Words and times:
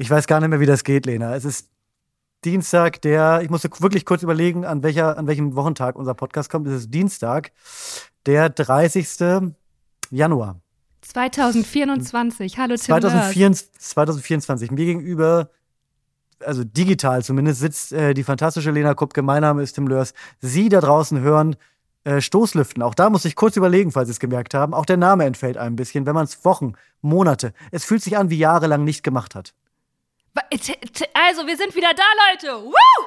Ich 0.00 0.10
weiß 0.10 0.26
gar 0.26 0.40
nicht 0.40 0.48
mehr, 0.48 0.60
wie 0.60 0.66
das 0.66 0.82
geht, 0.82 1.04
Lena. 1.04 1.36
Es 1.36 1.44
ist 1.44 1.68
Dienstag, 2.46 3.02
der, 3.02 3.42
ich 3.42 3.50
musste 3.50 3.68
wirklich 3.80 4.06
kurz 4.06 4.22
überlegen, 4.22 4.64
an, 4.64 4.82
welcher, 4.82 5.18
an 5.18 5.26
welchem 5.26 5.54
Wochentag 5.56 5.94
unser 5.96 6.14
Podcast 6.14 6.48
kommt. 6.48 6.66
Es 6.68 6.72
ist 6.72 6.94
Dienstag, 6.94 7.52
der 8.24 8.48
30. 8.48 9.52
Januar. 10.10 10.58
2024. 11.02 12.56
Hallo 12.56 12.76
Tim 12.76 12.84
2024, 12.86 13.78
2024. 13.78 14.70
Mir 14.70 14.86
gegenüber, 14.86 15.50
also 16.42 16.64
digital 16.64 17.22
zumindest, 17.22 17.60
sitzt 17.60 17.92
äh, 17.92 18.14
die 18.14 18.24
fantastische 18.24 18.70
Lena 18.70 18.94
Kupke. 18.94 19.20
Mein 19.20 19.42
Name 19.42 19.62
ist 19.62 19.74
Tim 19.74 19.86
Lörs. 19.86 20.14
Sie 20.38 20.70
da 20.70 20.80
draußen 20.80 21.20
hören 21.20 21.56
äh, 22.04 22.22
Stoßlüften. 22.22 22.82
Auch 22.82 22.94
da 22.94 23.10
muss 23.10 23.26
ich 23.26 23.36
kurz 23.36 23.58
überlegen, 23.58 23.92
falls 23.92 24.08
Sie 24.08 24.12
es 24.12 24.18
gemerkt 24.18 24.54
haben. 24.54 24.72
Auch 24.72 24.86
der 24.86 24.96
Name 24.96 25.26
entfällt 25.26 25.58
einem 25.58 25.74
ein 25.74 25.76
bisschen, 25.76 26.06
wenn 26.06 26.14
man 26.14 26.24
es 26.24 26.42
Wochen, 26.46 26.72
Monate, 27.02 27.52
es 27.70 27.84
fühlt 27.84 28.02
sich 28.02 28.16
an 28.16 28.30
wie 28.30 28.38
jahrelang 28.38 28.82
nicht 28.82 29.02
gemacht 29.02 29.34
hat. 29.34 29.52
Also, 31.14 31.46
wir 31.46 31.56
sind 31.56 31.74
wieder 31.74 31.92
da, 31.94 32.02
Leute. 32.30 32.64
Woo! 32.64 33.06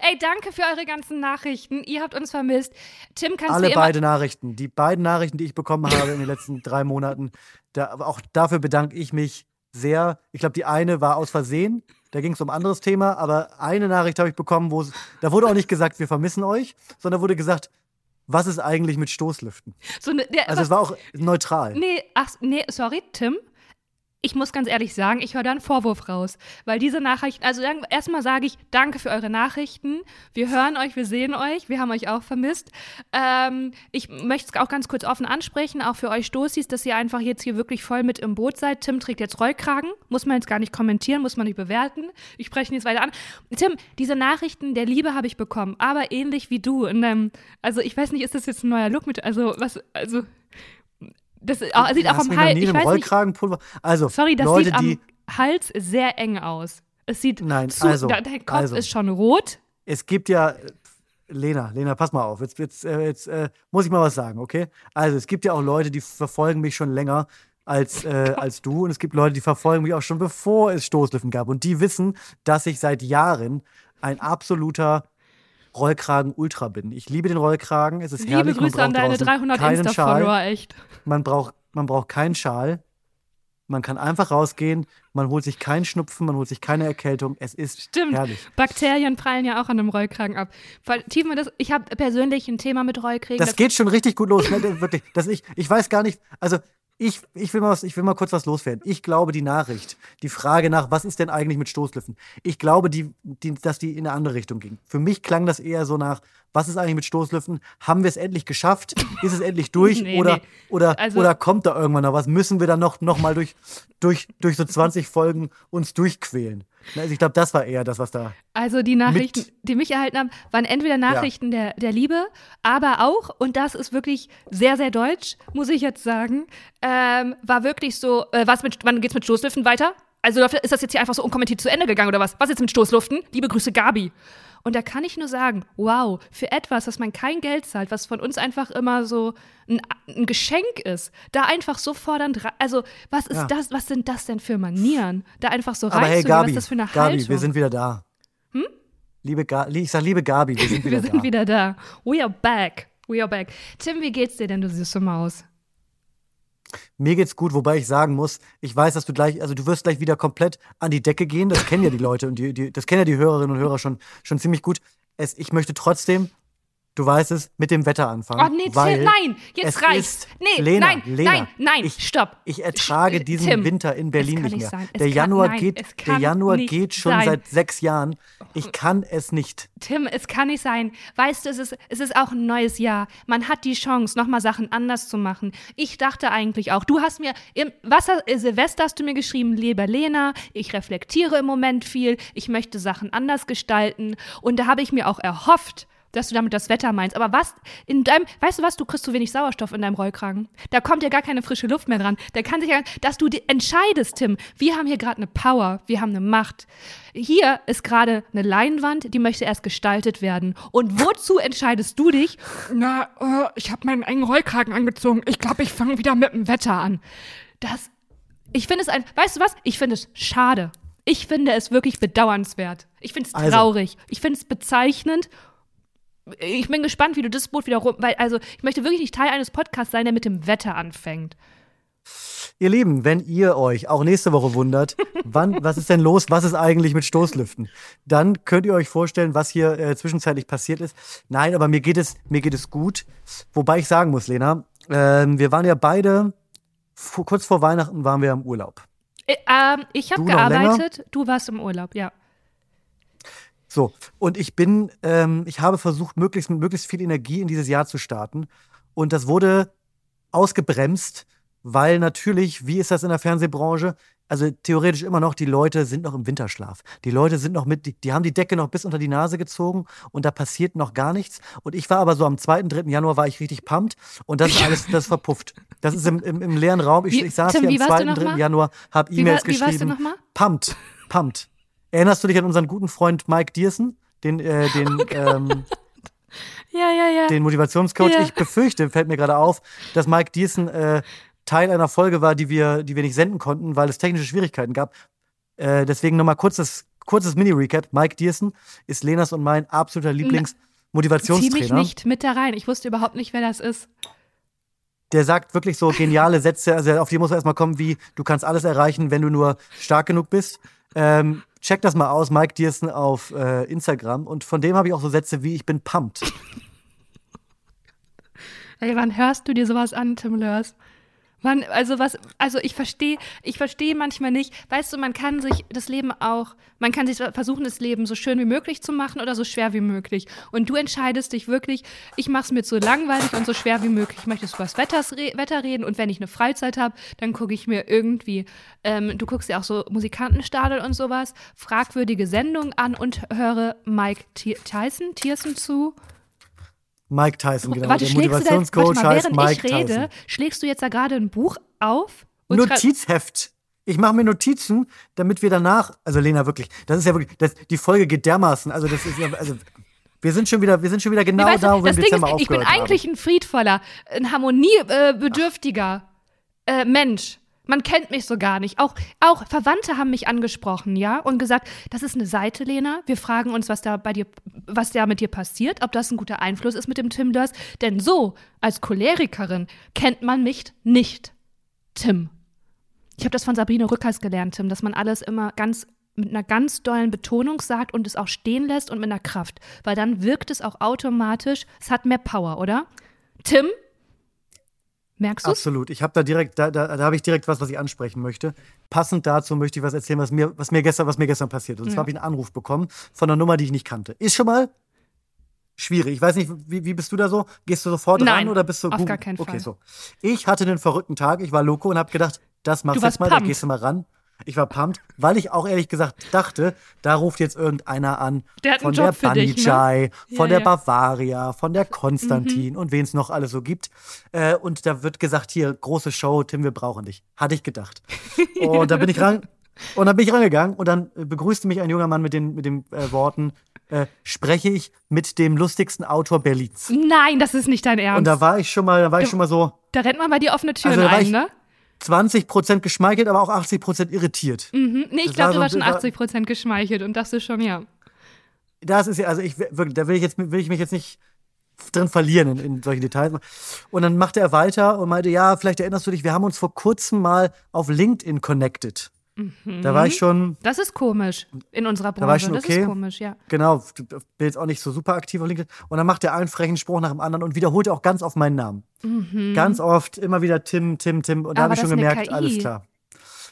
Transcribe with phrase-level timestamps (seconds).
[0.00, 1.82] Ey, danke für eure ganzen Nachrichten.
[1.84, 2.72] Ihr habt uns vermisst.
[3.14, 4.54] Tim, kannst Alle du beide Nachrichten.
[4.54, 7.32] Die beiden Nachrichten, die ich bekommen habe in den letzten drei Monaten.
[7.72, 10.18] Da, auch dafür bedanke ich mich sehr.
[10.32, 11.82] Ich glaube, die eine war aus Versehen.
[12.10, 13.16] Da ging es um ein anderes Thema.
[13.18, 14.84] Aber eine Nachricht habe ich bekommen, wo
[15.20, 17.70] da wurde auch nicht gesagt, wir vermissen euch, sondern wurde gesagt,
[18.26, 19.74] was ist eigentlich mit Stoßlüften?
[20.00, 21.74] So ne, der, also es war auch neutral.
[21.74, 23.38] Nee, ach, nee, sorry, Tim
[24.20, 26.38] ich muss ganz ehrlich sagen, ich höre da einen Vorwurf raus.
[26.64, 30.00] Weil diese Nachrichten, also erstmal sage ich danke für eure Nachrichten.
[30.34, 32.72] Wir hören euch, wir sehen euch, wir haben euch auch vermisst.
[33.12, 36.96] Ähm, ich möchte es auch ganz kurz offen ansprechen, auch für euch Stoßis, dass ihr
[36.96, 38.80] einfach jetzt hier wirklich voll mit im Boot seid.
[38.80, 42.10] Tim trägt jetzt Rollkragen, muss man jetzt gar nicht kommentieren, muss man nicht bewerten.
[42.38, 43.12] Ich spreche jetzt weiter an.
[43.54, 46.86] Tim, diese Nachrichten der Liebe habe ich bekommen, aber ähnlich wie du.
[46.86, 47.30] In deinem,
[47.62, 50.22] also ich weiß nicht, ist das jetzt ein neuer Look mit, also was, also
[51.40, 52.58] das sieht auch am Hals.
[52.58, 53.58] Ich Rollkragenpulver.
[53.82, 54.98] Also, sorry, das Leute, sieht am
[55.30, 56.82] Hals sehr eng aus.
[57.06, 59.58] Es sieht Nein, zu, also, dein Kopf also, ist schon rot.
[59.84, 60.54] Es gibt ja
[61.28, 62.40] Lena, Lena, pass mal auf.
[62.40, 64.66] Jetzt, jetzt, äh, jetzt äh, muss ich mal was sagen, okay?
[64.94, 67.26] Also, es gibt ja auch Leute, die verfolgen mich schon länger
[67.64, 68.84] als, äh, als du.
[68.84, 71.48] Und es gibt Leute, die verfolgen mich auch schon bevor es Stoßlüften gab.
[71.48, 73.62] Und die wissen, dass ich seit Jahren
[74.00, 75.04] ein absoluter
[75.78, 76.92] Rollkragen Ultra bin.
[76.92, 78.00] Ich liebe den Rollkragen.
[78.00, 78.56] Es ist Liebe herrlich.
[78.56, 80.74] Grüße an deine 300 Insta-Follower, echt.
[81.04, 82.82] Man braucht, man braucht keinen Schal.
[83.70, 87.36] Man kann einfach rausgehen, man holt sich keinen Schnupfen, man holt sich keine Erkältung.
[87.38, 88.14] Es ist Stimmt.
[88.14, 88.38] herrlich.
[88.56, 90.48] Bakterien prallen ja auch an einem Rollkragen ab.
[90.82, 91.52] Vertiefen wir das.
[91.58, 93.36] Ich habe persönlich ein Thema mit Rollkragen.
[93.36, 94.50] Das, das geht schon richtig gut los.
[94.50, 94.80] Ne?
[94.80, 95.02] Wirklich.
[95.12, 96.56] Das ich, ich weiß gar nicht, also
[96.98, 98.82] ich, ich, will mal was, ich will mal kurz was loswerden.
[98.84, 102.16] Ich glaube, die Nachricht, die Frage nach, was ist denn eigentlich mit Stoßlüften?
[102.42, 104.78] Ich glaube, die, die, dass die in eine andere Richtung ging.
[104.84, 106.20] Für mich klang das eher so nach,
[106.52, 107.60] was ist eigentlich mit Stoßlüften?
[107.80, 108.94] Haben wir es endlich geschafft?
[109.22, 110.02] Ist es endlich durch?
[110.02, 110.42] nee, oder, nee.
[110.70, 112.26] Oder, also, oder kommt da irgendwann noch was?
[112.26, 113.54] Müssen wir dann noch, noch mal durch,
[114.00, 116.64] durch, durch so 20 Folgen uns durchquälen?
[116.96, 118.32] Also ich glaube, das war eher das, was da.
[118.54, 121.58] Also die Nachrichten, die mich erhalten haben, waren entweder Nachrichten ja.
[121.58, 122.26] der, der Liebe,
[122.62, 126.46] aber auch, und das ist wirklich sehr, sehr deutsch, muss ich jetzt sagen,
[126.82, 129.92] ähm, war wirklich so, äh, was mit, wann geht's mit Stoßlüften weiter?
[130.22, 132.34] Also ist das jetzt hier einfach so unkommentiert zu Ende gegangen oder was?
[132.38, 133.20] Was jetzt mit Stoßluften?
[133.32, 134.10] Liebe Grüße, Gabi.
[134.62, 138.06] Und da kann ich nur sagen, wow, für etwas, was man kein Geld zahlt, was
[138.06, 139.34] von uns einfach immer so
[139.68, 143.46] ein, ein Geschenk ist, da einfach so fordernd, also was ist ja.
[143.46, 145.24] das, was sind das denn für Manieren?
[145.40, 147.28] Da einfach so reinzugehen, hey, was ist das für eine Gabi, Haltung?
[147.28, 148.04] wir sind wieder da.
[148.52, 148.66] Hm?
[149.22, 151.04] Liebe Ga ich sag liebe Gabi, wir sind wieder wir da.
[151.04, 151.76] Wir sind wieder da.
[152.04, 152.88] We are back.
[153.08, 153.48] We are back.
[153.78, 155.44] Tim, wie geht's dir denn, du süße Maus?
[156.96, 159.84] Mir geht's gut, wobei ich sagen muss, ich weiß, dass du gleich, also du wirst
[159.84, 161.48] gleich wieder komplett an die Decke gehen.
[161.48, 163.78] Das kennen ja die Leute und die, die, das kennen ja die Hörerinnen und Hörer
[163.78, 164.78] schon, schon ziemlich gut.
[165.16, 166.30] Es, ich möchte trotzdem
[166.98, 168.40] du weißt es, mit dem Wetter anfangen.
[168.40, 170.26] Oh, nee, weil nein, jetzt reicht's.
[170.40, 172.36] Nee, Lena, nein, Lena, nein, nein, ich, stopp.
[172.44, 174.68] Ich ertrage diesen Tim, Winter in Berlin nicht mehr.
[174.68, 174.88] Sein.
[174.98, 177.24] Der Januar, kann, geht, der Januar geht schon sein.
[177.24, 178.16] seit sechs Jahren.
[178.54, 179.68] Ich kann es nicht.
[179.80, 180.92] Tim, es kann nicht sein.
[181.16, 183.06] Weißt du, es ist, es ist auch ein neues Jahr.
[183.26, 185.52] Man hat die Chance, nochmal Sachen anders zu machen.
[185.76, 189.86] Ich dachte eigentlich auch, du hast mir, im was, Silvester hast du mir geschrieben, lieber
[189.86, 194.16] Lena, ich reflektiere im Moment viel, ich möchte Sachen anders gestalten.
[194.42, 197.16] Und da habe ich mir auch erhofft, dass du damit das Wetter meinst.
[197.16, 197.54] Aber was
[197.86, 200.48] in deinem, weißt du was, du kriegst zu wenig Sauerstoff in deinem Rollkragen.
[200.70, 202.16] Da kommt ja gar keine frische Luft mehr dran.
[202.32, 204.36] Da kann sich ja, dass du entscheidest, Tim.
[204.56, 206.66] Wir haben hier gerade eine Power, wir haben eine Macht.
[207.14, 210.54] Hier ist gerade eine Leinwand, die möchte erst gestaltet werden.
[210.72, 212.38] Und wozu entscheidest du dich?
[212.72, 215.22] Na, uh, ich habe meinen engen Rollkragen angezogen.
[215.26, 217.00] Ich glaube, ich fange wieder mit dem Wetter an.
[217.60, 217.90] Das,
[218.52, 219.56] ich finde es ein, weißt du was?
[219.64, 220.70] Ich finde es schade.
[221.04, 222.86] Ich finde es wirklich bedauernswert.
[223.00, 223.50] Ich finde es also.
[223.50, 223.92] traurig.
[223.92, 224.06] Also.
[224.10, 225.30] Ich finde es bezeichnend
[226.38, 229.14] ich bin gespannt, wie du das Boot wieder rum, weil also ich möchte wirklich nicht
[229.14, 231.36] Teil eines Podcasts sein, der mit dem Wetter anfängt.
[232.60, 236.44] Ihr Lieben, wenn ihr euch auch nächste Woche wundert, wann, was ist denn los, was
[236.44, 237.68] ist eigentlich mit Stoßlüften,
[238.04, 240.96] dann könnt ihr euch vorstellen, was hier äh, zwischenzeitlich passiert ist.
[241.28, 243.06] Nein, aber mir geht es, mir geht es gut.
[243.52, 246.32] Wobei ich sagen muss, Lena, äh, wir waren ja beide,
[247.26, 248.82] kurz vor Weihnachten waren wir im Urlaub.
[249.26, 252.12] Äh, ähm, ich habe gearbeitet, du warst im Urlaub, ja.
[253.68, 257.68] So, und ich bin, ähm, ich habe versucht, möglichst mit möglichst viel Energie in dieses
[257.68, 258.46] Jahr zu starten.
[258.94, 259.72] Und das wurde
[260.32, 261.26] ausgebremst,
[261.62, 263.94] weil natürlich, wie ist das in der Fernsehbranche,
[264.30, 266.80] also theoretisch immer noch, die Leute sind noch im Winterschlaf.
[267.04, 269.38] Die Leute sind noch mit, die, die haben die Decke noch bis unter die Nase
[269.38, 271.40] gezogen und da passiert noch gar nichts.
[271.62, 272.82] Und ich war aber so am 2., 3.
[272.90, 275.54] Januar war ich richtig pumped und das ist alles, das ist verpufft.
[275.80, 277.06] Das ist im, im, im leeren Raum.
[277.06, 278.24] Ich, Wie- ich saß Tim, hier am warst du 2., noch 3.
[278.24, 278.38] mal?
[278.38, 279.88] Januar, habe E-Mails war- wie warst du geschrieben.
[279.88, 280.14] noch mal?
[280.34, 280.76] Pumped,
[281.08, 281.48] pumped.
[281.90, 283.96] Erinnerst du dich an unseren guten Freund Mike Diersen?
[284.24, 285.64] Den, äh, den, ähm,
[286.70, 287.26] Ja, ja, ja.
[287.28, 288.10] den Motivationscoach.
[288.10, 288.20] Ja.
[288.22, 289.62] Ich befürchte, fällt mir gerade auf,
[289.94, 291.02] dass Mike Diersen äh,
[291.44, 294.74] Teil einer Folge war, die wir, die wir nicht senden konnten, weil es technische Schwierigkeiten
[294.74, 294.92] gab.
[295.56, 297.88] Äh, deswegen nochmal kurzes, kurzes Mini-Recap.
[297.92, 298.52] Mike Diersen
[298.86, 301.74] ist Lenas und mein absoluter Zieh mich Lieblings-Motivationstrainer.
[301.74, 302.52] nicht mit da rein.
[302.52, 303.88] Ich wusste überhaupt nicht, wer das ist.
[305.12, 308.24] Der sagt wirklich so geniale Sätze, also auf die muss man erstmal kommen, wie du
[308.24, 310.60] kannst alles erreichen, wenn du nur stark genug bist.
[310.94, 314.26] Ähm, check das mal aus, Mike Diersen auf äh, Instagram.
[314.26, 316.22] Und von dem habe ich auch so Sätze wie ich bin pumped.
[318.80, 320.74] Ey, wann hörst du dir sowas an, Tim Lörs?
[321.42, 325.64] Wann, also was, also ich verstehe, ich verstehe manchmal nicht, weißt du, man kann sich
[325.68, 329.20] das Leben auch, man kann sich versuchen, das Leben so schön wie möglich zu machen
[329.20, 330.26] oder so schwer wie möglich.
[330.52, 331.82] Und du entscheidest dich wirklich,
[332.16, 334.18] ich mache es mir so langweilig und so schwer wie möglich.
[334.20, 337.54] Ich möchte über das Wetters, Wetter reden und wenn ich eine Freizeit habe, dann gucke
[337.54, 338.44] ich mir irgendwie,
[338.82, 344.24] ähm, du guckst ja auch so Musikantenstadel und sowas, fragwürdige Sendungen an und höre Mike
[344.34, 345.14] T Tyson,
[345.56, 345.94] zu.
[347.08, 347.88] Mike Tyson, genau.
[347.88, 350.08] Warte, der schlägst du da, warte Motivationscoach mal, heißt Mike rede, Tyson.
[350.26, 352.26] schlägst du jetzt da gerade ein Buch auf?
[352.48, 353.52] Notizheft.
[353.84, 357.54] Ich mache mir Notizen, damit wir danach, also Lena wirklich, das ist ja wirklich, das,
[357.70, 359.56] die Folge geht dermaßen, also das ist ja, also
[360.20, 362.04] wir sind schon wieder, wir sind schon wieder genau Nee, da, wo wir im Ding
[362.04, 363.80] Dezember ist, ich bin eigentlich ein friedvoller,
[364.10, 366.02] ein harmoniebedürftiger
[366.66, 367.38] äh, Mensch.
[367.68, 368.78] Man kennt mich so gar nicht.
[368.78, 373.02] Auch, auch Verwandte haben mich angesprochen, ja, und gesagt, das ist eine Seite, Lena.
[373.04, 374.26] Wir fragen uns, was da bei dir,
[374.66, 377.52] was da mit dir passiert, ob das ein guter Einfluss ist mit dem Tim Dörs.
[377.82, 381.34] Denn so, als Cholerikerin, kennt man mich nicht.
[381.92, 382.30] Tim.
[383.18, 386.42] Ich habe das von Sabrina Rückers gelernt, Tim, dass man alles immer ganz mit einer
[386.42, 389.60] ganz dollen Betonung sagt und es auch stehen lässt und mit einer Kraft.
[389.84, 392.86] Weil dann wirkt es auch automatisch, es hat mehr Power, oder?
[393.44, 393.66] Tim?
[395.18, 395.90] Merkst du Absolut.
[395.90, 398.54] Ich habe da direkt, da, da, da habe ich direkt was, was ich ansprechen möchte.
[398.88, 401.80] Passend dazu möchte ich was erzählen, was mir, was mir gestern, was mir gestern passiert
[401.80, 401.86] ist.
[401.86, 402.00] Und zwar Ja.
[402.02, 404.12] habe ich einen Anruf bekommen von einer Nummer, die ich nicht kannte.
[404.20, 404.70] Ist schon mal
[405.76, 406.14] schwierig.
[406.14, 407.46] Ich weiß nicht, wie, wie bist du da so?
[407.66, 409.60] Gehst du sofort Nein, ran oder bist du auf gar keinen Okay, Fall.
[409.60, 409.76] so.
[410.22, 411.40] Ich hatte einen verrückten Tag.
[411.40, 413.48] Ich war loco und habe gedacht, das machst Du jetzt mal, da pumped.
[413.48, 414.04] gehst du mal ran.
[414.44, 418.74] Ich war pumped, weil ich auch ehrlich gesagt dachte, da ruft jetzt irgendeiner an Der
[418.74, 420.10] hat von der für dich, ne?
[420.36, 420.64] Von Ja, der ja.
[420.64, 422.78] Bavaria, von der Konstantin Mhm.
[422.78, 423.90] und wen es noch alles so gibt.
[424.32, 427.22] Äh, und da wird gesagt, hier, große Show, Tim, wir brauchen dich.
[427.36, 428.02] Hatte ich gedacht.
[428.60, 429.42] Und da bin ich ran.
[429.94, 432.54] Und dann bin ich rangegangen und dann äh, begrüßte mich ein junger Mann mit den,
[432.56, 433.52] mit den äh, Worten,
[433.90, 436.90] äh, spreche ich mit dem lustigsten Autor Berlins.
[436.90, 438.18] Nein, das ist nicht dein Ernst.
[438.18, 440.18] Und da war ich schon mal, da war ich Du- schon mal so da rennt
[440.18, 441.46] man bei dir offene Türen Also ein, ich- ne?
[442.02, 444.68] 20% geschmeichelt, aber auch 80% irritiert.
[444.72, 445.06] Mhm.
[445.10, 447.40] Nee, ich Das glaube, du so- warst schon das war- 80 Prozent geschmeichelt und dachte
[447.40, 447.82] schon, ja.
[448.80, 451.18] Das ist ja, also ich wirklich, da will ich jetzt will ich mich jetzt nicht
[451.92, 453.32] drin verlieren in, in solchen Details.
[453.90, 456.58] Und dann machte er weiter und meinte, ja, vielleicht erinnerst du dich, wir haben uns
[456.58, 459.10] vor kurzem mal auf LinkedIn connected.
[459.82, 462.26] Da war ich schon, Das ist komisch in unserer Branche.
[462.26, 462.80] war ich schon Das okay.
[462.80, 463.36] ist komisch, ja.
[463.48, 465.70] genau, bin jetzt auch nicht so super aktiv auf LinkedIn.
[465.88, 468.36] Und dann macht er einen frechen Spruch nach dem anderen und wiederholte auch ganz oft
[468.36, 468.82] meinen Namen.
[469.54, 471.44] Ganz oft immer wieder Tim, Tim, Tim.
[471.44, 471.64] Und da Mhm.
[471.64, 472.84] Habe ich schon das gemerkt, alles klar.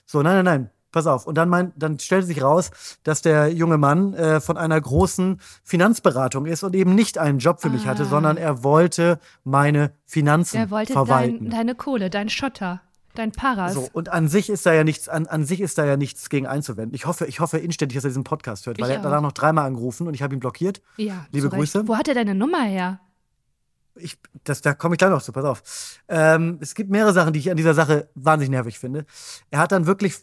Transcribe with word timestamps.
So, 0.06 0.22
nein, 0.22 0.34
nein, 0.36 0.44
nein. 0.44 0.70
Pass 0.92 1.06
auf. 1.06 1.26
Und 1.26 1.34
dann, 1.36 1.50
mein, 1.50 1.72
dann 1.76 1.98
stellte 1.98 2.26
sich 2.26 2.42
raus, 2.42 2.70
dass 3.02 3.20
der 3.20 3.52
junge 3.52 3.76
Mann 3.76 4.14
äh, 4.14 4.40
von 4.40 4.56
einer 4.56 4.80
großen 4.80 5.40
Finanzberatung 5.62 6.46
ist 6.46 6.62
und 6.62 6.74
eben 6.74 6.94
nicht 6.94 7.18
einen 7.18 7.38
Job 7.38 7.60
für 7.60 7.68
mich 7.68 7.86
hatte, 7.86 8.04
Ah. 8.04 8.06
sondern 8.06 8.38
er 8.38 8.64
wollte 8.64 9.18
meine 9.44 9.92
Finanzen 10.06 10.56
Er 10.56 10.70
wollte 10.70 10.94
verwalten. 10.94 11.50
dein, 11.50 11.50
deine 11.50 11.74
Kohle, 11.74 12.08
dein 12.08 12.30
Schotter, 12.30 12.80
dein 13.18 13.32
Paras. 13.32 13.74
so, 13.74 13.88
und 13.92 14.08
an 14.10 14.28
sich 14.28 14.48
ist 14.50 14.64
da 14.66 14.72
ja 14.72 14.84
nichts, 14.84 15.08
an, 15.08 15.26
an 15.26 15.44
sich 15.44 15.60
ist 15.60 15.78
da 15.78 15.84
ja 15.84 15.96
nichts 15.96 16.28
gegen 16.30 16.46
einzuwenden. 16.46 16.94
Ich 16.94 17.06
hoffe, 17.06 17.26
ich 17.26 17.40
hoffe 17.40 17.58
inständig, 17.58 17.96
dass 17.96 18.04
er 18.04 18.10
diesen 18.10 18.24
Podcast 18.24 18.66
hört, 18.66 18.78
weil 18.78 18.86
Ich 18.86 18.92
er 18.92 18.98
hat 18.98 19.04
danach 19.04 19.20
noch 19.22 19.32
dreimal 19.32 19.66
angerufen 19.66 20.06
und 20.06 20.14
ich 20.14 20.22
habe 20.22 20.34
ihn 20.34 20.40
blockiert. 20.40 20.80
ja, 20.96 21.26
liebe. 21.32 21.48
Grüße. 21.48 21.88
Wo 21.88 21.96
hat 21.96 22.08
er 22.08 22.14
deine 22.14 22.34
Nummer 22.34 22.62
her? 22.62 23.00
ich, 23.98 24.18
das, 24.44 24.60
da 24.60 24.74
komme 24.74 24.94
ich 24.94 24.98
gleich 24.98 25.10
noch 25.10 25.22
zu, 25.22 25.32
pass 25.32 25.44
auf. 25.44 25.62
Ähm, 26.08 26.58
es 26.60 26.74
gibt 26.74 26.90
mehrere 26.90 27.12
Sachen, 27.12 27.32
die 27.32 27.38
ich 27.38 27.50
an 27.50 27.56
dieser 27.56 27.74
Sache 27.74 28.08
wahnsinnig 28.14 28.50
nervig 28.50 28.78
finde. 28.78 29.06
Er 29.50 29.58
hat 29.58 29.72
dann 29.72 29.86
wirklich 29.86 30.16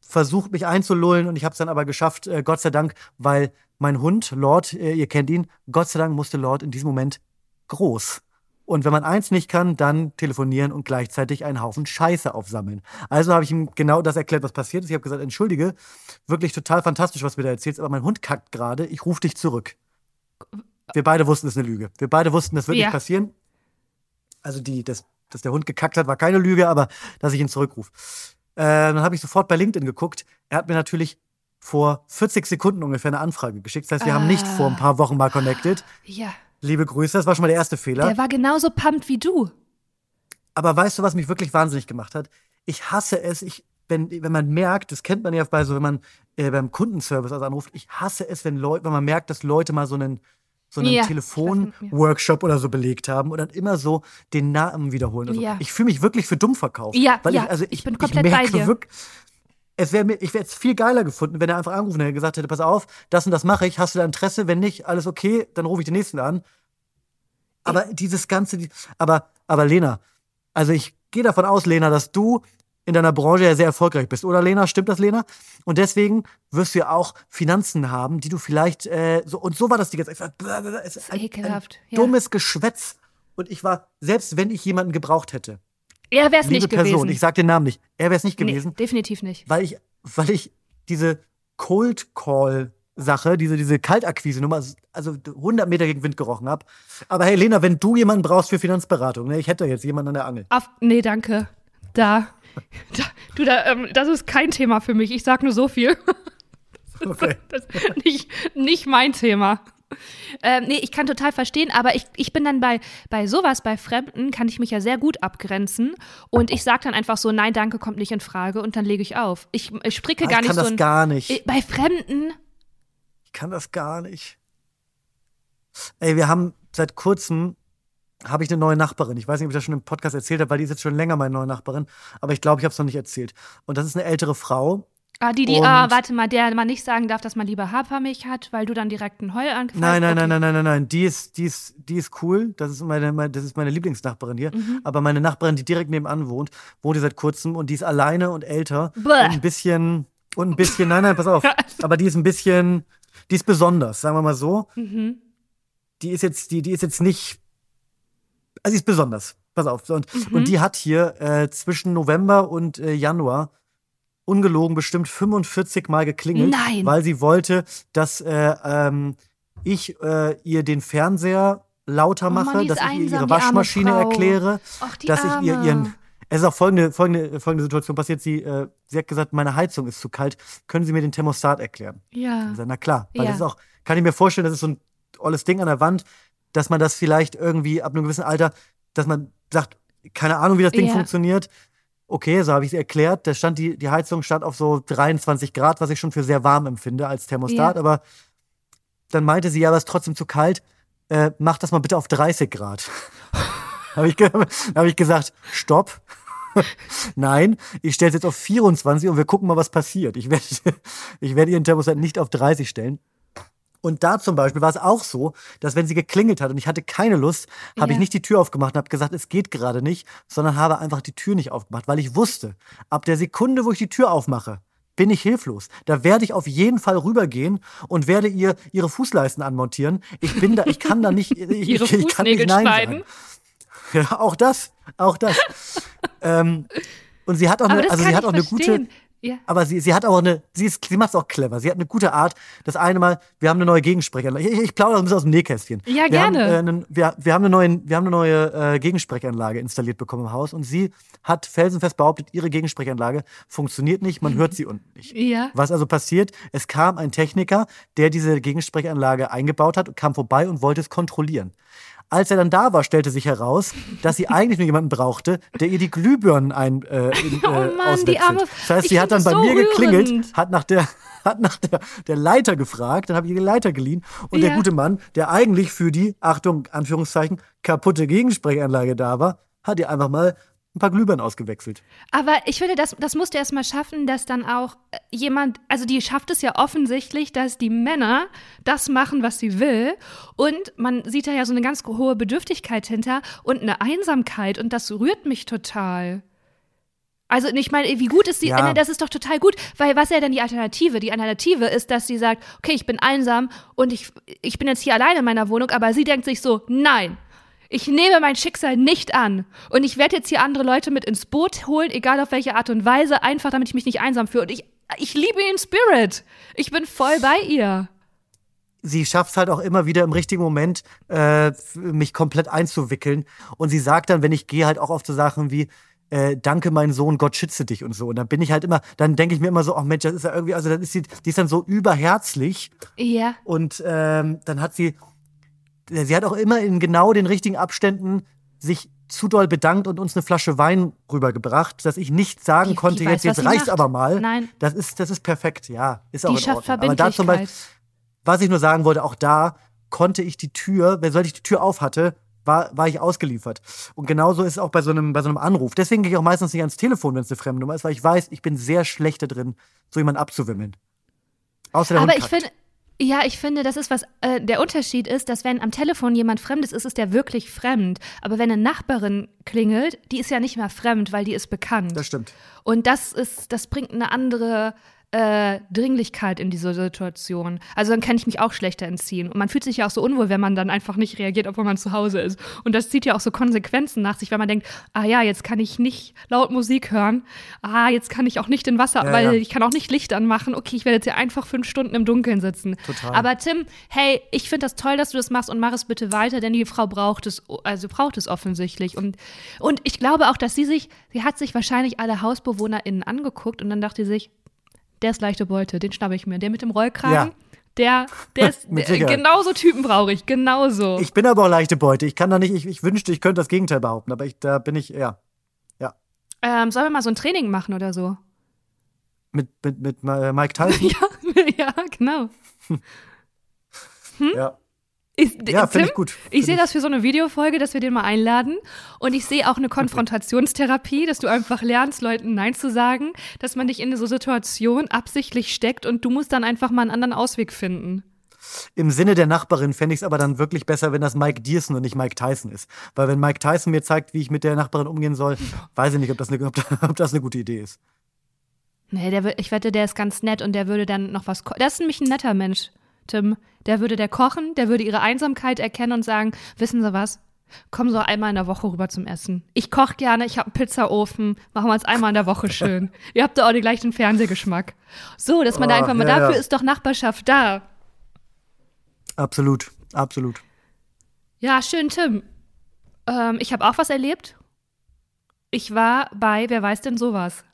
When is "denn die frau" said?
396.40-396.86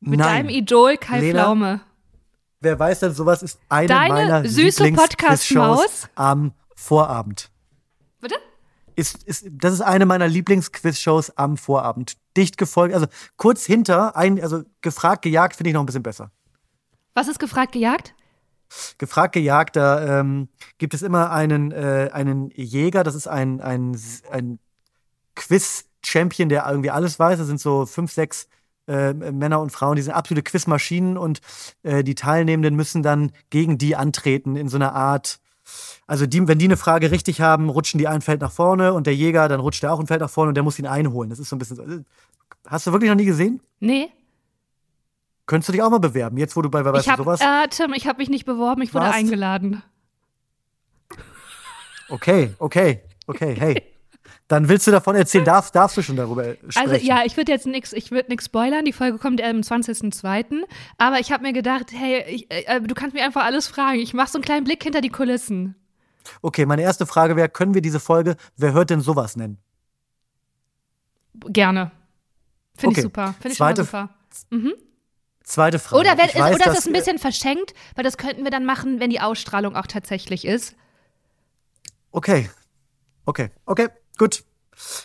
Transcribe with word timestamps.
Mit 0.00 0.18
Nein. 0.20 0.28
deinem 0.46 0.48
Idol 0.50 0.96
Kai 0.98 1.20
Lena? 1.20 1.42
Pflaume. 1.44 1.80
Wer 2.66 2.80
weiß 2.80 2.98
denn, 2.98 3.14
sowas 3.14 3.44
ist 3.44 3.60
eine 3.68 3.86
Deine 3.86 4.12
meiner 4.12 4.44
süße 4.44 4.82
Lieblings-Quiz-Shows 4.82 5.76
Podcast-Maus? 5.82 6.08
am 6.16 6.52
Vorabend. 6.74 7.48
Bitte? 8.20 8.34
Ist, 8.96 9.22
ist, 9.22 9.46
das 9.52 9.72
ist 9.72 9.82
eine 9.82 10.04
meiner 10.04 10.26
Lieblings-Quiz-Shows 10.26 11.38
am 11.38 11.58
Vorabend. 11.58 12.14
Dicht 12.36 12.58
gefolgt, 12.58 12.92
also 12.92 13.06
kurz 13.36 13.64
hinter, 13.64 14.16
ein, 14.16 14.42
also 14.42 14.64
gefragt, 14.82 15.22
gejagt 15.22 15.54
finde 15.54 15.70
ich 15.70 15.74
noch 15.74 15.82
ein 15.84 15.86
bisschen 15.86 16.02
besser. 16.02 16.32
Was 17.14 17.28
ist 17.28 17.38
gefragt, 17.38 17.70
gejagt? 17.70 18.16
Gefragt, 18.98 19.34
gejagt, 19.34 19.76
da 19.76 20.18
ähm, 20.18 20.48
gibt 20.78 20.92
es 20.92 21.02
immer 21.02 21.30
einen, 21.30 21.70
äh, 21.70 22.10
einen 22.12 22.50
Jäger, 22.50 23.04
das 23.04 23.14
ist 23.14 23.28
ein, 23.28 23.60
ein, 23.60 23.96
ein 24.32 24.58
Quiz-Champion, 25.36 26.48
der 26.48 26.66
irgendwie 26.68 26.90
alles 26.90 27.16
weiß. 27.16 27.38
Das 27.38 27.46
sind 27.46 27.60
so 27.60 27.86
fünf, 27.86 28.10
sechs 28.10 28.48
äh, 28.86 29.12
Männer 29.14 29.60
und 29.60 29.70
Frauen, 29.70 29.96
die 29.96 30.02
sind 30.02 30.12
absolute 30.12 30.42
Quizmaschinen 30.42 31.16
und 31.16 31.40
äh, 31.82 32.04
die 32.04 32.14
Teilnehmenden 32.14 32.74
müssen 32.76 33.02
dann 33.02 33.32
gegen 33.50 33.78
die 33.78 33.96
antreten 33.96 34.56
in 34.56 34.68
so 34.68 34.76
einer 34.76 34.94
Art. 34.94 35.38
Also, 36.06 36.26
die, 36.26 36.46
wenn 36.46 36.58
die 36.58 36.66
eine 36.66 36.76
Frage 36.76 37.10
richtig 37.10 37.40
haben, 37.40 37.68
rutschen 37.68 37.98
die 37.98 38.06
ein 38.06 38.20
Feld 38.22 38.40
nach 38.40 38.52
vorne 38.52 38.92
und 38.92 39.06
der 39.08 39.14
Jäger, 39.16 39.48
dann 39.48 39.58
rutscht 39.60 39.82
der 39.82 39.92
auch 39.92 39.98
ein 39.98 40.06
Feld 40.06 40.20
nach 40.20 40.30
vorne 40.30 40.50
und 40.50 40.54
der 40.54 40.62
muss 40.62 40.78
ihn 40.78 40.86
einholen. 40.86 41.28
Das 41.30 41.38
ist 41.40 41.48
so 41.48 41.56
ein 41.56 41.58
bisschen 41.58 41.76
so. 41.76 41.82
äh, 41.82 42.02
Hast 42.66 42.86
du 42.86 42.92
wirklich 42.92 43.08
noch 43.10 43.16
nie 43.16 43.24
gesehen? 43.24 43.60
Nee. 43.80 44.08
Könntest 45.46 45.68
du 45.68 45.72
dich 45.72 45.82
auch 45.82 45.90
mal 45.90 45.98
bewerben, 45.98 46.38
jetzt 46.38 46.56
wo 46.56 46.62
du 46.62 46.68
bei 46.70 46.84
Wer 46.84 46.92
weiß 46.92 47.02
ich 47.02 47.08
hab, 47.08 47.18
sowas? 47.18 47.40
äh, 47.40 47.68
Tim, 47.70 47.92
ich 47.94 48.06
habe 48.06 48.18
mich 48.18 48.28
nicht 48.28 48.44
beworben, 48.46 48.82
ich 48.82 48.94
wurde 48.94 49.06
Was? 49.06 49.14
eingeladen. 49.14 49.82
Okay, 52.08 52.54
okay, 52.58 53.02
okay, 53.26 53.54
hey. 53.58 53.82
Dann 54.48 54.68
willst 54.68 54.86
du 54.86 54.92
davon 54.92 55.16
erzählen, 55.16 55.44
darfst, 55.44 55.74
darfst 55.74 55.96
du 55.96 56.02
schon 56.02 56.14
darüber 56.16 56.54
sprechen. 56.68 56.90
Also 56.90 57.04
ja, 57.04 57.24
ich 57.24 57.36
würde 57.36 57.50
jetzt 57.50 57.66
nichts, 57.66 57.92
ich 57.92 58.12
würde 58.12 58.28
nichts 58.28 58.44
spoilern. 58.46 58.84
Die 58.84 58.92
Folge 58.92 59.18
kommt 59.18 59.42
am 59.42 59.56
20.02. 59.56 60.62
Aber 60.98 61.18
ich 61.18 61.32
habe 61.32 61.42
mir 61.42 61.52
gedacht, 61.52 61.86
hey, 61.92 62.22
ich, 62.28 62.46
äh, 62.50 62.80
du 62.80 62.94
kannst 62.94 63.14
mir 63.14 63.24
einfach 63.24 63.44
alles 63.44 63.66
fragen. 63.66 63.98
Ich 63.98 64.14
mache 64.14 64.30
so 64.30 64.38
einen 64.38 64.44
kleinen 64.44 64.64
Blick 64.64 64.82
hinter 64.84 65.00
die 65.00 65.08
Kulissen. 65.08 65.74
Okay, 66.42 66.64
meine 66.64 66.82
erste 66.82 67.06
Frage 67.06 67.34
wäre, 67.34 67.48
können 67.48 67.74
wir 67.74 67.82
diese 67.82 67.98
Folge 68.00 68.36
Wer 68.56 68.72
hört 68.72 68.90
denn 68.90 69.00
sowas 69.00 69.36
nennen? 69.36 69.58
Gerne. 71.46 71.90
Finde 72.76 72.92
Okay. 72.92 73.00
ich 73.00 73.02
super. 73.04 73.34
Finde 73.40 73.48
ich 73.48 73.56
Zweite- 73.56 73.84
super. 73.84 74.10
Zweite 75.42 75.78
Frage. 75.78 76.00
Oder, 76.00 76.18
wenn, 76.18 76.26
weiß, 76.40 76.54
oder 76.56 76.66
ist 76.66 76.76
das 76.78 76.86
ein 76.86 76.92
bisschen 76.92 77.18
verschenkt? 77.18 77.74
Weil 77.94 78.02
das 78.04 78.16
könnten 78.16 78.42
wir 78.44 78.50
dann 78.50 78.64
machen, 78.64 78.98
wenn 79.00 79.10
die 79.10 79.20
Ausstrahlung 79.20 79.76
auch 79.76 79.86
tatsächlich 79.86 80.44
ist. 80.44 80.74
Okay, 82.10 82.50
okay, 83.26 83.50
okay, 83.64 83.88
gut. 84.18 84.44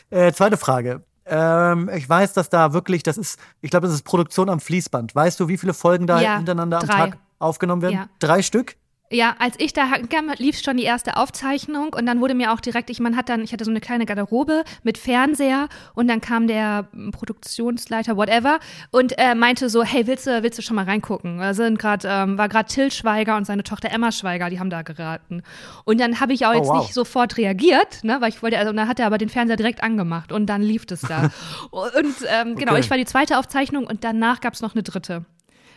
Äh, 0.09 0.31
zweite 0.33 0.57
Frage. 0.57 1.03
Ähm, 1.25 1.89
ich 1.95 2.07
weiß, 2.09 2.33
dass 2.33 2.49
da 2.49 2.73
wirklich, 2.73 3.03
das 3.03 3.17
ist, 3.17 3.39
ich 3.61 3.71
glaube, 3.71 3.87
das 3.87 3.95
ist 3.95 4.03
Produktion 4.03 4.49
am 4.49 4.59
Fließband. 4.59 5.15
Weißt 5.15 5.39
du, 5.39 5.47
wie 5.47 5.57
viele 5.57 5.73
Folgen 5.73 6.07
da 6.07 6.19
Ja, 6.19 6.37
hintereinander 6.37 6.79
am 6.79 6.87
drei. 6.87 6.97
Tag 6.97 7.17
aufgenommen 7.39 7.81
werden? 7.81 7.95
Ja. 7.95 8.09
Drei 8.19 8.41
Stück? 8.41 8.75
Ja, 9.13 9.35
als 9.39 9.55
ich 9.59 9.73
da 9.73 9.87
kam, 10.09 10.31
lief 10.37 10.57
schon 10.59 10.77
die 10.77 10.83
erste 10.83 11.17
Aufzeichnung 11.17 11.93
und 11.93 12.05
dann 12.05 12.21
wurde 12.21 12.33
mir 12.33 12.53
auch 12.53 12.61
direkt, 12.61 12.89
ich 12.89 13.01
man 13.01 13.17
hat 13.17 13.27
dann, 13.27 13.41
ich 13.43 13.51
hatte 13.51 13.65
so 13.65 13.69
eine 13.71 13.81
kleine 13.81 14.05
Garderobe 14.05 14.63
mit 14.83 14.97
Fernseher 14.97 15.67
und 15.95 16.07
dann 16.07 16.21
kam 16.21 16.47
der 16.47 16.87
ähm, 16.93 17.11
Produktionsleiter, 17.11 18.15
whatever, 18.15 18.59
und 18.91 19.17
äh, 19.17 19.35
meinte 19.35 19.69
so, 19.69 19.83
hey, 19.83 20.07
willst 20.07 20.27
du, 20.27 20.43
willst 20.43 20.57
du 20.57 20.61
schon 20.63 20.77
mal 20.77 20.85
reingucken? 20.85 21.39
Da 21.39 21.53
sind 21.53 21.77
gerade, 21.77 22.07
ähm, 22.09 22.37
war 22.37 22.47
gerade 22.47 22.69
Till 22.71 22.89
Schweiger 22.91 23.35
und 23.35 23.45
seine 23.45 23.63
Tochter 23.63 23.91
Emma 23.91 24.11
Schweiger, 24.13 24.49
die 24.49 24.59
haben 24.59 24.69
da 24.69 24.81
geraten. 24.81 25.43
Und 25.83 25.99
dann 25.99 26.19
habe 26.21 26.31
ich 26.33 26.45
auch 26.45 26.51
Oh, 26.51 26.57
jetzt 26.57 26.67
wow. 26.69 26.81
nicht 26.81 26.93
sofort 26.93 27.37
reagiert, 27.37 28.03
ne, 28.03 28.17
weil 28.21 28.29
ich 28.29 28.41
wollte, 28.41 28.57
also 28.57 28.69
und 28.69 28.77
dann 28.77 28.87
hat 28.87 28.99
er 28.99 29.07
aber 29.07 29.17
den 29.17 29.29
Fernseher 29.29 29.57
direkt 29.57 29.83
angemacht 29.83 30.31
und 30.31 30.45
dann 30.47 30.61
lief 30.61 30.85
es 30.89 31.01
da. 31.01 31.31
und 31.71 32.15
ähm, 32.29 32.55
genau, 32.55 32.71
Okay. 32.71 32.79
ich 32.81 32.89
war 32.89 32.97
die 32.97 33.05
zweite 33.05 33.37
Aufzeichnung 33.37 33.85
und 33.87 34.03
danach 34.03 34.39
gab 34.41 34.53
es 34.53 34.61
noch 34.61 34.73
eine 34.73 34.83
dritte. 34.83 35.25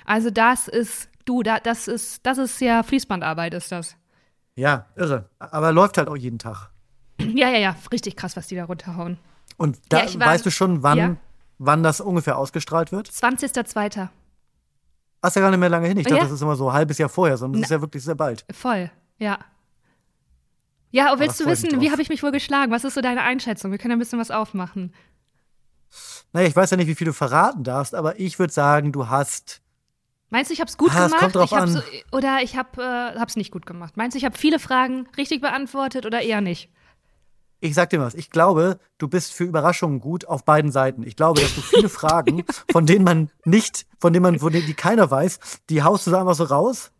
Also 0.04 0.30
das 0.30 0.68
ist, 0.68 1.08
du, 1.24 1.42
da, 1.42 1.58
das 1.60 1.88
ist, 1.88 2.24
das 2.26 2.38
ist 2.38 2.60
ja 2.60 2.82
Fließbandarbeit, 2.82 3.54
ist 3.54 3.72
das. 3.72 3.96
Ja, 4.56 4.86
irre. 4.96 5.28
Aber 5.38 5.72
läuft 5.72 5.98
halt 5.98 6.08
auch 6.08 6.16
jeden 6.16 6.38
Tag. 6.38 6.70
Ja, 7.20 7.48
ja, 7.48 7.58
ja, 7.58 7.76
richtig 7.92 8.16
krass, 8.16 8.36
was 8.36 8.46
die 8.48 8.56
da 8.56 8.64
runterhauen. 8.64 9.18
Und 9.56 9.78
da 9.88 10.04
Ja, 10.04 10.20
war- 10.20 10.28
weißt 10.28 10.46
du 10.46 10.50
schon, 10.50 10.82
wann, 10.82 10.98
Ja. 10.98 11.16
wann 11.58 11.82
das 11.82 12.00
ungefähr 12.00 12.38
ausgestrahlt 12.38 12.92
wird? 12.92 13.08
20.02. 13.08 14.08
Ach, 15.20 15.28
ist 15.28 15.36
ja 15.36 15.42
gar 15.42 15.50
nicht 15.50 15.60
mehr 15.60 15.68
lange 15.70 15.88
hin. 15.88 15.96
Ich 15.96 16.04
dachte, 16.04 16.16
Ja. 16.18 16.22
das 16.24 16.32
ist 16.32 16.42
immer 16.42 16.56
so 16.56 16.68
ein 16.68 16.74
halbes 16.74 16.98
Jahr 16.98 17.08
vorher, 17.08 17.36
sondern 17.36 17.62
das 17.62 17.70
ist 17.70 17.74
ja 17.74 17.80
wirklich 17.80 18.02
sehr 18.04 18.14
bald. 18.14 18.44
Voll, 18.52 18.90
ja. 19.18 19.38
Ja, 20.90 21.10
aber 21.10 21.20
willst 21.20 21.40
du 21.40 21.46
wissen, 21.46 21.80
wie 21.80 21.90
habe 21.90 22.02
ich 22.02 22.08
mich 22.08 22.22
wohl 22.22 22.30
geschlagen? 22.30 22.70
Was 22.70 22.84
ist 22.84 22.94
so 22.94 23.00
deine 23.00 23.22
Einschätzung? 23.22 23.72
Wir 23.72 23.78
können 23.78 23.92
ein 23.92 23.98
bisschen 23.98 24.18
was 24.20 24.30
aufmachen. 24.30 24.92
Naja, 26.32 26.46
ich 26.48 26.54
weiß 26.54 26.70
ja 26.70 26.76
nicht, 26.76 26.86
wie 26.88 26.94
viel 26.94 27.06
du 27.06 27.12
verraten 27.12 27.64
darfst, 27.64 27.94
aber 27.94 28.20
ich 28.20 28.38
würde 28.38 28.52
sagen, 28.52 28.92
du 28.92 29.08
hast. 29.08 29.60
Meinst 30.30 30.50
du, 30.50 30.54
ich 30.54 30.60
habe 30.60 30.68
es 30.68 30.76
gut 30.76 30.90
Ah, 30.92 31.04
es 31.06 31.12
gemacht? 31.12 31.20
kommt 31.20 31.34
drauf 31.36 31.52
ich 31.52 31.56
an. 31.56 31.68
So, 31.70 31.80
oder 32.12 32.38
ich 32.42 32.56
habe 32.56 33.14
es 33.26 33.36
nicht 33.36 33.50
gut 33.52 33.66
gemacht? 33.66 33.96
Meinst 33.96 34.14
du, 34.14 34.18
ich 34.18 34.24
habe 34.24 34.36
viele 34.36 34.58
Fragen 34.58 35.06
richtig 35.16 35.40
beantwortet 35.40 36.06
oder 36.06 36.22
eher 36.22 36.40
nicht? 36.40 36.70
Ich 37.60 37.74
sag 37.74 37.88
dir 37.90 38.00
was, 38.00 38.14
ich 38.14 38.30
glaube, 38.30 38.78
du 38.98 39.08
bist 39.08 39.32
für 39.32 39.44
Überraschungen 39.44 39.98
gut 40.00 40.26
auf 40.26 40.44
beiden 40.44 40.70
Seiten. 40.70 41.02
Ich 41.02 41.16
glaube, 41.16 41.40
dass 41.40 41.54
du 41.54 41.62
viele 41.62 41.88
Fragen, 41.88 42.44
von 42.70 42.84
denen 42.84 43.04
man 43.04 43.30
nicht, 43.44 43.86
von 43.98 44.12
denen 44.12 44.22
man, 44.24 44.38
von 44.38 44.52
denen 44.52 44.66
die 44.66 44.74
keiner 44.74 45.10
weiß, 45.10 45.38
die 45.70 45.82
haust 45.82 46.06
du 46.06 46.10
so 46.10 46.16
einfach 46.16 46.34
so 46.34 46.44
raus. 46.44 46.90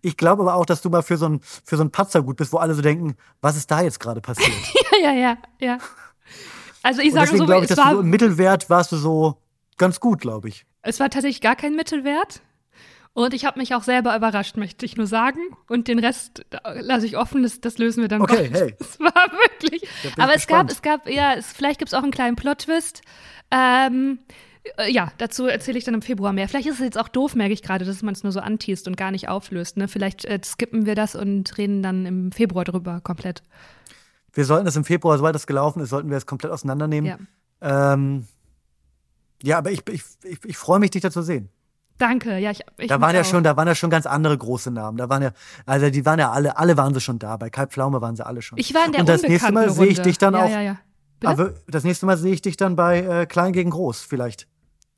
Ich 0.00 0.16
glaube 0.16 0.42
aber 0.42 0.54
auch, 0.54 0.66
dass 0.66 0.80
du 0.80 0.90
mal 0.90 1.02
für 1.02 1.16
so 1.16 1.26
ein, 1.28 1.40
für 1.42 1.76
so 1.76 1.84
ein 1.84 1.90
Patzer 1.90 2.22
gut 2.22 2.36
bist, 2.36 2.52
wo 2.52 2.56
alle 2.56 2.74
so 2.74 2.82
denken, 2.82 3.16
was 3.40 3.56
ist 3.56 3.70
da 3.70 3.80
jetzt 3.82 4.00
gerade 4.00 4.20
passiert? 4.20 4.50
ja, 5.02 5.10
ja, 5.10 5.12
ja, 5.12 5.38
ja. 5.60 5.78
Also 6.82 7.00
ich 7.02 7.12
sage 7.12 7.36
so, 7.36 7.44
glaube 7.44 7.62
ich, 7.64 7.68
dass 7.68 7.76
du 7.76 7.82
so 7.90 7.96
war, 7.96 8.00
im 8.00 8.10
Mittelwert 8.10 8.70
warst 8.70 8.92
du 8.92 8.96
so 8.96 9.36
ganz 9.76 10.00
gut, 10.00 10.20
glaube 10.20 10.48
ich. 10.48 10.66
es 10.82 10.98
war 11.00 11.10
tatsächlich 11.10 11.40
gar 11.40 11.54
kein 11.56 11.74
Mittelwert. 11.76 12.40
Und 13.14 13.34
ich 13.34 13.44
habe 13.44 13.58
mich 13.58 13.74
auch 13.74 13.82
selber 13.82 14.14
überrascht, 14.14 14.56
möchte 14.56 14.86
ich 14.86 14.96
nur 14.96 15.06
sagen. 15.06 15.40
Und 15.68 15.88
den 15.88 15.98
Rest 15.98 16.44
lasse 16.80 17.06
ich 17.06 17.16
offen, 17.16 17.42
das, 17.42 17.60
das 17.60 17.78
lösen 17.78 18.00
wir 18.02 18.08
dann 18.08 18.22
Okay, 18.22 18.46
raus. 18.48 18.60
hey. 18.60 18.76
Es 18.80 19.00
war 19.00 19.12
wirklich. 19.32 19.88
Aber 20.16 20.34
es 20.34 20.46
gab, 20.46 20.70
es 20.70 20.82
gab, 20.82 21.08
ja, 21.08 21.34
es, 21.34 21.52
vielleicht 21.52 21.78
gibt 21.78 21.88
es 21.88 21.94
auch 21.94 22.02
einen 22.02 22.12
kleinen 22.12 22.36
Plot-Twist. 22.36 23.02
Ähm, 23.50 24.20
äh, 24.76 24.90
ja, 24.90 25.12
dazu 25.18 25.46
erzähle 25.46 25.78
ich 25.78 25.84
dann 25.84 25.94
im 25.94 26.02
Februar 26.02 26.32
mehr. 26.32 26.48
Vielleicht 26.48 26.68
ist 26.68 26.74
es 26.74 26.80
jetzt 26.80 26.98
auch 26.98 27.08
doof, 27.08 27.34
merke 27.34 27.52
ich 27.52 27.62
gerade, 27.62 27.84
dass 27.84 28.02
man 28.02 28.14
es 28.14 28.22
nur 28.22 28.32
so 28.32 28.40
anteast 28.40 28.86
und 28.86 28.96
gar 28.96 29.10
nicht 29.10 29.28
auflöst. 29.28 29.76
Ne? 29.76 29.88
Vielleicht 29.88 30.24
äh, 30.24 30.38
skippen 30.44 30.86
wir 30.86 30.94
das 30.94 31.14
und 31.14 31.56
reden 31.58 31.82
dann 31.82 32.06
im 32.06 32.32
Februar 32.32 32.64
drüber 32.64 33.00
komplett. 33.00 33.42
Wir 34.32 34.44
sollten 34.44 34.66
das 34.66 34.76
im 34.76 34.84
Februar, 34.84 35.16
sobald 35.16 35.34
das 35.34 35.46
gelaufen 35.46 35.80
ist, 35.80 35.90
sollten 35.90 36.10
wir 36.10 36.16
es 36.16 36.26
komplett 36.26 36.52
auseinandernehmen. 36.52 37.28
Ja. 37.60 37.94
Ähm, 37.94 38.26
ja, 39.42 39.58
aber 39.58 39.70
ich, 39.70 39.82
ich, 39.88 40.02
ich, 40.24 40.38
ich 40.44 40.56
freue 40.56 40.78
mich, 40.78 40.90
dich 40.90 41.02
da 41.02 41.10
zu 41.10 41.22
sehen. 41.22 41.48
Danke, 41.98 42.38
ja, 42.38 42.50
ich, 42.52 42.60
ich 42.78 42.86
Da 42.86 43.00
waren 43.00 43.14
ja 43.14 43.22
auch. 43.22 43.24
schon, 43.24 43.42
da 43.42 43.56
waren 43.56 43.66
ja 43.66 43.74
schon 43.74 43.90
ganz 43.90 44.06
andere 44.06 44.38
große 44.38 44.70
Namen. 44.70 44.96
Da 44.98 45.08
waren 45.08 45.22
ja, 45.22 45.30
also 45.66 45.90
die 45.90 46.06
waren 46.06 46.18
ja 46.18 46.30
alle, 46.30 46.56
alle 46.56 46.76
waren 46.76 46.94
sie 46.94 47.00
schon 47.00 47.18
da. 47.18 47.36
Bei 47.36 47.50
Kai 47.50 47.66
Pflaume 47.66 48.00
waren 48.00 48.14
sie 48.16 48.24
alle 48.24 48.40
schon. 48.40 48.58
Ich 48.58 48.72
war 48.74 48.86
in 48.86 48.92
der 48.92 49.00
Und 49.00 49.08
das 49.08 49.22
nächste 49.22 49.52
Mal 49.52 49.68
sehe 49.70 49.86
ich 49.86 50.00
dich 50.00 50.16
dann 50.18 50.34
ja, 50.34 50.44
auch. 50.44 50.48
Ja, 50.50 50.60
ja. 50.60 50.76
Aber 51.24 51.54
das 51.66 51.82
nächste 51.82 52.06
Mal 52.06 52.16
sehe 52.16 52.32
ich 52.32 52.42
dich 52.42 52.56
dann 52.56 52.76
bei 52.76 53.00
äh, 53.00 53.26
Klein 53.26 53.52
gegen 53.52 53.70
Groß, 53.70 54.02
vielleicht. 54.02 54.42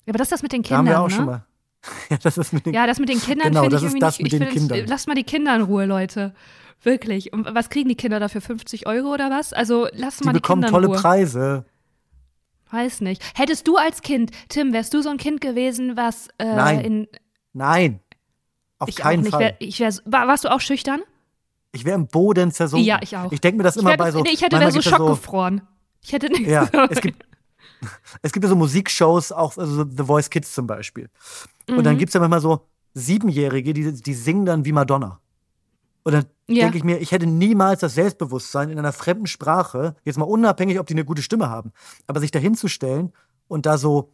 Ja, 0.05 0.11
aber 0.11 0.19
das 0.19 0.27
ist 0.27 0.33
das 0.33 0.43
mit 0.43 0.53
den 0.53 0.63
Da 0.63 0.77
haben 0.77 0.85
Kindern, 0.85 0.95
wir 0.95 1.01
auch 1.05 1.09
ne? 1.09 1.15
schon 1.15 1.25
mal. 1.27 1.45
ja, 2.11 2.19
das 2.23 2.37
ist 2.37 2.53
mit 2.53 2.67
den 2.67 2.75
Ja, 2.75 2.87
das 2.87 2.99
mit 2.99 3.09
den 3.09 3.21
Kindern 3.21 3.49
Genau, 3.49 3.63
finde 3.63 3.77
das 3.77 3.83
ich 3.83 3.87
ist 3.89 3.95
irgendwie 3.95 4.01
das 4.07 4.19
nicht. 4.19 4.33
mit 4.33 4.43
den 4.43 4.49
find, 4.49 4.71
Kindern. 4.71 4.87
Lasst 4.89 5.09
mal 5.09 5.15
die 5.15 5.25
Kinder 5.25 5.57
in 5.57 5.63
Ruhe, 5.63 5.87
Leute. 5.87 6.35
Wirklich. 6.83 7.33
Und 7.33 7.47
was 7.55 7.71
kriegen 7.71 7.89
die 7.89 7.95
Kinder 7.95 8.21
dafür? 8.21 8.41
50 8.43 8.87
Euro 8.87 9.13
oder 9.15 9.31
was? 9.31 9.53
Also 9.55 9.89
lasst 9.93 10.21
Die 10.21 10.25
mal 10.25 10.33
die 10.33 10.41
bekommen 10.41 10.63
Kinder 10.63 10.69
in 10.69 10.73
tolle 10.75 10.87
Ruhe. 10.89 10.97
Preise. 10.97 11.65
Weiß 12.73 13.01
nicht. 13.01 13.23
Hättest 13.39 13.67
du 13.67 13.77
als 13.77 14.03
Kind, 14.03 14.31
Tim, 14.49 14.73
wärst 14.73 14.95
du 14.95 15.03
so 15.03 15.09
ein 15.11 15.17
Kind 15.17 15.41
gewesen, 15.41 15.97
was 15.97 16.29
äh, 16.39 16.45
Nein. 16.45 16.81
in 16.81 17.09
Nein. 17.53 18.01
Auf 18.79 18.89
ich 18.89 18.97
keinen 18.97 19.21
auch 19.21 19.23
nicht, 19.25 19.31
Fall. 19.33 19.41
wär, 19.41 19.55
ich 19.61 19.81
wär, 19.81 19.93
war, 20.05 20.27
warst 20.29 20.45
du 20.45 20.49
auch 20.53 20.61
schüchtern? 20.61 21.01
ich 21.73 21.85
wäre 21.85 21.95
im 21.95 22.09
Boden 22.09 22.51
zersunken. 22.51 22.85
Ja, 22.87 22.99
ich 23.01 23.17
auch. 23.17 23.31
Ich 23.31 23.41
denke 23.41 23.59
mir 23.59 23.63
das 23.63 23.77
immer 23.77 23.91
wär, 23.91 23.97
bei 23.97 24.11
so. 24.11 24.23
nee, 24.23 24.31
ich 24.33 24.43
hätte 24.43 24.59
wäre 24.59 24.73
so 24.73 24.83
schockgefroren. 24.83 25.61
Ich 26.03 26.13
hätte 26.13 26.29
nicht. 26.29 26.47
Ja, 26.49 26.69
es 26.91 27.01
gibt, 27.01 27.25
es 28.23 28.33
gibt 28.33 28.43
ja 28.45 28.49
so 28.49 28.57
Musikshows, 28.57 29.31
auch 29.31 29.57
also 29.57 29.85
The 29.85 30.05
Voice 30.05 30.31
Kids 30.31 30.53
zum 30.53 30.67
Beispiel. 30.67 31.09
Und 31.69 31.77
Mhm. 31.79 31.83
dann 31.85 31.99
gibt 31.99 32.11
es 32.11 32.15
ja 32.15 32.21
manchmal 32.21 32.41
so 32.41 32.67
Siebenjährige, 32.95 33.73
die, 33.73 33.93
die 34.03 34.15
singen 34.15 34.47
dann 34.47 34.65
wie 34.65 34.73
Madonna. 34.73 35.21
Und 36.03 36.13
dann 36.13 36.25
Ja. 36.49 36.63
denke 36.65 36.79
ich 36.79 36.85
mir, 36.85 36.99
ich 36.99 37.13
hätte 37.13 37.27
niemals 37.27 37.81
das 37.81 37.95
Selbstbewusstsein 37.95 38.71
in 38.71 38.79
einer 38.79 38.93
fremden 38.93 39.27
Sprache, 39.27 39.97
jetzt 40.05 40.17
mal 40.19 40.25
unabhängig, 40.25 40.79
ob 40.81 40.87
die 40.87 40.95
eine 40.95 41.05
gute 41.05 41.23
Stimme 41.23 41.49
haben, 41.51 41.73
aber 42.07 42.21
sich 42.21 42.31
da 42.31 42.39
hinzustellen 42.39 43.13
und 43.49 43.67
da 43.67 43.77
so 43.79 44.13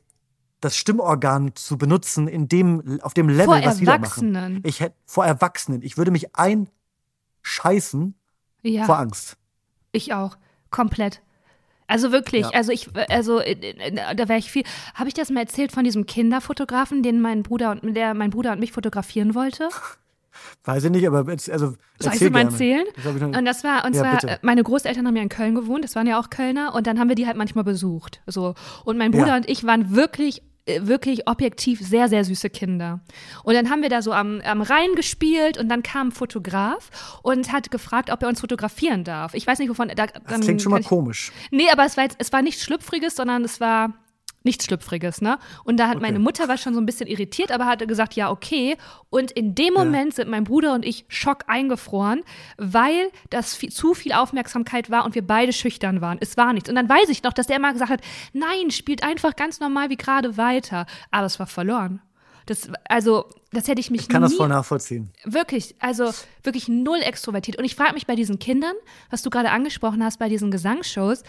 das 0.61 0.77
Stimmorgan 0.77 1.55
zu 1.55 1.77
benutzen, 1.79 2.29
in 2.29 2.49
dem, 2.49 2.99
auf 3.03 3.14
dem 3.14 3.29
Level, 3.29 3.44
Vor 3.44 3.64
was 3.64 3.77
die 3.77 3.85
da 3.85 3.99
machen. 3.99 4.35
Erwachsenen. 4.35 4.62
Ich 4.64 4.81
hätte 4.81 4.96
vor 5.05 5.25
Erwachsenen, 5.27 5.83
ich 5.83 5.96
würde 5.99 6.11
mich 6.11 6.35
einscheißen 6.35 8.14
Ja. 8.62 8.85
vor 8.85 8.99
Angst. 8.99 9.37
Ich 9.92 10.12
auch. 10.12 10.37
Komplett. 10.70 11.20
Also 11.87 12.11
wirklich, 12.11 12.42
Ja. 12.42 12.51
also 12.51 12.72
ich, 12.72 12.88
also 13.11 13.38
äh, 13.38 13.53
äh, 13.53 14.16
da 14.16 14.29
wäre 14.29 14.38
ich 14.40 14.51
viel. 14.51 14.64
Habe 14.94 15.09
ich 15.09 15.14
das 15.14 15.31
mal 15.31 15.40
erzählt 15.40 15.70
von 15.72 15.85
diesem 15.85 16.05
Kinderfotografen, 16.07 17.03
den 17.05 17.20
mein 17.20 17.42
Bruder 17.44 17.70
und 17.81 17.94
der 17.94 18.12
mein 18.14 18.31
Bruder 18.31 18.53
und 18.53 18.59
mich 18.61 18.72
fotografieren 18.72 19.35
wollte? 19.35 19.68
Weiß 20.64 20.85
ich 20.85 20.90
nicht, 20.90 21.07
aber 21.07 21.31
jetzt, 21.31 21.51
also 21.51 21.75
Soll 22.01 22.12
ich 22.12 22.18
dir 22.18 22.31
mal 22.31 22.42
erzählen? 22.44 22.85
Das 22.96 23.07
Und 23.22 23.44
das 23.44 23.64
war, 23.64 23.85
und 23.85 23.94
Ja, 23.94 24.03
zwar, 24.03 24.12
bitte. 24.12 24.29
äh, 24.31 24.38
meine 24.42 24.62
Großeltern 24.62 25.07
haben 25.07 25.16
ja 25.16 25.22
in 25.22 25.29
Köln 25.29 25.55
gewohnt, 25.55 25.85
das 25.85 25.94
waren 25.94 26.07
ja 26.07 26.18
auch 26.18 26.31
Kölner, 26.31 26.75
und 26.75 26.87
dann 26.87 26.99
haben 26.99 27.09
wir 27.09 27.14
die 27.16 27.27
halt 27.27 27.37
manchmal 27.37 27.64
besucht. 27.64 28.20
So. 28.27 28.55
Und 28.85 28.99
mein 28.99 29.11
Bruder 29.11 29.29
Ja. 29.29 29.37
und 29.37 29.49
ich 29.49 29.64
waren 29.64 29.94
wirklich, 29.94 30.42
äh, 30.66 30.81
wirklich 30.83 31.29
objektiv 31.29 31.81
sehr, 31.81 32.09
sehr 32.09 32.25
süße 32.25 32.51
Kinder. 32.51 33.01
Und 33.44 33.55
dann 33.55 33.70
haben 33.70 33.83
wir 33.83 33.88
da 33.88 34.03
so 34.03 34.12
am, 34.12 34.40
am 34.44 34.62
Rhein 34.62 34.94
gespielt 34.96 35.59
und 35.59 35.68
dann 35.68 35.83
kam 35.83 36.09
ein 36.09 36.12
Fotograf 36.12 37.18
und 37.22 37.53
hat 37.53 37.70
gefragt, 37.70 38.11
ob 38.11 38.22
er 38.22 38.29
uns 38.29 38.40
fotografieren 38.40 39.05
darf. 39.05 39.35
Ich 39.35 39.46
weiß 39.46 39.61
nicht, 39.61 39.68
wovon. 39.68 39.88
Da, 39.94 40.07
das 40.07 40.40
klingt 40.40 40.62
schon 40.62 40.72
mal 40.72 40.81
ich, 40.81 40.87
komisch. 40.87 41.31
Nee, 41.53 41.68
aber 41.72 41.85
es 41.85 41.96
war, 41.96 42.05
jetzt, 42.05 42.16
es 42.18 42.33
war 42.33 42.42
nichts 42.42 42.64
Schlüpfriges, 42.64 43.14
sondern 43.14 43.44
es 43.44 43.61
war 43.61 43.92
nichts 44.46 44.64
Schlüpfriges, 44.64 45.20
ne? 45.20 45.38
Und 45.64 45.76
da 45.76 45.88
hat 45.88 45.96
Okay. 45.96 46.06
meine 46.06 46.18
Mutter 46.18 46.48
war 46.48 46.56
schon 46.56 46.72
so 46.72 46.80
ein 46.80 46.87
bisschen 46.87 47.06
irritiert, 47.06 47.52
aber 47.52 47.66
hatte 47.66 47.87
gesagt, 47.87 48.14
ja, 48.14 48.30
okay. 48.30 48.78
Und 49.11 49.30
in 49.32 49.54
dem 49.54 49.74
Ja. 49.74 49.85
Moment 49.85 50.14
sind 50.14 50.30
mein 50.30 50.44
Bruder 50.44 50.72
und 50.72 50.85
ich 50.87 51.04
schock 51.09 51.44
eingefroren, 51.48 52.22
weil 52.56 53.11
das 53.28 53.54
viel, 53.54 53.70
zu 53.70 53.92
viel 53.92 54.12
Aufmerksamkeit 54.12 54.90
war 54.90 55.04
und 55.04 55.14
wir 55.14 55.26
beide 55.26 55.52
schüchtern 55.52 56.00
waren. 56.00 56.16
Es 56.20 56.37
war 56.38 56.52
nichts. 56.54 56.68
Und 56.70 56.76
dann 56.76 56.88
weiß 56.88 57.11
ich 57.11 57.22
noch, 57.22 57.35
dass 57.35 57.46
der 57.48 57.56
immer 57.56 57.72
gesagt 57.74 57.90
hat, 57.90 58.00
nein, 58.32 58.70
spielt 58.70 59.02
einfach 59.02 59.37
ganz 59.37 59.61
normal 59.61 59.90
wie 59.90 59.96
gerade 59.96 60.37
weiter. 60.38 60.87
Aber 61.11 61.26
es 61.26 61.38
war 61.38 61.46
verloren. 61.46 62.00
Das, 62.46 62.70
also, 62.88 63.24
das 63.50 63.66
hätte 63.66 63.80
ich 63.80 63.90
mich 63.90 64.02
Ich 64.02 64.09
kann 64.09 64.22
nie 64.22 64.28
das 64.28 64.37
voll 64.37 64.46
nachvollziehen. 64.48 65.11
Wirklich, 65.24 65.74
also 65.80 66.12
wirklich 66.44 66.68
null 66.68 67.00
extrovertiert. 67.02 67.59
Und 67.59 67.64
ich 67.64 67.74
frage 67.74 67.94
mich 67.94 68.06
bei 68.06 68.14
diesen 68.14 68.38
Kindern, 68.38 68.74
was 69.11 69.22
du 69.22 69.30
gerade 69.30 69.50
angesprochen 69.50 70.04
hast, 70.04 70.20
bei 70.20 70.28
diesen 70.28 70.52
Gesangsshows, 70.52 71.24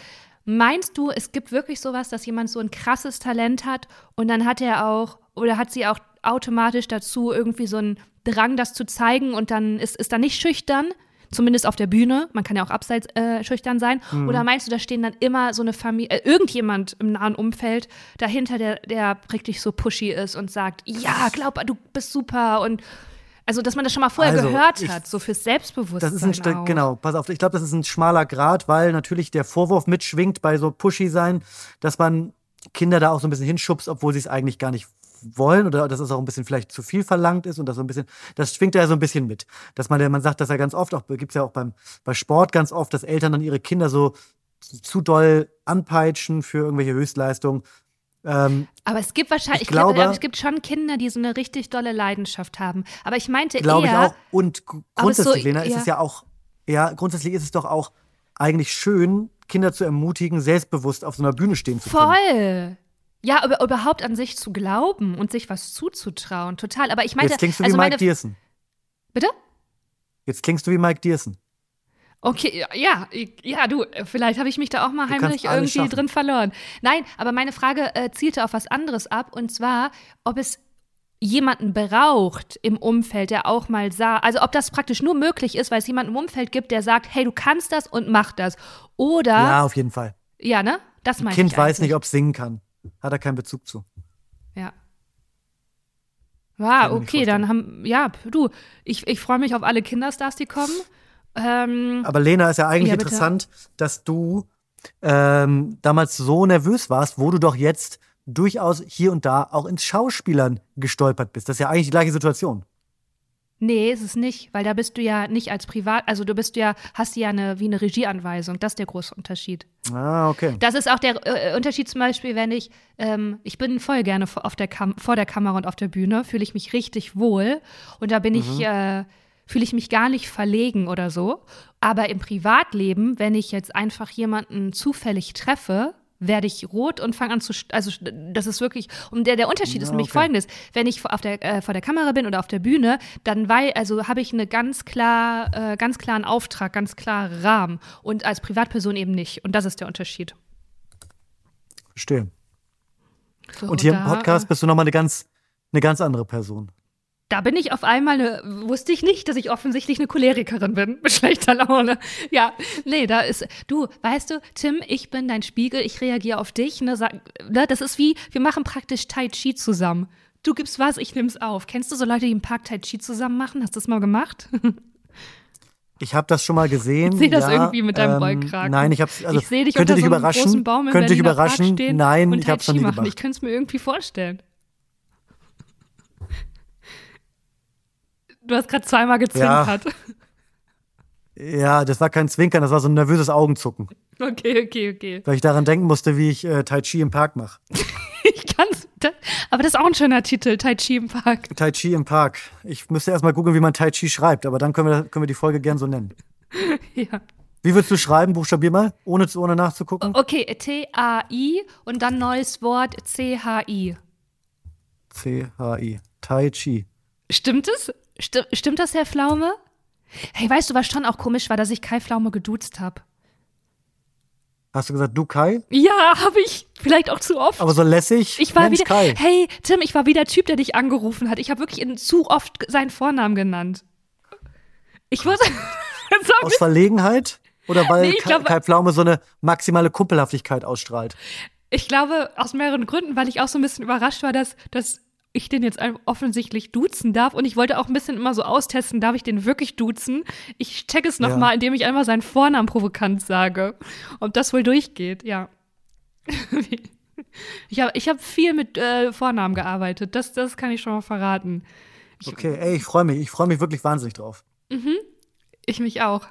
meinst 0.47 0.97
du, 0.97 1.11
es 1.11 1.31
gibt 1.31 1.51
wirklich 1.51 1.79
sowas, 1.81 2.09
dass 2.09 2.25
jemand 2.25 2.49
so 2.49 2.59
ein 2.59 2.71
krasses 2.71 3.19
Talent 3.19 3.65
hat 3.65 3.87
und 4.15 4.29
dann 4.29 4.45
hat 4.45 4.61
er 4.61 4.87
auch 4.87 5.19
oder 5.35 5.57
hat 5.57 5.71
sie 5.71 5.85
auch 5.85 5.99
automatisch 6.23 6.87
dazu 6.87 7.31
irgendwie 7.31 7.67
so 7.67 7.77
einen 7.77 7.99
Drang, 8.23 8.57
das 8.57 8.73
zu 8.73 8.85
zeigen 8.85 9.33
und 9.33 9.51
dann 9.51 9.77
ist, 9.77 9.97
ist 9.97 10.11
dann 10.11 10.21
nicht 10.21 10.41
schüchtern? 10.41 10.87
Zumindest 11.29 11.65
auf 11.65 11.75
der 11.75 11.87
Bühne. 11.87 12.29
Man 12.31 12.45
kann 12.45 12.55
ja 12.55 12.63
auch 12.63 12.69
abseits 12.69 13.07
äh, 13.15 13.43
schüchtern 13.43 13.79
sein. 13.79 13.99
Oder 14.29 14.45
meinst 14.45 14.65
du, 14.65 14.71
da 14.71 14.79
stehen 14.79 15.03
dann 15.03 15.13
immer 15.19 15.53
so 15.53 15.61
eine 15.61 15.73
Familie, 15.73 16.21
äh, 16.21 16.29
irgendjemand 16.29 16.95
im 16.99 17.11
nahen 17.11 17.35
Umfeld 17.35 17.89
dahinter, 18.17 18.57
der, 18.57 18.77
der 18.77 19.17
richtig 19.33 19.59
so 19.59 19.73
pushy 19.73 20.11
ist 20.11 20.37
und 20.37 20.49
sagt, 20.49 20.83
ja, 20.85 21.27
glaub, 21.33 21.55
du 21.67 21.75
bist 21.91 22.13
super 22.13 22.61
und 22.61 22.81
also, 23.47 23.61
dass 23.61 23.75
man 23.75 23.83
das 23.83 23.93
schon 23.93 24.01
mal 24.01 24.09
vorher 24.09 24.33
Also, 24.33 24.49
gehört 24.49 24.81
ich- 24.81 24.89
hat, 24.89 25.07
so 25.07 25.17
fürs 25.19 25.43
Selbstbewusstsein. 25.43 25.99
Das 26.11 26.13
ist 26.21 26.45
ein 26.45 26.55
auch. 26.55 26.65
genau, 26.65 26.95
pass 26.95 27.15
auf, 27.15 27.29
ich 27.29 27.39
glaube, 27.39 27.53
das 27.53 27.63
ist 27.63 27.71
ein 27.73 27.83
schmaler 27.83 28.25
Grad, 28.25 28.67
weil 28.67 28.91
natürlich 28.91 29.31
der 29.31 29.43
Vorwurf 29.43 29.87
mitschwingt 29.87 30.41
bei 30.41 30.57
so 30.57 30.69
pushy 30.71 31.07
sein, 31.07 31.41
dass 31.79 31.97
man 31.97 32.33
Kinder 32.73 32.99
da 32.99 33.11
auch 33.11 33.19
so 33.21 33.27
ein 33.27 33.29
bisschen 33.29 33.45
hinschubst, 33.45 33.87
obwohl 33.87 34.13
sie 34.13 34.19
es 34.19 34.27
eigentlich 34.27 34.59
gar 34.59 34.71
nicht 34.71 34.87
wollen 35.23 35.65
oder 35.65 35.87
dass 35.87 35.99
es 35.99 36.11
auch 36.11 36.19
ein 36.19 36.25
bisschen 36.25 36.45
vielleicht 36.45 36.71
zu 36.71 36.83
viel 36.83 37.03
verlangt 37.03 37.45
ist 37.47 37.57
und 37.57 37.65
das 37.67 37.75
so 37.77 37.81
ein 37.83 37.87
bisschen, 37.87 38.05
das 38.35 38.53
schwingt 38.53 38.75
da 38.75 38.79
ja 38.79 38.87
so 38.87 38.93
ein 38.93 38.99
bisschen 38.99 39.25
mit. 39.25 39.47
Dass 39.73 39.89
man, 39.89 40.11
man 40.11 40.21
sagt 40.21 40.41
das 40.41 40.49
ja 40.49 40.57
ganz 40.57 40.73
oft, 40.75 40.93
auch 40.93 41.07
gibt 41.07 41.31
es 41.31 41.35
ja 41.35 41.43
auch 41.43 41.51
beim, 41.51 41.73
bei 42.03 42.13
Sport 42.13 42.51
ganz 42.51 42.71
oft, 42.71 42.93
dass 42.93 43.03
Eltern 43.03 43.31
dann 43.31 43.41
ihre 43.41 43.59
Kinder 43.59 43.89
so 43.89 44.13
zu 44.59 45.01
doll 45.01 45.49
anpeitschen 45.65 46.43
für 46.43 46.59
irgendwelche 46.59 46.93
Höchstleistungen. 46.93 47.63
Ähm, 48.27 48.67
Aber 48.83 48.99
es 48.99 49.13
gibt 49.13 49.31
wahrscheinlich, 49.31 49.61
Ich 49.63 49.67
ich 49.69 49.71
glaube, 49.71 49.93
glaube- 49.93 50.11
es 50.13 50.19
gibt 50.19 50.35
schon 50.37 50.61
Kinder, 50.61 50.97
die 50.97 51.09
so 51.09 51.17
eine 51.19 51.35
richtig 51.37 51.69
dolle 51.69 51.93
Leidenschaft 51.93 52.59
haben. 52.59 52.83
Aber 53.05 53.15
ich 53.15 53.29
meinte 53.29 53.57
Glaube 53.59 53.87
ich 53.87 53.93
eher, 53.93 54.07
auch. 54.07 54.15
Und 54.31 54.65
gr- 54.65 54.81
Aber 54.95 55.13
so, 55.13 55.23
grundsätzlich, 55.23 55.43
Lena, 55.45 55.61
ist 55.61 55.73
ja. 55.73 55.79
es 55.79 55.85
ja 55.85 55.97
auch, 55.99 56.25
ja, 56.67 56.91
grundsätzlich 56.91 57.33
ist 57.33 57.43
es 57.43 57.51
doch 57.51 57.63
auch 57.65 57.91
eigentlich 58.35 58.73
schön, 58.73 59.29
Kinder 59.47 59.71
zu 59.71 59.85
ermutigen, 59.85 60.41
selbstbewusst 60.41 61.05
auf 61.05 61.15
so 61.15 61.23
einer 61.23 61.31
Bühne 61.31 61.55
stehen 61.55 61.79
zu 61.79 61.89
können. 61.89 62.03
voll. 62.13 62.77
Ja, 63.23 63.43
aber 63.43 63.63
überhaupt 63.63 64.03
an 64.03 64.15
sich 64.17 64.37
zu 64.37 64.51
glauben 64.53 65.15
und 65.15 65.31
sich 65.31 65.49
was 65.49 65.73
zuzutrauen, 65.73 66.57
total. 66.57 66.91
Aber 66.91 67.05
ich 67.05 67.15
meinte, 67.15 67.31
Jetzt 67.31 67.39
klingst 67.39 67.59
du 67.59 67.63
wie 67.63 67.65
also 67.67 67.77
Mike 67.77 67.89
meine, 67.91 67.97
Dierson. 67.97 68.35
bitte? 69.13 69.27
Jetzt 70.25 70.43
klingst 70.43 70.67
du 70.67 70.71
wie 70.71 70.77
Mike 70.77 70.99
Dierson. 70.99 71.37
Okay, 72.27 72.59
ja, 72.59 72.67
ja, 72.73 73.07
ja, 73.43 73.67
du, 73.67 73.83
äh, 73.83 74.05
vielleicht 74.05 74.37
habe 74.39 74.49
ich 74.49 74.57
mich 74.57 74.69
da 74.69 74.85
auch 74.85 74.91
mal 74.91 75.09
heimlich 75.09 75.45
irgendwie 75.45 75.69
schaffen. 75.69 75.89
drin 75.89 76.09
verloren. 76.09 76.51
Nein, 76.81 77.03
aber 77.17 77.31
meine 77.31 77.51
Frage 77.51 77.95
äh, 77.95 78.11
zielte 78.11 78.43
auf 78.43 78.53
was 78.53 78.67
anderes 78.67 79.07
ab 79.07 79.35
und 79.35 79.51
zwar, 79.51 79.91
ob 80.23 80.37
es 80.37 80.59
jemanden 81.19 81.73
braucht 81.73 82.59
im 82.61 82.77
Umfeld, 82.77 83.31
der 83.31 83.45
auch 83.45 83.69
mal 83.69 83.91
sah, 83.91 84.17
also 84.17 84.41
ob 84.41 84.51
das 84.51 84.71
praktisch 84.71 85.01
nur 85.01 85.15
möglich 85.15 85.57
ist, 85.57 85.71
weil 85.71 85.79
es 85.79 85.87
jemanden 85.87 86.11
im 86.11 86.17
Umfeld 86.17 86.51
gibt, 86.51 86.71
der 86.71 86.83
sagt, 86.83 87.07
hey, 87.09 87.23
du 87.23 87.31
kannst 87.31 87.71
das 87.71 87.87
und 87.87 88.09
mach 88.09 88.31
das. 88.33 88.55
Oder, 88.97 89.31
Ja, 89.31 89.43
ja, 89.49 89.63
auf 89.63 89.75
jeden 89.75 89.91
Fall. 89.91 90.15
ne? 90.63 90.79
Das 91.03 91.21
meine 91.21 91.35
Kind 91.35 91.51
ich 91.53 91.57
weiß 91.57 91.79
nicht, 91.79 91.95
ob 91.95 92.03
es 92.03 92.11
singen 92.11 92.33
kann. 92.33 92.61
Hat 93.01 93.11
er 93.13 93.19
keinen 93.19 93.35
Bezug 93.35 93.65
zu. 93.65 93.85
Ja. 94.55 94.73
Ja, 96.59 96.89
nicht 96.89 97.01
okay, 97.01 97.25
dann 97.25 97.47
haben, 97.47 97.85
ja, 97.85 98.11
du, 98.25 98.49
ich, 98.83 99.07
ich 99.07 99.19
freue 99.19 99.37
mich 99.39 99.55
auf 99.55 99.63
alle 99.63 99.81
Kinderstars, 99.81 100.35
die 100.35 100.45
kommen. 100.45 100.73
Ähm, 101.37 102.01
Aber 102.05 102.19
Lena, 102.19 102.49
ist 102.49 102.57
ja 102.57 102.67
eigentlich 102.67 102.89
Ja, 102.89 102.93
interessant, 102.95 103.47
dass 103.77 104.03
du 104.03 104.45
ähm, 105.01 105.77
damals 105.81 106.17
so 106.17 106.45
nervös 106.45 106.89
warst, 106.89 107.17
wo 107.19 107.31
du 107.31 107.37
doch 107.39 107.55
jetzt 107.55 107.99
durchaus 108.25 108.83
hier 108.87 109.11
und 109.11 109.25
da 109.25 109.47
auch 109.51 109.65
ins 109.65 109.83
Schauspielern 109.83 110.59
gestolpert 110.75 111.33
bist. 111.33 111.49
Das 111.49 111.55
ist 111.55 111.59
ja 111.59 111.69
eigentlich 111.69 111.87
die 111.87 111.91
gleiche 111.91 112.11
Situation. 112.11 112.63
nee, 113.59 113.91
ist 113.91 114.03
es 114.03 114.15
nicht, 114.15 114.53
weil 114.53 114.63
da 114.63 114.73
bist 114.73 114.97
du 114.97 115.01
ja 115.01 115.27
nicht 115.27 115.49
als 115.51 115.65
Privat, 115.65 116.03
also 116.07 116.23
du 116.23 116.35
bist 116.35 116.55
ja, 116.57 116.75
hast 116.93 117.15
ja 117.15 117.29
eine, 117.29 117.59
wie 117.59 117.65
eine 117.65 117.81
Regieanweisung, 117.81 118.59
das 118.59 118.73
ist 118.73 118.79
der 118.79 118.85
große 118.85 119.15
Unterschied. 119.15 119.65
Ah, 119.91 120.29
okay. 120.29 120.55
Das 120.59 120.75
ist 120.75 120.87
auch 120.91 120.99
der 120.99 121.15
äh, 121.25 121.55
Unterschied 121.55 121.87
zum 121.89 121.99
Beispiel, 121.99 122.35
wenn 122.35 122.51
ich, 122.51 122.69
ähm, 122.99 123.39
ich 123.43 123.57
bin 123.57 123.79
voll 123.79 124.03
gerne 124.03 124.27
vor, 124.27 124.43
der 124.59 124.67
Kam 124.67 124.95
vor 124.97 125.15
der 125.15 125.25
Kamera 125.25 125.55
und 125.57 125.65
auf 125.65 125.75
der 125.75 125.87
Bühne, 125.87 126.23
fühle 126.23 126.43
ich 126.43 126.53
mich 126.53 126.73
richtig 126.73 127.15
wohl 127.15 127.61
und 127.99 128.11
da 128.11 128.19
bin 128.19 128.33
Mhm. 128.35 128.39
ich, 128.41 128.61
äh, 128.63 129.05
fühle 129.47 129.63
ich 129.63 129.73
mich 129.73 129.89
gar 129.89 130.09
nicht 130.09 130.29
verlegen 130.29 130.87
oder 130.87 131.09
so. 131.09 131.43
Aber 131.79 132.09
im 132.09 132.19
Privatleben, 132.19 133.17
wenn 133.19 133.35
ich 133.35 133.51
jetzt 133.51 133.75
einfach 133.75 134.09
jemanden 134.09 134.73
zufällig 134.73 135.33
treffe, 135.33 135.93
werde 136.19 136.47
ich 136.47 136.67
rot 136.73 136.99
und 136.99 137.15
fange 137.15 137.33
an 137.33 137.41
zu, 137.41 137.53
also 137.71 137.91
das 138.01 138.47
ist 138.47 138.59
wirklich, 138.59 138.87
und 139.11 139.27
der, 139.27 139.35
der 139.35 139.47
Unterschied 139.47 139.81
ist 139.81 139.89
Ja, 139.89 139.91
nämlich 139.91 140.09
okay. 140.09 140.19
folgendes, 140.19 140.47
wenn 140.73 140.87
ich 140.87 141.05
auf 141.05 141.21
der, 141.21 141.43
äh, 141.43 141.61
vor 141.61 141.73
der 141.73 141.81
Kamera 141.81 142.11
bin 142.11 142.25
oder 142.25 142.39
auf 142.39 142.47
der 142.47 142.59
Bühne, 142.59 142.97
dann 143.23 143.49
weil, 143.49 143.71
also 143.73 144.07
habe 144.07 144.21
ich 144.21 144.33
eine 144.33 144.47
ganz 144.47 144.85
klar, 144.85 145.51
äh, 145.53 145.77
ganz 145.77 145.99
klaren 145.99 146.25
Auftrag, 146.25 146.73
ganz 146.73 146.95
klaren 146.95 147.41
Rahmen 147.41 147.79
und 148.01 148.25
als 148.25 148.41
Privatperson 148.41 148.95
eben 148.95 149.11
nicht 149.11 149.43
und 149.45 149.51
das 149.51 149.65
ist 149.65 149.79
der 149.79 149.87
Unterschied. 149.87 150.35
Verstehe. 151.91 152.31
So, 153.59 153.67
Und 153.67 153.81
hier 153.81 153.93
im 153.93 154.03
Podcast 154.03 154.47
bist 154.47 154.61
du 154.61 154.67
nochmal 154.67 154.83
eine 154.83 154.91
ganz, 154.91 155.27
eine 155.71 155.81
ganz 155.81 156.01
andere 156.01 156.25
Person. 156.25 156.71
Da 157.29 157.41
bin 157.41 157.57
ich 157.57 157.73
auf 157.73 157.83
einmal, 157.83 158.21
eine, 158.21 158.41
wusste 158.67 158.93
ich 158.93 159.03
nicht, 159.03 159.27
dass 159.27 159.35
ich 159.35 159.51
offensichtlich 159.51 159.99
eine 159.99 160.07
Cholerikerin 160.07 160.73
bin 160.73 160.99
mit 161.03 161.11
schlechter 161.11 161.55
Laune. 161.55 161.99
Ja, 162.31 162.53
nee, 162.85 163.05
da 163.05 163.19
ist, 163.19 163.45
du, 163.67 163.87
weißt 164.01 164.29
du, 164.29 164.41
Tim, 164.55 164.81
ich 164.87 165.09
bin 165.09 165.27
dein 165.27 165.41
Spiegel, 165.41 165.81
ich 165.81 165.99
reagiere 165.99 166.39
auf 166.39 166.53
dich. 166.53 166.79
Ne, 166.79 166.95
sag, 166.95 167.21
ne, 167.49 167.67
das 167.67 167.81
ist 167.81 167.97
wie, 167.97 168.15
wir 168.31 168.39
machen 168.39 168.63
praktisch 168.63 169.07
Tai 169.07 169.27
Chi 169.27 169.55
zusammen. 169.55 170.07
Du 170.43 170.53
gibst 170.53 170.79
was, 170.79 170.97
ich 170.97 171.15
nimm's 171.15 171.35
auf. 171.35 171.67
Kennst 171.67 171.91
du 171.91 171.97
so 171.97 172.05
Leute, 172.05 172.27
die 172.27 172.31
im 172.31 172.41
Park 172.41 172.63
Tai 172.63 172.77
Chi 172.77 172.97
zusammen 172.97 173.37
machen? 173.37 173.61
Hast 173.61 173.75
du 173.75 173.79
das 173.79 173.87
mal 173.87 173.99
gemacht? 173.99 174.49
Ich 175.99 176.13
habe 176.13 176.27
das 176.27 176.43
schon 176.43 176.55
mal 176.55 176.69
gesehen. 176.69 177.13
Ich 177.13 177.19
seh 177.19 177.27
das 177.27 177.45
ja, 177.45 177.53
irgendwie 177.53 177.81
mit 177.81 177.97
deinem 177.97 178.17
ähm, 178.17 178.23
Rollkragen. 178.23 178.71
Nein, 178.71 178.91
ich 178.91 179.01
habe 179.01 179.11
also 179.25 179.39
ich 179.39 179.47
sehe 179.47 179.65
dich 179.65 179.73
könnte 179.73 179.93
unter 179.93 179.95
dich 179.95 180.03
so 180.03 180.11
einem 180.11 180.19
überraschen. 180.19 180.43
großen 180.43 180.63
Baum 180.63 180.87
im 180.87 180.93
könnte 180.93 181.15
Park 181.15 181.19
überraschen. 181.19 181.75
Nein, 181.93 182.31
und 182.31 182.39
ich 182.39 182.49
habe 182.49 182.61
es 182.61 182.67
nie 182.67 182.79
machen. 182.79 182.95
gemacht. 182.95 183.07
Ich 183.07 183.15
könnte 183.15 183.37
es 183.37 183.41
mir 183.41 183.49
irgendwie 183.49 183.79
vorstellen. 183.79 184.41
Du 188.47 188.55
hast 188.55 188.67
gerade 188.69 188.85
zweimal 188.85 189.19
gezwinkert. 189.19 189.85
Ja, 191.35 191.85
das 191.85 192.01
war 192.01 192.09
kein 192.09 192.27
Zwinkern, 192.27 192.61
das 192.63 192.71
war 192.71 192.79
so 192.79 192.87
ein 192.89 192.95
nervöses 192.95 193.29
Augenzucken, 193.29 193.89
Okay, 194.19 194.63
okay, 194.65 194.89
okay. 194.95 195.21
weil 195.23 195.35
ich 195.35 195.41
daran 195.41 195.65
denken 195.65 195.85
musste, 195.85 196.17
wie 196.17 196.29
ich 196.31 196.43
äh, 196.43 196.63
Tai 196.63 196.81
Chi 196.81 197.01
im 197.01 197.11
Park 197.11 197.35
mache. 197.35 197.59
Ich 198.23 198.45
kann's. 198.57 198.87
Aber 199.51 199.63
das 199.63 199.73
ist 199.73 199.79
auch 199.79 199.85
ein 199.85 199.93
schöner 199.93 200.21
Titel, 200.21 200.57
Tai 200.57 200.75
Chi 200.75 200.97
im 200.97 201.07
Park. 201.07 201.55
Tai 201.55 201.71
Chi 201.71 201.93
im 201.93 202.03
Park. 202.03 202.39
Ich 202.63 202.89
müsste 202.89 203.11
erst 203.11 203.23
mal 203.23 203.31
googeln, 203.31 203.55
wie 203.55 203.61
man 203.61 203.71
Tai 203.71 203.89
Chi 203.91 204.09
schreibt, 204.09 204.45
aber 204.45 204.57
dann 204.57 204.73
können 204.73 204.89
wir, 204.89 205.03
können 205.03 205.23
wir 205.23 205.27
die 205.27 205.33
Folge 205.33 205.61
gern 205.61 205.77
so 205.77 205.87
nennen. 205.87 206.13
Ja. 206.95 207.21
Wie 207.63 207.73
würdest 207.73 207.91
du 207.91 207.97
schreiben? 207.97 208.33
Buchstabier 208.33 208.71
mal, 208.71 208.93
ohne, 209.05 209.27
ohne 209.35 209.55
nachzugucken. 209.55 210.13
Okay, 210.15 210.45
T-A-I 210.45 211.61
und 211.85 212.01
dann 212.01 212.17
neues 212.17 212.61
Wort 212.61 212.95
C-H-I. 213.03 213.97
C-H-I. 215.09 215.99
Tai 216.21 216.49
Chi. 216.49 216.85
Stimmt 217.29 217.67
es? 217.67 217.93
Sti 218.19 218.41
stimmt 218.53 218.79
das, 218.79 218.93
Herr 218.93 219.05
Pflaume? 219.05 219.53
Hey, 220.33 220.49
weißt 220.49 220.69
du, 220.69 220.73
was 220.73 220.87
schon 220.87 221.05
auch 221.05 221.17
komisch 221.17 221.49
war, 221.49 221.57
dass 221.57 221.69
ich 221.69 221.81
Kai 221.81 221.99
Pflaume 221.99 222.31
geduzt 222.31 222.79
habe? 222.79 223.01
Hast 224.73 224.89
du 224.89 224.93
gesagt, 224.93 225.17
du 225.17 225.25
Kai? 225.25 225.61
Ja, 225.69 226.13
habe 226.17 226.39
ich. 226.41 226.67
Vielleicht 226.79 227.09
auch 227.09 227.19
zu 227.19 227.39
oft. 227.39 227.59
Aber 227.61 227.73
so 227.73 227.81
lässig. 227.83 228.37
ich 228.39 228.55
war 228.55 228.63
Mensch, 228.63 228.79
wieder. 228.79 228.85
Kai. 228.87 229.13
Hey, 229.17 229.47
Tim, 229.63 229.81
ich 229.81 229.95
war 229.95 230.05
wieder 230.05 230.23
der 230.23 230.31
Typ, 230.31 230.45
der 230.45 230.55
dich 230.55 230.75
angerufen 230.75 231.29
hat. 231.29 231.39
Ich 231.39 231.49
habe 231.49 231.59
wirklich 231.59 231.81
in, 231.81 231.97
zu 231.97 232.27
oft 232.27 232.63
seinen 232.67 232.89
Vornamen 232.89 233.35
genannt. 233.35 233.83
Ich 235.09 235.25
muss. 235.25 235.39
Aus 236.41 236.55
Verlegenheit? 236.57 237.39
Oder 237.67 237.89
weil 237.89 238.09
Nee, 238.09 238.17
glaube- 238.23 238.45
Kai 238.45 238.61
Pflaume 238.61 238.91
so 238.93 239.01
eine 239.01 239.19
maximale 239.41 239.89
Kumpelhaftigkeit 239.89 240.63
ausstrahlt? 240.63 241.15
Ich 241.69 241.87
glaube, 241.87 242.29
aus 242.37 242.53
mehreren 242.53 242.85
Gründen, 242.85 243.15
weil 243.15 243.27
ich 243.27 243.41
auch 243.41 243.47
so 243.49 243.57
ein 243.57 243.61
bisschen 243.61 243.83
überrascht 243.83 244.23
war, 244.23 244.31
dass, 244.31 244.55
dass 244.71 245.01
ich 245.37 245.49
den 245.49 245.63
jetzt 245.63 245.79
offensichtlich 246.05 246.71
duzen 246.71 247.13
darf. 247.13 247.33
Und 247.33 247.45
ich 247.45 247.55
wollte 247.55 247.77
auch 247.79 247.87
ein 247.87 247.93
bisschen 247.93 248.15
immer 248.17 248.33
so 248.33 248.43
austesten, 248.43 248.99
darf 248.99 249.15
ich 249.15 249.23
den 249.23 249.45
wirklich 249.45 249.75
duzen? 249.75 250.23
Ich 250.57 250.87
check 250.87 251.05
es 251.05 251.19
Ja. 251.19 251.29
nochmal, 251.29 251.53
indem 251.55 251.73
ich 251.73 251.85
einmal 251.85 252.03
seinen 252.05 252.21
Vornamen 252.21 252.65
provokant 252.67 253.21
sage. 253.21 253.75
Ob 254.19 254.33
das 254.33 254.51
wohl 254.53 254.63
durchgeht, 254.63 255.23
ja. 255.23 255.49
ich 257.69 257.79
habe 257.79 257.91
ich 257.93 258.09
hab 258.09 258.21
viel 258.21 258.53
mit 258.53 258.77
äh, 258.77 259.11
Vornamen 259.13 259.55
gearbeitet. 259.55 260.15
Das, 260.15 260.33
das 260.33 260.57
kann 260.57 260.71
ich 260.71 260.81
schon 260.81 260.93
mal 260.93 261.01
verraten. 261.01 261.63
Okay, 262.25 262.55
ey, 262.59 262.75
ich 262.75 262.83
freue 262.83 263.03
mich. 263.03 263.19
Ich 263.19 263.29
freue 263.29 263.47
mich 263.47 263.59
wirklich 263.59 263.83
wahnsinnig 263.83 264.13
drauf. 264.15 264.43
Ich 265.65 265.79
mich 265.79 266.01
auch. 266.01 266.27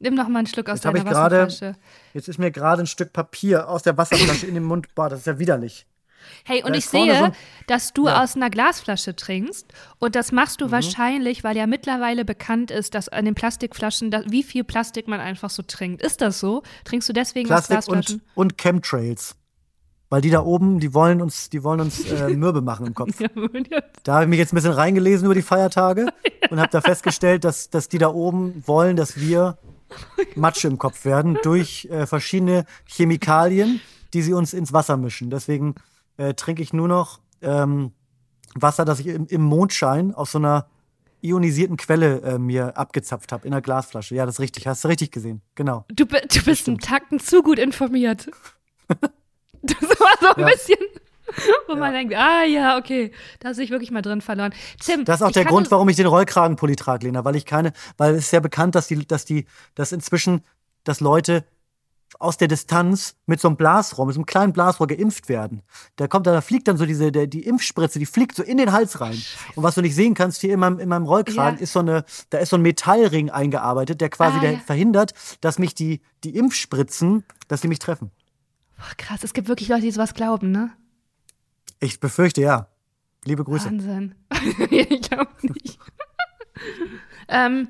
Nimm 0.00 0.14
noch 0.14 0.28
mal 0.28 0.40
einen 0.40 0.46
Schluck 0.46 0.68
aus 0.68 0.76
Jetzt 0.78 0.84
deiner 0.86 0.98
ich 0.98 1.04
gerade- 1.04 1.38
Wasserflasche. 1.46 1.78
Jetzt 2.14 2.28
ist 2.28 2.38
mir 2.38 2.50
gerade 2.50 2.82
ein 2.82 2.86
Stück 2.86 3.12
Papier 3.12 3.68
aus 3.68 3.82
der 3.82 3.96
Wasserflasche 3.96 4.46
in 4.46 4.54
den 4.54 4.64
Mund. 4.64 4.94
Boah, 4.94 5.08
das 5.08 5.20
ist 5.20 5.26
ja 5.26 5.38
widerlich. 5.38 5.86
Hey, 6.44 6.62
und 6.62 6.70
Da 6.72 6.78
ich 6.78 6.86
sehe, 6.86 7.16
so 7.18 7.30
dass 7.66 7.92
du 7.92 8.06
Ja. 8.06 8.22
aus 8.22 8.36
einer 8.36 8.50
Glasflasche 8.50 9.16
trinkst. 9.16 9.66
Und 9.98 10.14
das 10.16 10.32
machst 10.32 10.60
Mhm. 10.60 10.66
du 10.66 10.70
wahrscheinlich, 10.72 11.44
weil 11.44 11.56
ja 11.56 11.66
mittlerweile 11.66 12.24
bekannt 12.24 12.70
ist, 12.70 12.94
dass 12.94 13.08
an 13.08 13.24
den 13.24 13.34
Plastikflaschen, 13.34 14.10
da, 14.10 14.22
wie 14.26 14.42
viel 14.42 14.64
Plastik 14.64 15.08
man 15.08 15.20
einfach 15.20 15.50
so 15.50 15.62
trinkt. 15.62 16.02
Ist 16.02 16.20
das 16.20 16.40
so? 16.40 16.62
Trinkst 16.84 17.08
du 17.08 17.12
deswegen 17.12 17.46
Plastik 17.48 17.78
aus 17.78 17.86
Glasflaschen? 17.86 18.22
und, 18.34 18.46
und 18.52 18.58
Chemtrails. 18.58 19.36
Weil 20.10 20.20
die 20.20 20.30
da 20.30 20.44
oben, 20.44 20.78
die 20.80 20.94
wollen 20.94 21.20
uns, 21.22 21.50
die 21.50 21.64
wollen 21.64 21.80
uns 21.80 22.04
äh, 22.04 22.28
mürbe 22.36 22.60
machen 22.60 22.86
im 22.86 22.94
Kopf. 22.94 23.18
Da 24.04 24.14
habe 24.14 24.24
ich 24.24 24.28
mich 24.30 24.38
jetzt 24.38 24.52
ein 24.52 24.56
bisschen 24.56 24.72
reingelesen 24.72 25.24
über 25.24 25.34
die 25.34 25.42
Feiertage 25.42 26.06
und 26.50 26.60
habe 26.60 26.68
da 26.70 26.80
festgestellt, 26.80 27.42
dass, 27.42 27.70
dass 27.70 27.88
die 27.88 27.98
da 27.98 28.08
oben 28.08 28.62
wollen, 28.66 28.96
dass 28.96 29.18
wir 29.18 29.58
Matsche 30.36 30.68
im 30.68 30.78
Kopf 30.78 31.04
werden 31.04 31.38
durch 31.42 31.86
äh, 31.90 32.06
verschiedene 32.06 32.64
Chemikalien, 32.86 33.80
die 34.12 34.22
sie 34.22 34.32
uns 34.34 34.52
ins 34.52 34.72
Wasser 34.72 34.96
mischen. 34.96 35.30
Deswegen 35.30 35.74
äh, 36.16 36.34
trinke 36.34 36.62
ich 36.62 36.72
nur 36.72 36.88
noch 36.88 37.20
ähm, 37.42 37.92
Wasser, 38.54 38.84
das 38.84 39.00
ich 39.00 39.06
im, 39.08 39.26
im 39.26 39.42
Mondschein 39.42 40.14
aus 40.14 40.32
so 40.32 40.38
einer 40.38 40.66
ionisierten 41.22 41.76
Quelle 41.76 42.20
äh, 42.22 42.38
mir 42.38 42.76
abgezapft 42.76 43.32
habe 43.32 43.46
in 43.46 43.52
einer 43.52 43.62
Glasflasche. 43.62 44.14
Ja, 44.14 44.26
das 44.26 44.36
ist 44.36 44.40
richtig. 44.40 44.66
Hast 44.66 44.84
du 44.84 44.88
richtig 44.88 45.10
gesehen. 45.10 45.40
Genau. 45.54 45.84
Du, 45.88 46.04
du 46.04 46.42
bist 46.44 46.68
einen 46.68 46.78
Takten 46.78 47.18
zu 47.18 47.42
gut 47.42 47.58
informiert. 47.58 48.28
Das 49.62 49.80
war 49.80 50.08
so 50.20 50.34
ein 50.34 50.40
Ja. 50.42 50.46
bisschen, 50.48 50.76
wo 51.68 51.74
man 51.76 51.94
denkt, 51.94 52.14
ah 52.14 52.44
ja, 52.44 52.76
okay, 52.76 53.12
da 53.40 53.48
hast 53.48 53.56
du 53.56 53.62
dich 53.62 53.70
wirklich 53.70 53.90
mal 53.90 54.02
drin 54.02 54.20
verloren. 54.20 54.52
Tim, 54.78 55.06
Das 55.06 55.16
ist 55.16 55.22
auch 55.22 55.28
ich 55.28 55.32
der 55.34 55.46
Grund, 55.46 55.70
warum 55.70 55.88
ich 55.88 55.96
den 55.96 56.04
Rollkragenpulli 56.06 56.76
trage, 56.76 57.06
Lena, 57.06 57.24
weil 57.24 57.34
ich 57.34 57.46
keine, 57.46 57.72
weil 57.96 58.12
es 58.14 58.26
ist 58.26 58.32
ja 58.32 58.40
bekannt, 58.40 58.74
dass 58.74 58.88
die, 58.88 59.06
dass 59.06 59.24
die, 59.24 59.46
dass 59.74 59.92
inzwischen, 59.92 60.42
dass 60.84 61.00
Leute 61.00 61.44
aus 62.18 62.36
der 62.36 62.48
Distanz 62.48 63.16
mit 63.26 63.40
so 63.40 63.48
einem 63.48 63.56
Blasrohr, 63.56 64.06
mit 64.06 64.14
so 64.14 64.20
einem 64.20 64.26
kleinen 64.26 64.52
Blasrohr 64.52 64.86
geimpft 64.86 65.28
werden. 65.28 65.62
Da 65.96 66.06
kommt, 66.08 66.26
da 66.26 66.40
fliegt 66.40 66.68
dann 66.68 66.76
so 66.76 66.86
diese, 66.86 67.10
der, 67.12 67.26
die 67.26 67.44
Impfspritze, 67.46 67.98
die 67.98 68.06
fliegt 68.06 68.36
so 68.36 68.42
in 68.42 68.56
den 68.56 68.72
Hals 68.72 69.00
rein. 69.00 69.20
Und 69.54 69.62
was 69.62 69.74
du 69.74 69.82
nicht 69.82 69.94
sehen 69.94 70.14
kannst 70.14 70.40
hier 70.40 70.54
in 70.54 70.60
meinem, 70.60 70.78
in 70.78 70.88
meinem 70.88 71.04
Rollkragen, 71.06 71.58
Ja. 71.58 71.62
ist 71.62 71.72
so 71.72 71.80
eine, 71.80 72.04
da 72.30 72.38
ist 72.38 72.50
so 72.50 72.56
ein 72.56 72.62
Metallring 72.62 73.30
eingearbeitet, 73.30 74.00
der 74.00 74.08
quasi 74.10 74.38
Ah, 74.38 74.40
der 74.40 74.52
ja. 74.52 74.58
verhindert, 74.60 75.12
dass 75.40 75.58
mich 75.58 75.74
die, 75.74 76.00
die 76.24 76.36
Impfspritzen, 76.36 77.24
dass 77.48 77.60
die 77.60 77.68
mich 77.68 77.78
treffen. 77.78 78.10
Boah, 78.76 78.94
krass, 78.96 79.20
es 79.22 79.32
gibt 79.34 79.48
wirklich 79.48 79.68
Leute, 79.68 79.82
die 79.82 79.90
sowas 79.90 80.14
glauben, 80.14 80.50
ne? 80.50 80.72
Ich 81.80 82.00
befürchte, 82.00 82.40
ja. 82.40 82.68
Liebe 83.24 83.44
Grüße. 83.44 83.66
Wahnsinn. 83.66 84.14
ich 84.70 85.02
glaube 85.02 85.30
nicht. 85.42 85.78
ähm, 87.28 87.68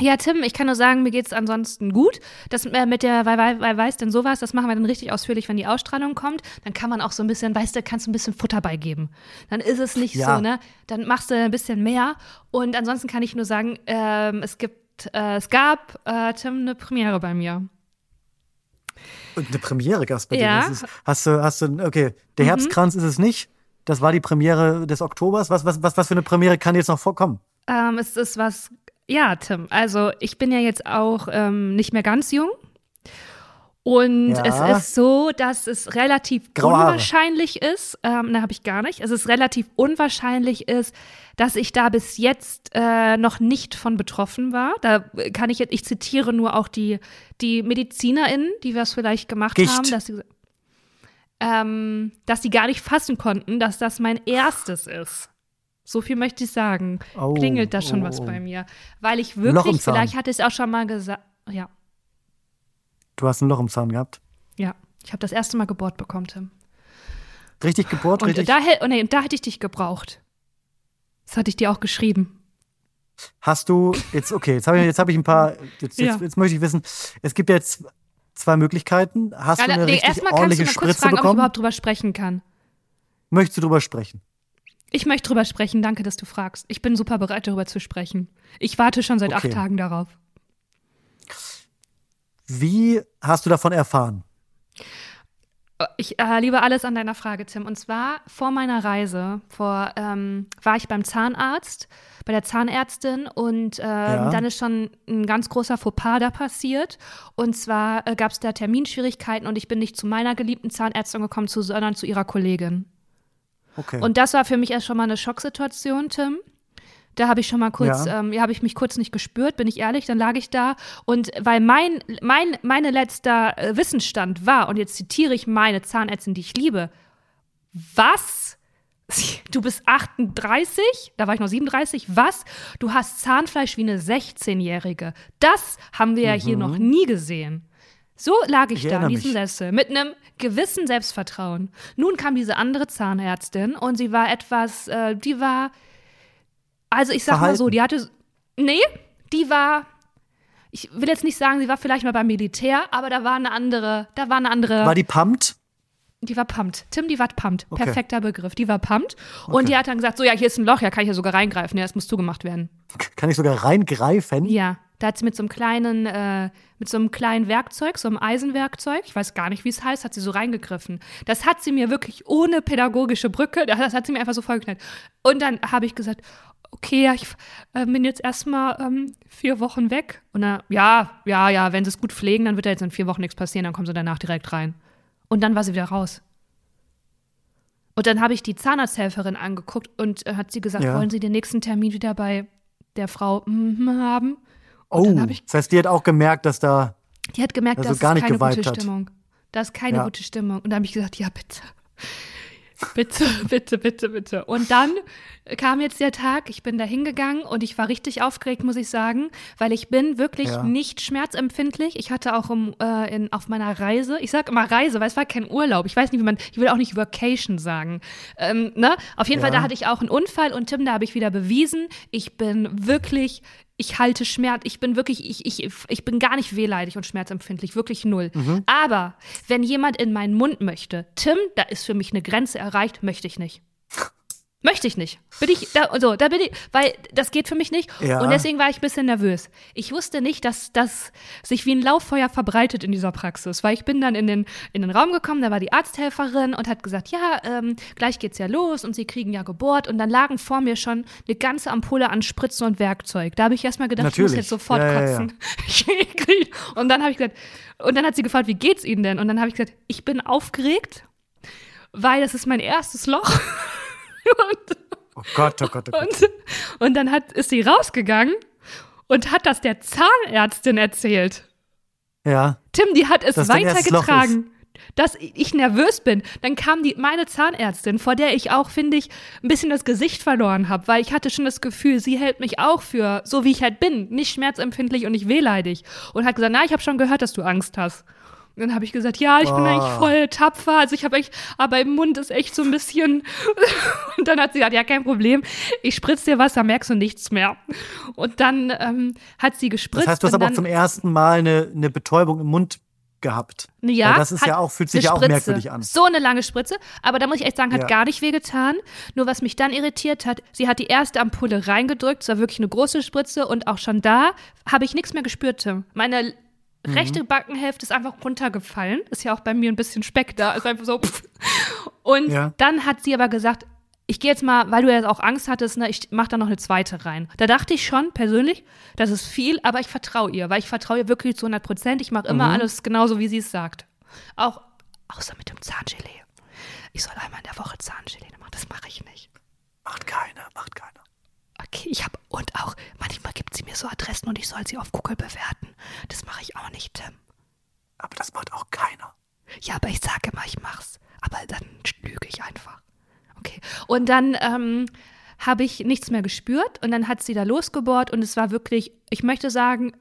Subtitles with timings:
[0.00, 2.20] ja, Tim, ich kann nur sagen, mir geht's ansonsten gut.
[2.48, 5.12] Das äh, mit der, weil, weil, weil weiß denn sowas, das machen wir dann richtig
[5.12, 6.42] ausführlich, wenn die Ausstrahlung kommt.
[6.64, 9.10] Dann kann man auch so ein bisschen, weißt du, kannst du ein bisschen Futter beigeben.
[9.50, 10.36] Dann ist es nicht Ja.
[10.36, 10.58] so, ne?
[10.86, 12.16] Dann machst du ein bisschen mehr.
[12.50, 16.74] Und ansonsten kann ich nur sagen, ähm, es gibt, äh, es gab, äh, Tim, eine
[16.74, 17.68] Premiere bei mir.
[19.36, 20.42] Und eine Premiere gab's bei dir.
[20.42, 20.60] Ja.
[20.60, 23.48] Das ist, hast du, hast du, okay, der Herbstkranz ist es nicht.
[23.84, 25.50] Das war die Premiere des Oktobers.
[25.50, 27.40] Was, was, was, was für eine Premiere kann jetzt noch vorkommen?
[27.66, 28.70] Ähm, es ist was,
[29.10, 29.66] ja, Tim.
[29.70, 32.50] Also ich bin ja jetzt auch ähm, nicht mehr ganz jung.
[33.82, 34.42] Und Ja.
[34.44, 39.00] es ist so, dass es relativ Graue unwahrscheinlich ist, ähm, ne, habe ich gar nicht,
[39.00, 40.94] es ist relativ unwahrscheinlich ist,
[41.36, 44.74] dass ich da bis jetzt äh, noch nicht von betroffen war.
[44.82, 44.98] Da
[45.32, 46.98] kann ich jetzt, ich zitiere nur auch die,
[47.40, 49.72] die MedizinerInnen, die das vielleicht gemacht Gicht.
[49.74, 50.20] haben, dass sie,
[51.40, 55.29] ähm, dass sie gar nicht fassen konnten, dass das mein erstes ist.
[55.90, 57.00] So viel möchte ich sagen.
[57.18, 58.24] Oh, Klingelt da schon oh, was oh.
[58.24, 58.64] bei mir.
[59.00, 61.68] Weil ich wirklich, vielleicht hatte ich es auch schon mal gesagt, ja,
[63.16, 64.20] Du hast ein Loch im Zahn gehabt.
[64.56, 66.52] ja, ich habe das erste Mal gebohrt bekommen, Tim.
[67.64, 68.46] Richtig gebohrt, Und richtig.
[68.46, 70.22] da, oh nee, da hätte ich dich gebraucht.
[71.26, 72.40] Das hatte ich dir auch geschrieben.
[73.40, 76.12] Hast du jetzt, okay, jetzt habe ich, jetzt hab ich ein paar, jetzt, Ja.
[76.12, 76.82] jetzt, jetzt möchte ich wissen,
[77.20, 77.82] es gibt jetzt
[78.34, 79.32] zwei Möglichkeiten.
[79.36, 81.18] Hast Ja, du eine nee, richtig erstmal kannst du ordentliche mal kurz Spritze fragen, ob
[81.18, 81.36] ich bekommen?
[81.38, 82.42] überhaupt drüber sprechen kann.
[83.30, 84.20] Möchtest du drüber sprechen?
[84.90, 86.66] Ich möchte drüber sprechen, danke, dass du fragst.
[86.68, 88.28] Ich bin super bereit, darüber zu sprechen.
[88.58, 89.48] Ich warte schon seit Okay.
[89.48, 90.08] acht Tagen darauf.
[92.46, 94.24] Wie hast du davon erfahren?
[95.96, 97.64] Ich äh, liebe alles an deiner Frage, Tim.
[97.64, 101.88] Und zwar vor meiner Reise vor, ähm, war ich beim Zahnarzt,
[102.26, 106.98] bei der Zahnärztin und ähm, dann ist schon ein ganz großer Fauxpas da passiert.
[107.34, 111.22] Und zwar äh, gab es da Terminschwierigkeiten und ich bin nicht zu meiner geliebten Zahnärztin
[111.22, 112.84] gekommen, zu, sondern zu ihrer Kollegin.
[113.76, 114.00] Okay.
[114.00, 116.38] Und das war für mich erst schon mal eine Schocksituation, Tim.
[117.16, 118.20] Da habe ich schon mal kurz, Ja.
[118.20, 120.76] ähm, ja, habe ich mich kurz nicht gespürt, bin ich ehrlich, dann lag ich da
[121.04, 126.34] und weil mein, mein, meine letzter äh, Wissensstand war, und jetzt zitiere ich meine Zahnärztin,
[126.34, 126.90] die ich liebe,
[127.72, 128.56] was?
[129.50, 130.84] Du bist 38,
[131.16, 132.44] da war ich noch 37, was?
[132.78, 135.12] Du hast Zahnfleisch wie eine 16-Jährige.
[135.40, 137.66] Das haben wir ja hier noch nie gesehen.
[138.20, 139.32] So lag ich, Ich da in diesem mich.
[139.32, 141.70] Sessel mit einem gewissen Selbstvertrauen.
[141.96, 145.70] Nun kam diese andere Zahnärztin und sie war etwas, äh, die war,
[146.90, 147.70] also ich sag mal so, Verhalten.
[147.70, 148.10] die hatte,
[148.58, 148.80] nee,
[149.32, 149.86] die war,
[150.70, 153.52] ich will jetzt nicht sagen, sie war vielleicht mal beim Militär, aber da war eine
[153.52, 154.84] andere, da war eine andere.
[154.84, 155.56] War die pumped?
[156.20, 156.84] Die war pumped.
[156.90, 157.66] Tim, die war pumped.
[157.70, 157.84] Okay.
[157.84, 158.54] Perfekter Begriff.
[158.54, 159.16] Die war pumped.
[159.46, 161.14] Und die hat dann gesagt, so, ja, hier ist ein Loch, ja, kann ich ja
[161.14, 161.78] sogar reingreifen.
[161.78, 162.68] Ja, das muss zugemacht werden.
[163.16, 164.44] Kann ich sogar reingreifen?
[164.44, 168.06] Ja, da hat sie mit so einem kleinen, äh, mit so einem kleinen Werkzeug, so
[168.06, 171.00] einem Eisenwerkzeug, ich weiß gar nicht, wie es heißt, hat sie so reingegriffen.
[171.24, 174.80] Das hat sie mir wirklich ohne pädagogische Brücke, das hat sie mir einfach so vollgeknallt.
[175.22, 176.20] Und dann habe ich gesagt,
[176.70, 177.26] okay, ja, ich
[177.72, 180.22] äh, bin jetzt erstmal ähm, vier Wochen weg.
[180.32, 182.90] Und dann, ja, ja, ja, wenn sie es gut pflegen, dann wird da jetzt in
[182.90, 184.74] vier Wochen nichts passieren, dann kommen sie danach direkt rein.
[185.28, 186.22] Und dann war sie wieder raus.
[187.94, 190.94] Und dann habe ich die Zahnarzthelferin angeguckt und äh, hat sie gesagt, Ja.
[190.96, 192.46] wollen Sie den nächsten Termin wieder bei
[192.96, 194.36] der Frau mhm, haben?
[194.90, 196.94] Oh, ich- das heißt, die hat auch gemerkt, dass da.
[197.36, 198.76] Die hat gemerkt, Also das gar ist nicht keine gute hat.
[198.76, 199.10] Stimmung.
[199.52, 200.04] Das ist keine Ja.
[200.04, 200.56] gute Stimmung.
[200.58, 201.60] Und dann habe ich gesagt, ja, bitte.
[202.94, 204.44] Bitte, bitte, bitte, bitte.
[204.46, 204.90] Und dann
[205.58, 208.88] kam jetzt der Tag, ich bin da hingegangen und ich war richtig aufgeregt, muss ich
[208.88, 210.62] sagen, weil ich bin wirklich Ja.
[210.62, 211.98] nicht schmerzempfindlich.
[211.98, 215.16] Ich hatte auch im, äh, in, auf meiner Reise, ich sage immer Reise, weil es
[215.18, 215.84] war kein Urlaub.
[215.84, 218.00] Ich weiß nicht, wie man, ich will auch nicht Vacation sagen.
[218.38, 218.96] Ähm, ne?
[219.18, 219.58] Auf jeden Fall, Ja.
[219.58, 222.86] da hatte ich auch einen Unfall und Tim, da habe ich wieder bewiesen, ich bin
[222.86, 223.42] wirklich,
[223.80, 227.74] ich halte Schmerz, ich bin wirklich, ich, ich, ich bin gar nicht wehleidig und schmerzempfindlich,
[227.74, 228.30] wirklich null.
[228.34, 228.62] Mhm.
[228.66, 229.14] Aber
[229.48, 233.26] wenn jemand in meinen Mund möchte, Tim, da ist für mich eine Grenze erreicht, möchte
[233.26, 233.62] ich nicht.
[234.62, 235.20] Möchte ich nicht.
[235.40, 237.90] Bin ich, da, so, da bin ich, weil das geht für mich nicht.
[238.00, 238.20] Ja.
[238.20, 239.48] Und deswegen war ich ein bisschen nervös.
[239.72, 243.86] Ich wusste nicht, dass das sich wie ein Lauffeuer verbreitet in dieser Praxis, weil ich
[243.86, 244.44] bin dann in den,
[244.74, 248.36] in den Raum gekommen, da war die Arzthelferin und hat gesagt, ja, ähm, gleich geht's
[248.36, 251.70] ja los und sie kriegen ja gebohrt und dann lagen vor mir schon eine ganze
[251.70, 253.36] Ampulle an Spritzen und Werkzeug.
[253.36, 254.36] Da habe ich erstmal gedacht, ich muss Natürlich.
[254.44, 255.06] jetzt sofort Ja, ja, ja.
[255.16, 255.38] kotzen.
[256.16, 257.36] Krieg- und dann habe ich gesagt,
[257.82, 259.18] und dann hat sie gefragt, wie geht's Ihnen denn?
[259.18, 261.04] Und dann habe ich gesagt, ich bin aufgeregt,
[261.92, 263.30] weil das ist mein erstes Loch.
[264.50, 264.78] und
[265.16, 266.08] Oh Gott, oh Gott, oh Gott.
[266.22, 266.30] und,
[266.78, 268.34] und dann hat, ist sie rausgegangen
[269.06, 271.44] und hat das der Zahnärztin erzählt.
[272.24, 272.58] Ja.
[272.72, 274.50] Tim, die hat es Loch weitergetragen,
[274.94, 276.22] dass ich nervös bin.
[276.42, 279.10] Dann kam die, meine Zahnärztin, vor der ich auch, finde ich,
[279.42, 282.58] ein bisschen das Gesicht verloren habe, weil ich hatte schon das Gefühl, sie hält mich
[282.58, 285.84] auch für so, wie ich halt bin, nicht schmerzempfindlich und nicht wehleidig.
[286.14, 288.04] Und hat gesagt, na, ich habe schon gehört, dass du Angst hast.
[288.60, 289.68] Dann habe ich gesagt, ja, ich bin Boah.
[289.68, 290.78] eigentlich voll tapfer.
[290.78, 293.22] Also ich habe echt, aber im Mund ist echt so ein bisschen.
[294.18, 295.42] Und dann hat sie gesagt, ja, kein Problem.
[295.82, 297.56] Ich spritze dir was, da merkst du nichts mehr.
[298.14, 300.06] Und dann ähm, hat sie gespritzt.
[300.06, 302.78] Das heißt, du hast aber auch zum ersten Mal eine, eine Betäubung im Mund
[303.20, 303.68] gehabt.
[303.82, 305.82] Ja, Weil das ist ja auch, fühlt sich ja auch merkwürdig an.
[305.82, 306.76] So eine lange Spritze.
[307.02, 307.86] Aber da muss ich echt sagen, hat Ja.
[307.86, 308.76] gar nicht wehgetan.
[309.14, 312.22] Nur was mich dann irritiert hat, sie hat die erste Ampulle reingedrückt.
[312.22, 313.46] Es war wirklich eine große Spritze.
[313.46, 314.30] Und auch schon da
[314.70, 315.66] habe ich nichts mehr gespürt.
[315.94, 316.32] Meine
[316.86, 316.92] Mhm.
[316.94, 319.00] rechte Backenhälfte ist einfach runtergefallen.
[319.10, 320.52] Ist ja auch bei mir ein bisschen Speck da.
[320.52, 320.98] Ist einfach so.
[320.98, 321.22] pff.
[322.02, 322.52] Und Ja.
[322.56, 323.66] dann hat sie aber gesagt,
[324.06, 326.46] ich gehe jetzt mal, weil du ja auch Angst hattest, ne, ich mach da noch
[326.48, 327.28] eine zweite rein.
[327.36, 328.64] Da dachte ich schon persönlich,
[328.96, 332.00] das ist viel, aber ich vertraue ihr, weil ich vertraue ihr wirklich zu 100 Prozent.
[332.00, 332.54] Ich mache immer Mhm.
[332.54, 333.86] alles genauso, wie sie es sagt.
[334.36, 334.62] Auch
[335.08, 336.22] außer mit dem Zahngelee.
[336.92, 339.30] Ich soll einmal in der Woche Zahngelee machen, das mache ich nicht.
[339.84, 340.90] Macht keiner, macht keiner.
[341.66, 344.78] Okay, ich habe und auch manchmal gibt sie mir so Adressen und ich soll sie
[344.78, 345.74] auf Google bewerten.
[346.08, 347.14] Das mache ich auch nicht, Tim.
[347.98, 349.14] Aber das macht auch keiner.
[349.62, 350.98] Ja, aber ich sage immer, ich mach's.
[351.20, 351.64] Aber dann
[352.02, 352.80] lüge ich einfach.
[353.38, 353.60] Okay.
[353.86, 354.86] Und dann ähm,
[355.38, 358.92] habe ich nichts mehr gespürt und dann hat sie da losgebohrt und es war wirklich,
[359.10, 359.92] ich möchte sagen,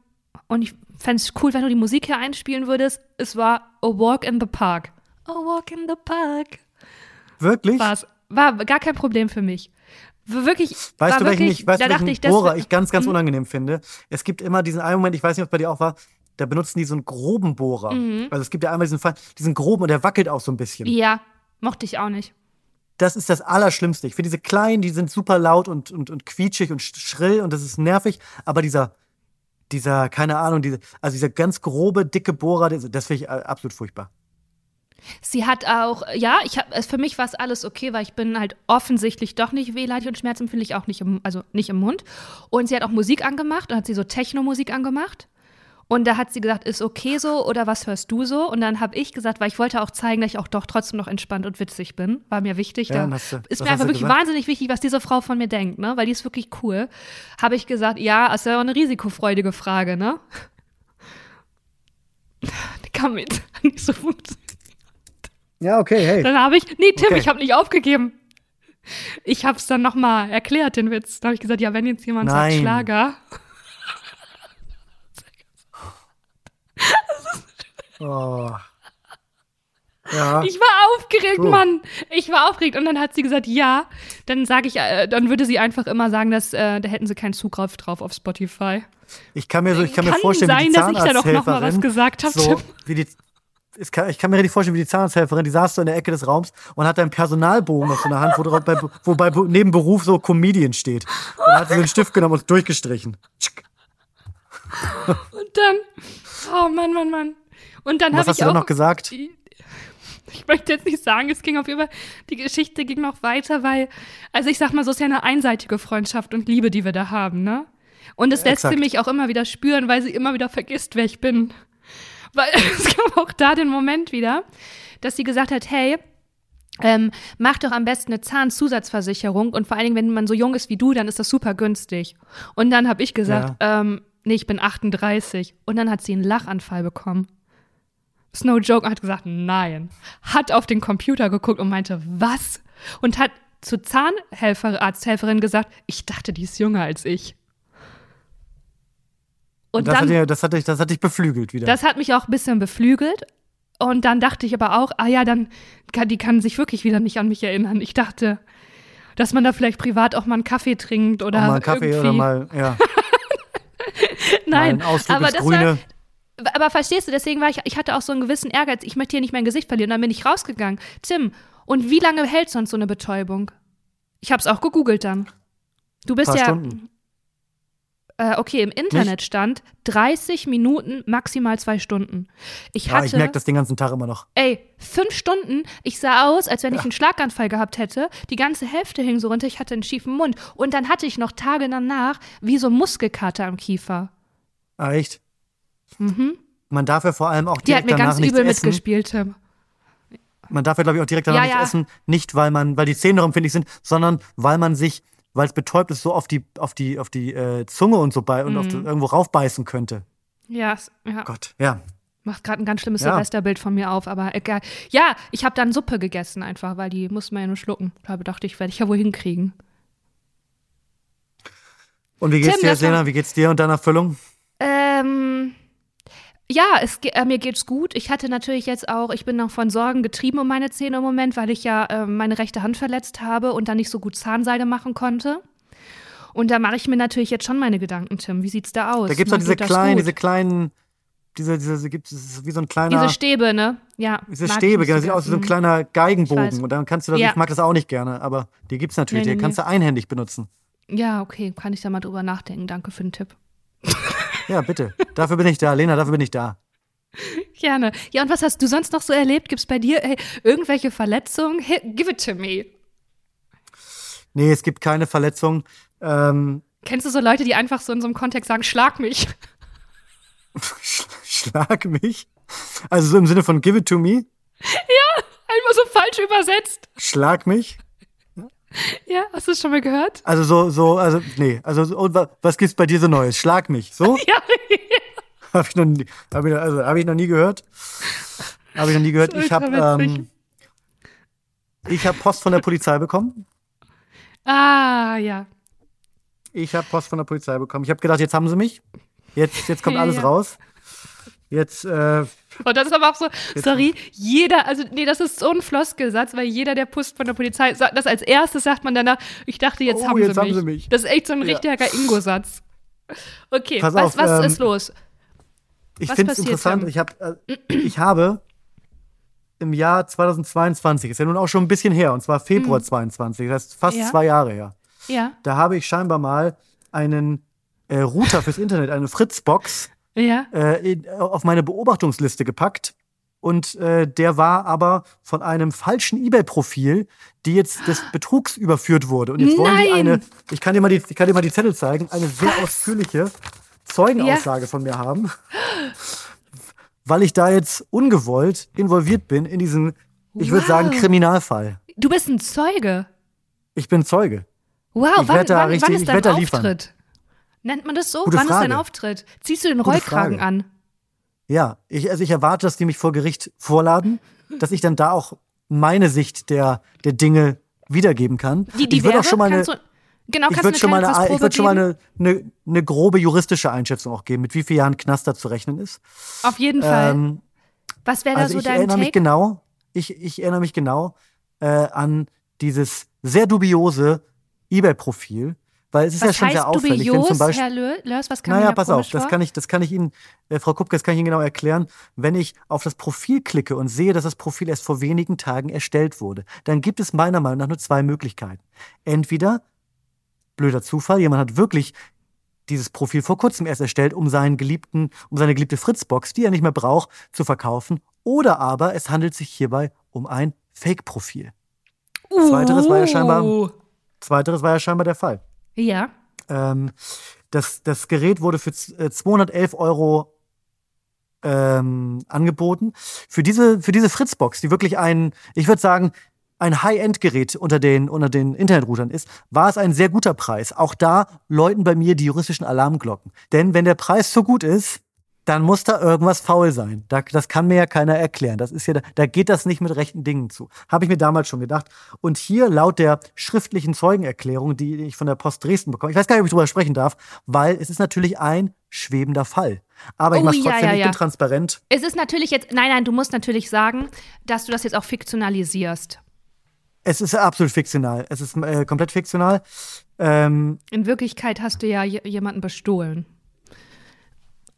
[0.47, 3.87] und ich fände es cool, wenn du die Musik hier einspielen würdest, es war A
[3.87, 4.91] Walk in the Park.
[5.25, 6.59] A Walk in the Park.
[7.39, 7.79] Wirklich?
[7.79, 8.05] War's.
[8.29, 9.71] War gar kein Problem für mich.
[10.31, 12.91] Wirklich, Weißt du, welchen, wirklich, ich, weißt da du, welchen dachte ich, Bohrer ich ganz,
[12.91, 13.11] ganz Mhm.
[13.11, 13.81] unangenehm finde?
[14.09, 15.95] Es gibt immer diesen einen Moment, ich weiß nicht, ob es bei dir auch war,
[16.37, 17.93] da benutzen die so einen groben Bohrer.
[17.93, 18.27] Mhm.
[18.29, 20.57] Also es gibt ja einmal diesen Fall, diesen groben und der wackelt auch so ein
[20.57, 20.87] bisschen.
[20.87, 21.19] Ja,
[21.59, 22.33] mochte ich auch nicht.
[22.97, 24.07] Das ist das Allerschlimmste.
[24.07, 27.41] Ich finde diese kleinen, die sind super laut und, und, und quietschig und sch- schrill
[27.41, 28.19] und das ist nervig.
[28.45, 28.93] Aber dieser,
[29.71, 33.33] dieser, keine Ahnung, diese, also dieser ganz grobe, dicke Bohrer, das, das finde ich äh,
[33.43, 34.11] absolut furchtbar.
[35.21, 38.13] Sie hat auch, ja, ich hab, es- für mich war es alles okay, weil ich
[38.13, 42.03] bin halt offensichtlich doch nicht wehleidig und schmerzempfindlich auch nicht im, also nicht im Mund.
[42.49, 45.27] Und sie hat auch Musik angemacht und hat sie so Techno-Musik angemacht.
[45.91, 48.47] Und da hat sie gesagt, ist okay so oder was hörst du so?
[48.47, 50.97] Und dann habe ich gesagt, weil ich wollte auch zeigen, dass ich auch doch trotzdem
[50.97, 52.21] noch entspannt und witzig bin.
[52.29, 52.89] War mir wichtig.
[52.89, 54.19] Ja, da du- ist mir einfach wirklich gesagt?
[54.19, 55.97] wahnsinnig wichtig, was diese Frau von mir denkt, ne?
[55.97, 56.89] Weil die ist wirklich cool.
[57.41, 60.19] Habe ich gesagt, ja, ist ja auch eine risikofreudige Frage, ne?
[62.43, 64.45] Die mir jetzt nicht so funktionieren.
[65.59, 66.23] Ja, okay, hey.
[66.23, 67.19] Dann habe ich, nee, Tim, Okay.
[67.19, 68.13] ich habe nicht aufgegeben.
[69.23, 71.19] Ich habe es dann nochmal erklärt, den Witz.
[71.19, 72.51] Da habe ich gesagt, ja, wenn jetzt jemand Nein.
[72.51, 73.13] sagt Schlager.
[77.99, 78.49] Oh.
[80.11, 80.41] Ja.
[80.43, 81.49] Ich war aufgeregt, So.
[81.49, 81.81] Mann.
[82.09, 82.75] Ich war aufgeregt.
[82.77, 83.85] Und dann hat sie gesagt, ja.
[84.25, 87.13] Dann sage ich, äh, dann würde sie einfach immer sagen, dass äh, da hätten sie
[87.15, 88.83] keinen Zugriff drauf auf Spotify.
[89.33, 91.13] Ich kann mir so, ich kann, mir Kann vorstellen, wie die sein, dass ich da
[91.13, 92.63] doch noch mal was gesagt hab, So, Tim.
[92.85, 93.07] wie die,
[93.79, 95.95] es kann, ich kann mir richtig vorstellen, wie die Zahnarzthelferin, die saß so in der
[95.95, 99.71] Ecke des Raums und hat einen Personalbogen auf so einer Hand, wo, drauf, bei, neben
[99.71, 101.05] Beruf so Comedian steht.
[101.37, 103.17] Und dann hat sie so einen Stift genommen und durchgestrichen.
[105.07, 105.75] Und dann,
[106.53, 107.35] oh Mann, Mann, Mann.
[107.83, 109.11] Und dann Was habe hast ich du dann noch gesagt?
[110.31, 111.89] Ich möchte jetzt nicht sagen, es ging auf jeden Fall,
[112.29, 113.89] die Geschichte ging noch weiter, weil,
[114.31, 117.09] also ich sag mal, so ist ja eine einseitige Freundschaft und Liebe, die wir da
[117.09, 117.65] haben, ne?
[118.15, 118.73] Und es lässt Exakt.
[118.73, 121.53] sie mich auch immer wieder spüren, weil sie immer wieder vergisst, wer ich bin.
[122.33, 124.43] Weil es gab auch da den Moment wieder,
[125.01, 125.97] dass sie gesagt hat, hey,
[126.81, 130.55] ähm, mach doch am besten eine Zahnzusatzversicherung und vor allen Dingen, wenn man so jung
[130.55, 132.15] ist wie du, dann ist das super günstig.
[132.55, 135.55] Und dann habe ich gesagt, ähm, nee, ich bin 38.
[135.65, 137.27] Und dann hat sie einen Lachanfall bekommen.
[138.35, 139.89] Snow Joke und hat gesagt, nein.
[140.21, 142.61] Hat auf den Computer geguckt und meinte, was?
[143.01, 147.35] Und hat zur Zahnhelfer, Arzthelferin gesagt, ich dachte, die ist jünger als ich.
[149.71, 151.65] Und das, dann, hat, das, hat dich, das hat dich beflügelt wieder.
[151.65, 153.23] das hat mich auch ein bisschen beflügelt.
[153.77, 155.47] Und dann dachte ich aber auch, ah ja, dann
[155.93, 157.79] kann, die kann sich wirklich wieder nicht an mich erinnern.
[157.79, 158.39] Ich dachte,
[159.15, 161.91] dass man da vielleicht privat auch mal einen Kaffee trinkt oder Auch mal einen Kaffee
[161.91, 162.09] irgendwie.
[162.09, 162.77] oder mal, ja,
[164.45, 165.77] Nein, mal aber das Grüne.
[166.37, 168.95] war, aber verstehst du, deswegen war ich, ich hatte auch so einen gewissen Ehrgeiz, ich
[168.95, 169.89] möchte hier nicht mein Gesicht verlieren.
[169.89, 170.79] Dann bin ich rausgegangen.
[171.01, 171.31] Tim,
[171.65, 173.51] und wie lange hält sonst so eine Betäubung?
[174.21, 175.27] Ich habe es auch gegoogelt dann.
[176.05, 176.43] Du bist ja.
[176.43, 176.89] Stunden.
[178.19, 182.27] Äh, okay, im Internet stand 30 Minuten, maximal zwei Stunden.
[182.73, 184.27] Ich ja, hatte, ich merke das den ganzen Tag immer noch.
[184.35, 185.63] ey, fünf Stunden.
[185.83, 188.09] Ich sah aus, als wenn ich einen Schlaganfall gehabt hätte.
[188.29, 189.47] Die ganze Hälfte hing so runter.
[189.47, 190.35] Ich hatte einen schiefen Mund.
[190.55, 194.09] Und dann hatte ich noch Tage danach wie so Muskelkater am Kiefer.
[194.75, 195.21] Ah, echt?
[195.97, 196.37] Mhm.
[196.67, 198.65] Man darf ja vor allem auch Die hat direkt mir danach ganz übel essen.
[198.67, 199.35] mitgespielt, Tim.
[200.49, 201.63] Man darf ja, glaube ich, auch direkt danach Ja, nichts ja.
[201.63, 201.87] essen.
[202.05, 205.03] Nicht, weil man, weil die Zähne noch empfindlich sind, sondern weil man sich,
[205.39, 208.21] weil es betäubt ist, so auf die, auf die, auf die äh, Zunge und so
[208.21, 208.69] bei und auf Mhm.
[208.69, 210.03] die, irgendwo raufbeißen könnte.
[210.49, 210.75] Ja,
[211.05, 211.23] ja.
[211.23, 211.79] Gott, ja.
[212.23, 213.13] macht gerade ein ganz schlimmes Ja.
[213.13, 214.59] Silvesterbild von mir auf, aber egal.
[214.89, 217.91] Ja, ich habe dann Suppe gegessen einfach, weil die musste man ja nur schlucken.
[218.05, 219.53] Da dachte ich, werde ich ja wohl hinkriegen.
[222.19, 223.05] Und wie geht's Tim, dir, Lena?
[223.05, 224.17] Wie geht's dir und deiner Füllung?
[224.59, 225.55] Ähm,
[226.51, 227.95] ja, es, äh, mir geht's gut.
[227.95, 231.03] Ich hatte natürlich jetzt auch, ich bin noch von Sorgen getrieben um meine Zähne im
[231.03, 234.15] Moment, weil ich ja äh, meine rechte Hand verletzt habe und dann nicht so gut
[234.15, 235.41] Zahnseide machen konnte.
[236.33, 238.43] Und da mache ich mir natürlich jetzt schon meine Gedanken, Tim.
[238.43, 239.09] Wie sieht's da aus?
[239.09, 240.01] Da gibt's doch diese kleinen, gut?
[240.01, 240.71] diese kleinen,
[241.37, 243.77] diese, diese, gibt's, das ist wie so ein kleiner, Diese Stäbe, ne?
[243.97, 244.21] Ja.
[244.27, 245.61] diese Stäbe, genau, sieht aus wie so ein gern.
[245.61, 245.83] kleiner.
[245.83, 246.61] Geigenbogen.
[246.63, 247.29] Und dann kannst du das, Ja.
[247.31, 249.65] ich mag das auch nicht gerne, aber die gibt's natürlich, Nee, die nee, kannst du
[249.65, 250.47] einhändig benutzen.
[250.87, 252.67] Ja, okay, kann ich da mal drüber nachdenken.
[252.67, 253.35] Danke für den Tipp.
[254.49, 254.93] Ja, bitte.
[255.15, 256.57] dafür bin ich da, Lena, dafür bin ich da.
[257.59, 257.91] Gerne.
[258.11, 259.49] Ja, und was hast du sonst noch so erlebt?
[259.49, 261.59] Gibt's bei dir ey, irgendwelche Verletzungen?
[261.59, 262.65] Hey, give it to me.
[264.33, 265.63] Nee, es gibt keine Verletzung.
[266.01, 269.27] Ähm, Kennst du so Leute, die einfach so in so einem Kontext sagen, schlag mich?
[271.23, 272.27] schlag mich.
[272.89, 274.25] Also so im Sinne von give it to me.
[275.49, 276.89] Einfach so falsch übersetzt.
[276.97, 277.79] Schlag mich.
[279.07, 280.21] Ja, hast du es schon mal gehört?
[280.23, 281.59] Also so, so, also, nee.
[281.63, 283.35] Also, so, und wa- was gibt's bei dir so Neues?
[283.37, 283.93] Schlag mich.
[283.95, 284.17] So?
[284.27, 284.35] Ja.
[285.53, 287.63] Habe ich, noch nie- hab ich, noch- also, hab ich noch nie gehört.
[288.75, 289.33] Habe ich noch nie gehört.
[289.33, 289.65] Ich habe
[289.99, 290.29] ähm,
[291.87, 293.47] ich hab Post von der Polizei bekommen.
[294.45, 295.47] Ah, ja.
[296.53, 297.83] Ich habe Post von der Polizei bekommen.
[297.83, 298.81] Ich habe gedacht, jetzt haben sie mich.
[299.33, 300.21] Jetzt, jetzt kommt alles ja.
[300.21, 300.57] raus.
[301.49, 302.25] Jetzt, äh,
[302.65, 306.33] Und das ist aber auch so, sorry, jeder, also nee, das ist so ein Floskelsatz,
[306.35, 309.57] weil jeder, der Pust von der Polizei sagt, das als erstes sagt man danach, ich
[309.57, 310.89] dachte, jetzt, Oh, haben, jetzt sie haben sie mich.
[310.89, 311.45] Das ist echt so ein Ja.
[311.57, 312.61] richtiger Ingo-Satz.
[313.49, 314.91] Okay, Pass was, auf, was ähm, ist los?
[315.99, 316.87] ich finde es interessant.
[316.87, 317.35] Ich, hab, äh,
[317.67, 318.41] ich habe
[319.59, 323.47] im Jahr 2022, ist ja nun auch schon ein bisschen her, und zwar Februar 22,
[323.49, 324.03] das heißt fast Mhm.
[324.03, 324.09] Ja.
[324.09, 324.75] zwei Jahre her.
[325.07, 326.55] Ja, Da habe ich scheinbar mal
[326.91, 327.43] einen
[327.87, 329.89] äh, Router fürs Internet, eine Fritzbox,
[330.27, 330.45] ja.
[330.53, 332.95] äh, in, auf meine Beobachtungsliste gepackt.
[333.41, 337.07] Und äh, der war aber von einem falschen eBay-Profil,
[337.45, 339.31] die jetzt des Betrugs überführt wurde.
[339.31, 340.19] Und jetzt wollen die eine,
[340.51, 343.31] ich kann dir mal die, ich kann dir mal die Zettel zeigen, eine sehr ausführliche
[343.85, 345.31] Zeugenaussage von mir haben.
[347.05, 349.93] Weil ich da jetzt ungewollt involviert bin in diesen,
[350.35, 350.67] ich würde Wow.
[350.67, 351.79] sagen, Kriminalfall.
[351.97, 353.07] Du bist ein Zeuge.
[353.73, 354.45] Ich bin Zeuge.
[354.93, 356.77] Wow, Ich wann, da wann, richtig- wann ist ich dein da liefern.
[357.63, 358.23] Nennt man das so?
[358.23, 358.77] Gute wann ist dein Frage.
[358.77, 359.25] Auftritt?
[359.41, 360.47] Ziehst du den Gute Rollkragen Frage.
[360.47, 360.63] an?
[361.47, 364.19] Ja, ich, also ich erwarte, dass die mich vor Gericht vorladen,
[364.59, 365.33] dass ich dann da auch
[365.67, 367.57] meine Sicht der, der Dinge
[367.89, 368.67] wiedergeben kann.
[368.77, 369.79] Die, die ich würde auch schon mal eine, kannst du,
[370.27, 373.71] genau, ich würde schon mal eine ich würde schon mal eine, eine, eine grobe juristische
[373.71, 376.01] Einschätzung auch geben, mit wie vielen Jahren Knast da zu rechnen ist.
[376.43, 377.11] Auf jeden Fall.
[377.11, 377.41] Ähm,
[378.05, 379.19] Was wäre da also so ich dein erinnere mich Take?
[379.19, 381.15] genau, ich, ich erinnere mich genau
[381.59, 382.27] äh, an
[382.61, 384.23] dieses sehr dubiose
[384.71, 385.55] eBay-Profil,
[385.91, 388.07] weil es ist ja Was schon heißt sehr auffällig, wenn dubios, zum Beispiel Herr Lö-
[388.07, 388.29] Lörs?
[388.29, 390.11] Was kam naja, pass auf, das kann ich, das kann ich Ihnen,
[390.49, 391.87] äh, Frau Kupke, das kann ich Ihnen genau erklären.
[392.15, 395.69] Wenn ich auf das Profil klicke und sehe, dass das Profil erst vor wenigen Tagen
[395.69, 398.61] erstellt wurde, dann gibt es meiner Meinung nach nur zwei Möglichkeiten.
[399.05, 399.61] Entweder,
[400.55, 401.93] blöder Zufall, jemand hat wirklich
[402.69, 406.51] dieses Profil vor kurzem erst erstellt, um seinen geliebten, um seine geliebte Fritzbox, die er
[406.51, 407.99] nicht mehr braucht, zu verkaufen.
[408.23, 411.51] Oder aber es handelt sich hierbei um ein Fake-Profil.
[412.29, 413.69] Zweiteres war ja scheinbar- Uh.
[414.19, 415.41] Zweiteres war ja scheinbar der Fall.
[415.79, 416.09] Ja.
[416.49, 416.91] Ähm,
[417.51, 420.33] das, das Gerät wurde für z- äh, 211 Euro
[421.43, 422.93] ähm, angeboten.
[422.95, 426.11] Für diese, für diese Fritzbox, die wirklich ein, ich würde sagen,
[426.57, 430.73] ein High-End-Gerät unter den, unter den Internetroutern ist, war es ein sehr guter Preis.
[430.73, 433.31] Auch da läuten bei mir die juristischen Alarmglocken.
[433.53, 434.99] Denn wenn der Preis so gut ist,
[435.49, 437.05] dann muss da irgendwas faul sein.
[437.07, 438.59] Da, das kann mir ja keiner erklären.
[438.59, 440.69] Das ist ja, da geht das nicht mit rechten Dingen zu.
[440.87, 441.89] Habe ich mir damals schon gedacht.
[442.21, 446.27] Und hier laut der schriftlichen Zeugenerklärung, die ich von der Post Dresden bekomme, ich weiß
[446.27, 449.81] gar nicht, ob ich darüber sprechen darf, weil es ist natürlich ein schwebender Fall.
[450.17, 451.05] Aber ich Oh, mache ja, trotzdem, ja, ich ja.
[451.07, 451.81] bin transparent.
[451.89, 454.07] Es ist natürlich jetzt, nein, nein, du musst natürlich sagen,
[454.45, 456.19] dass du das jetzt auch fiktionalisierst.
[457.03, 458.25] Es ist absolut fiktional.
[458.29, 459.63] Es ist äh, komplett fiktional.
[460.19, 463.25] Ähm, In Wirklichkeit hast du ja jemanden bestohlen.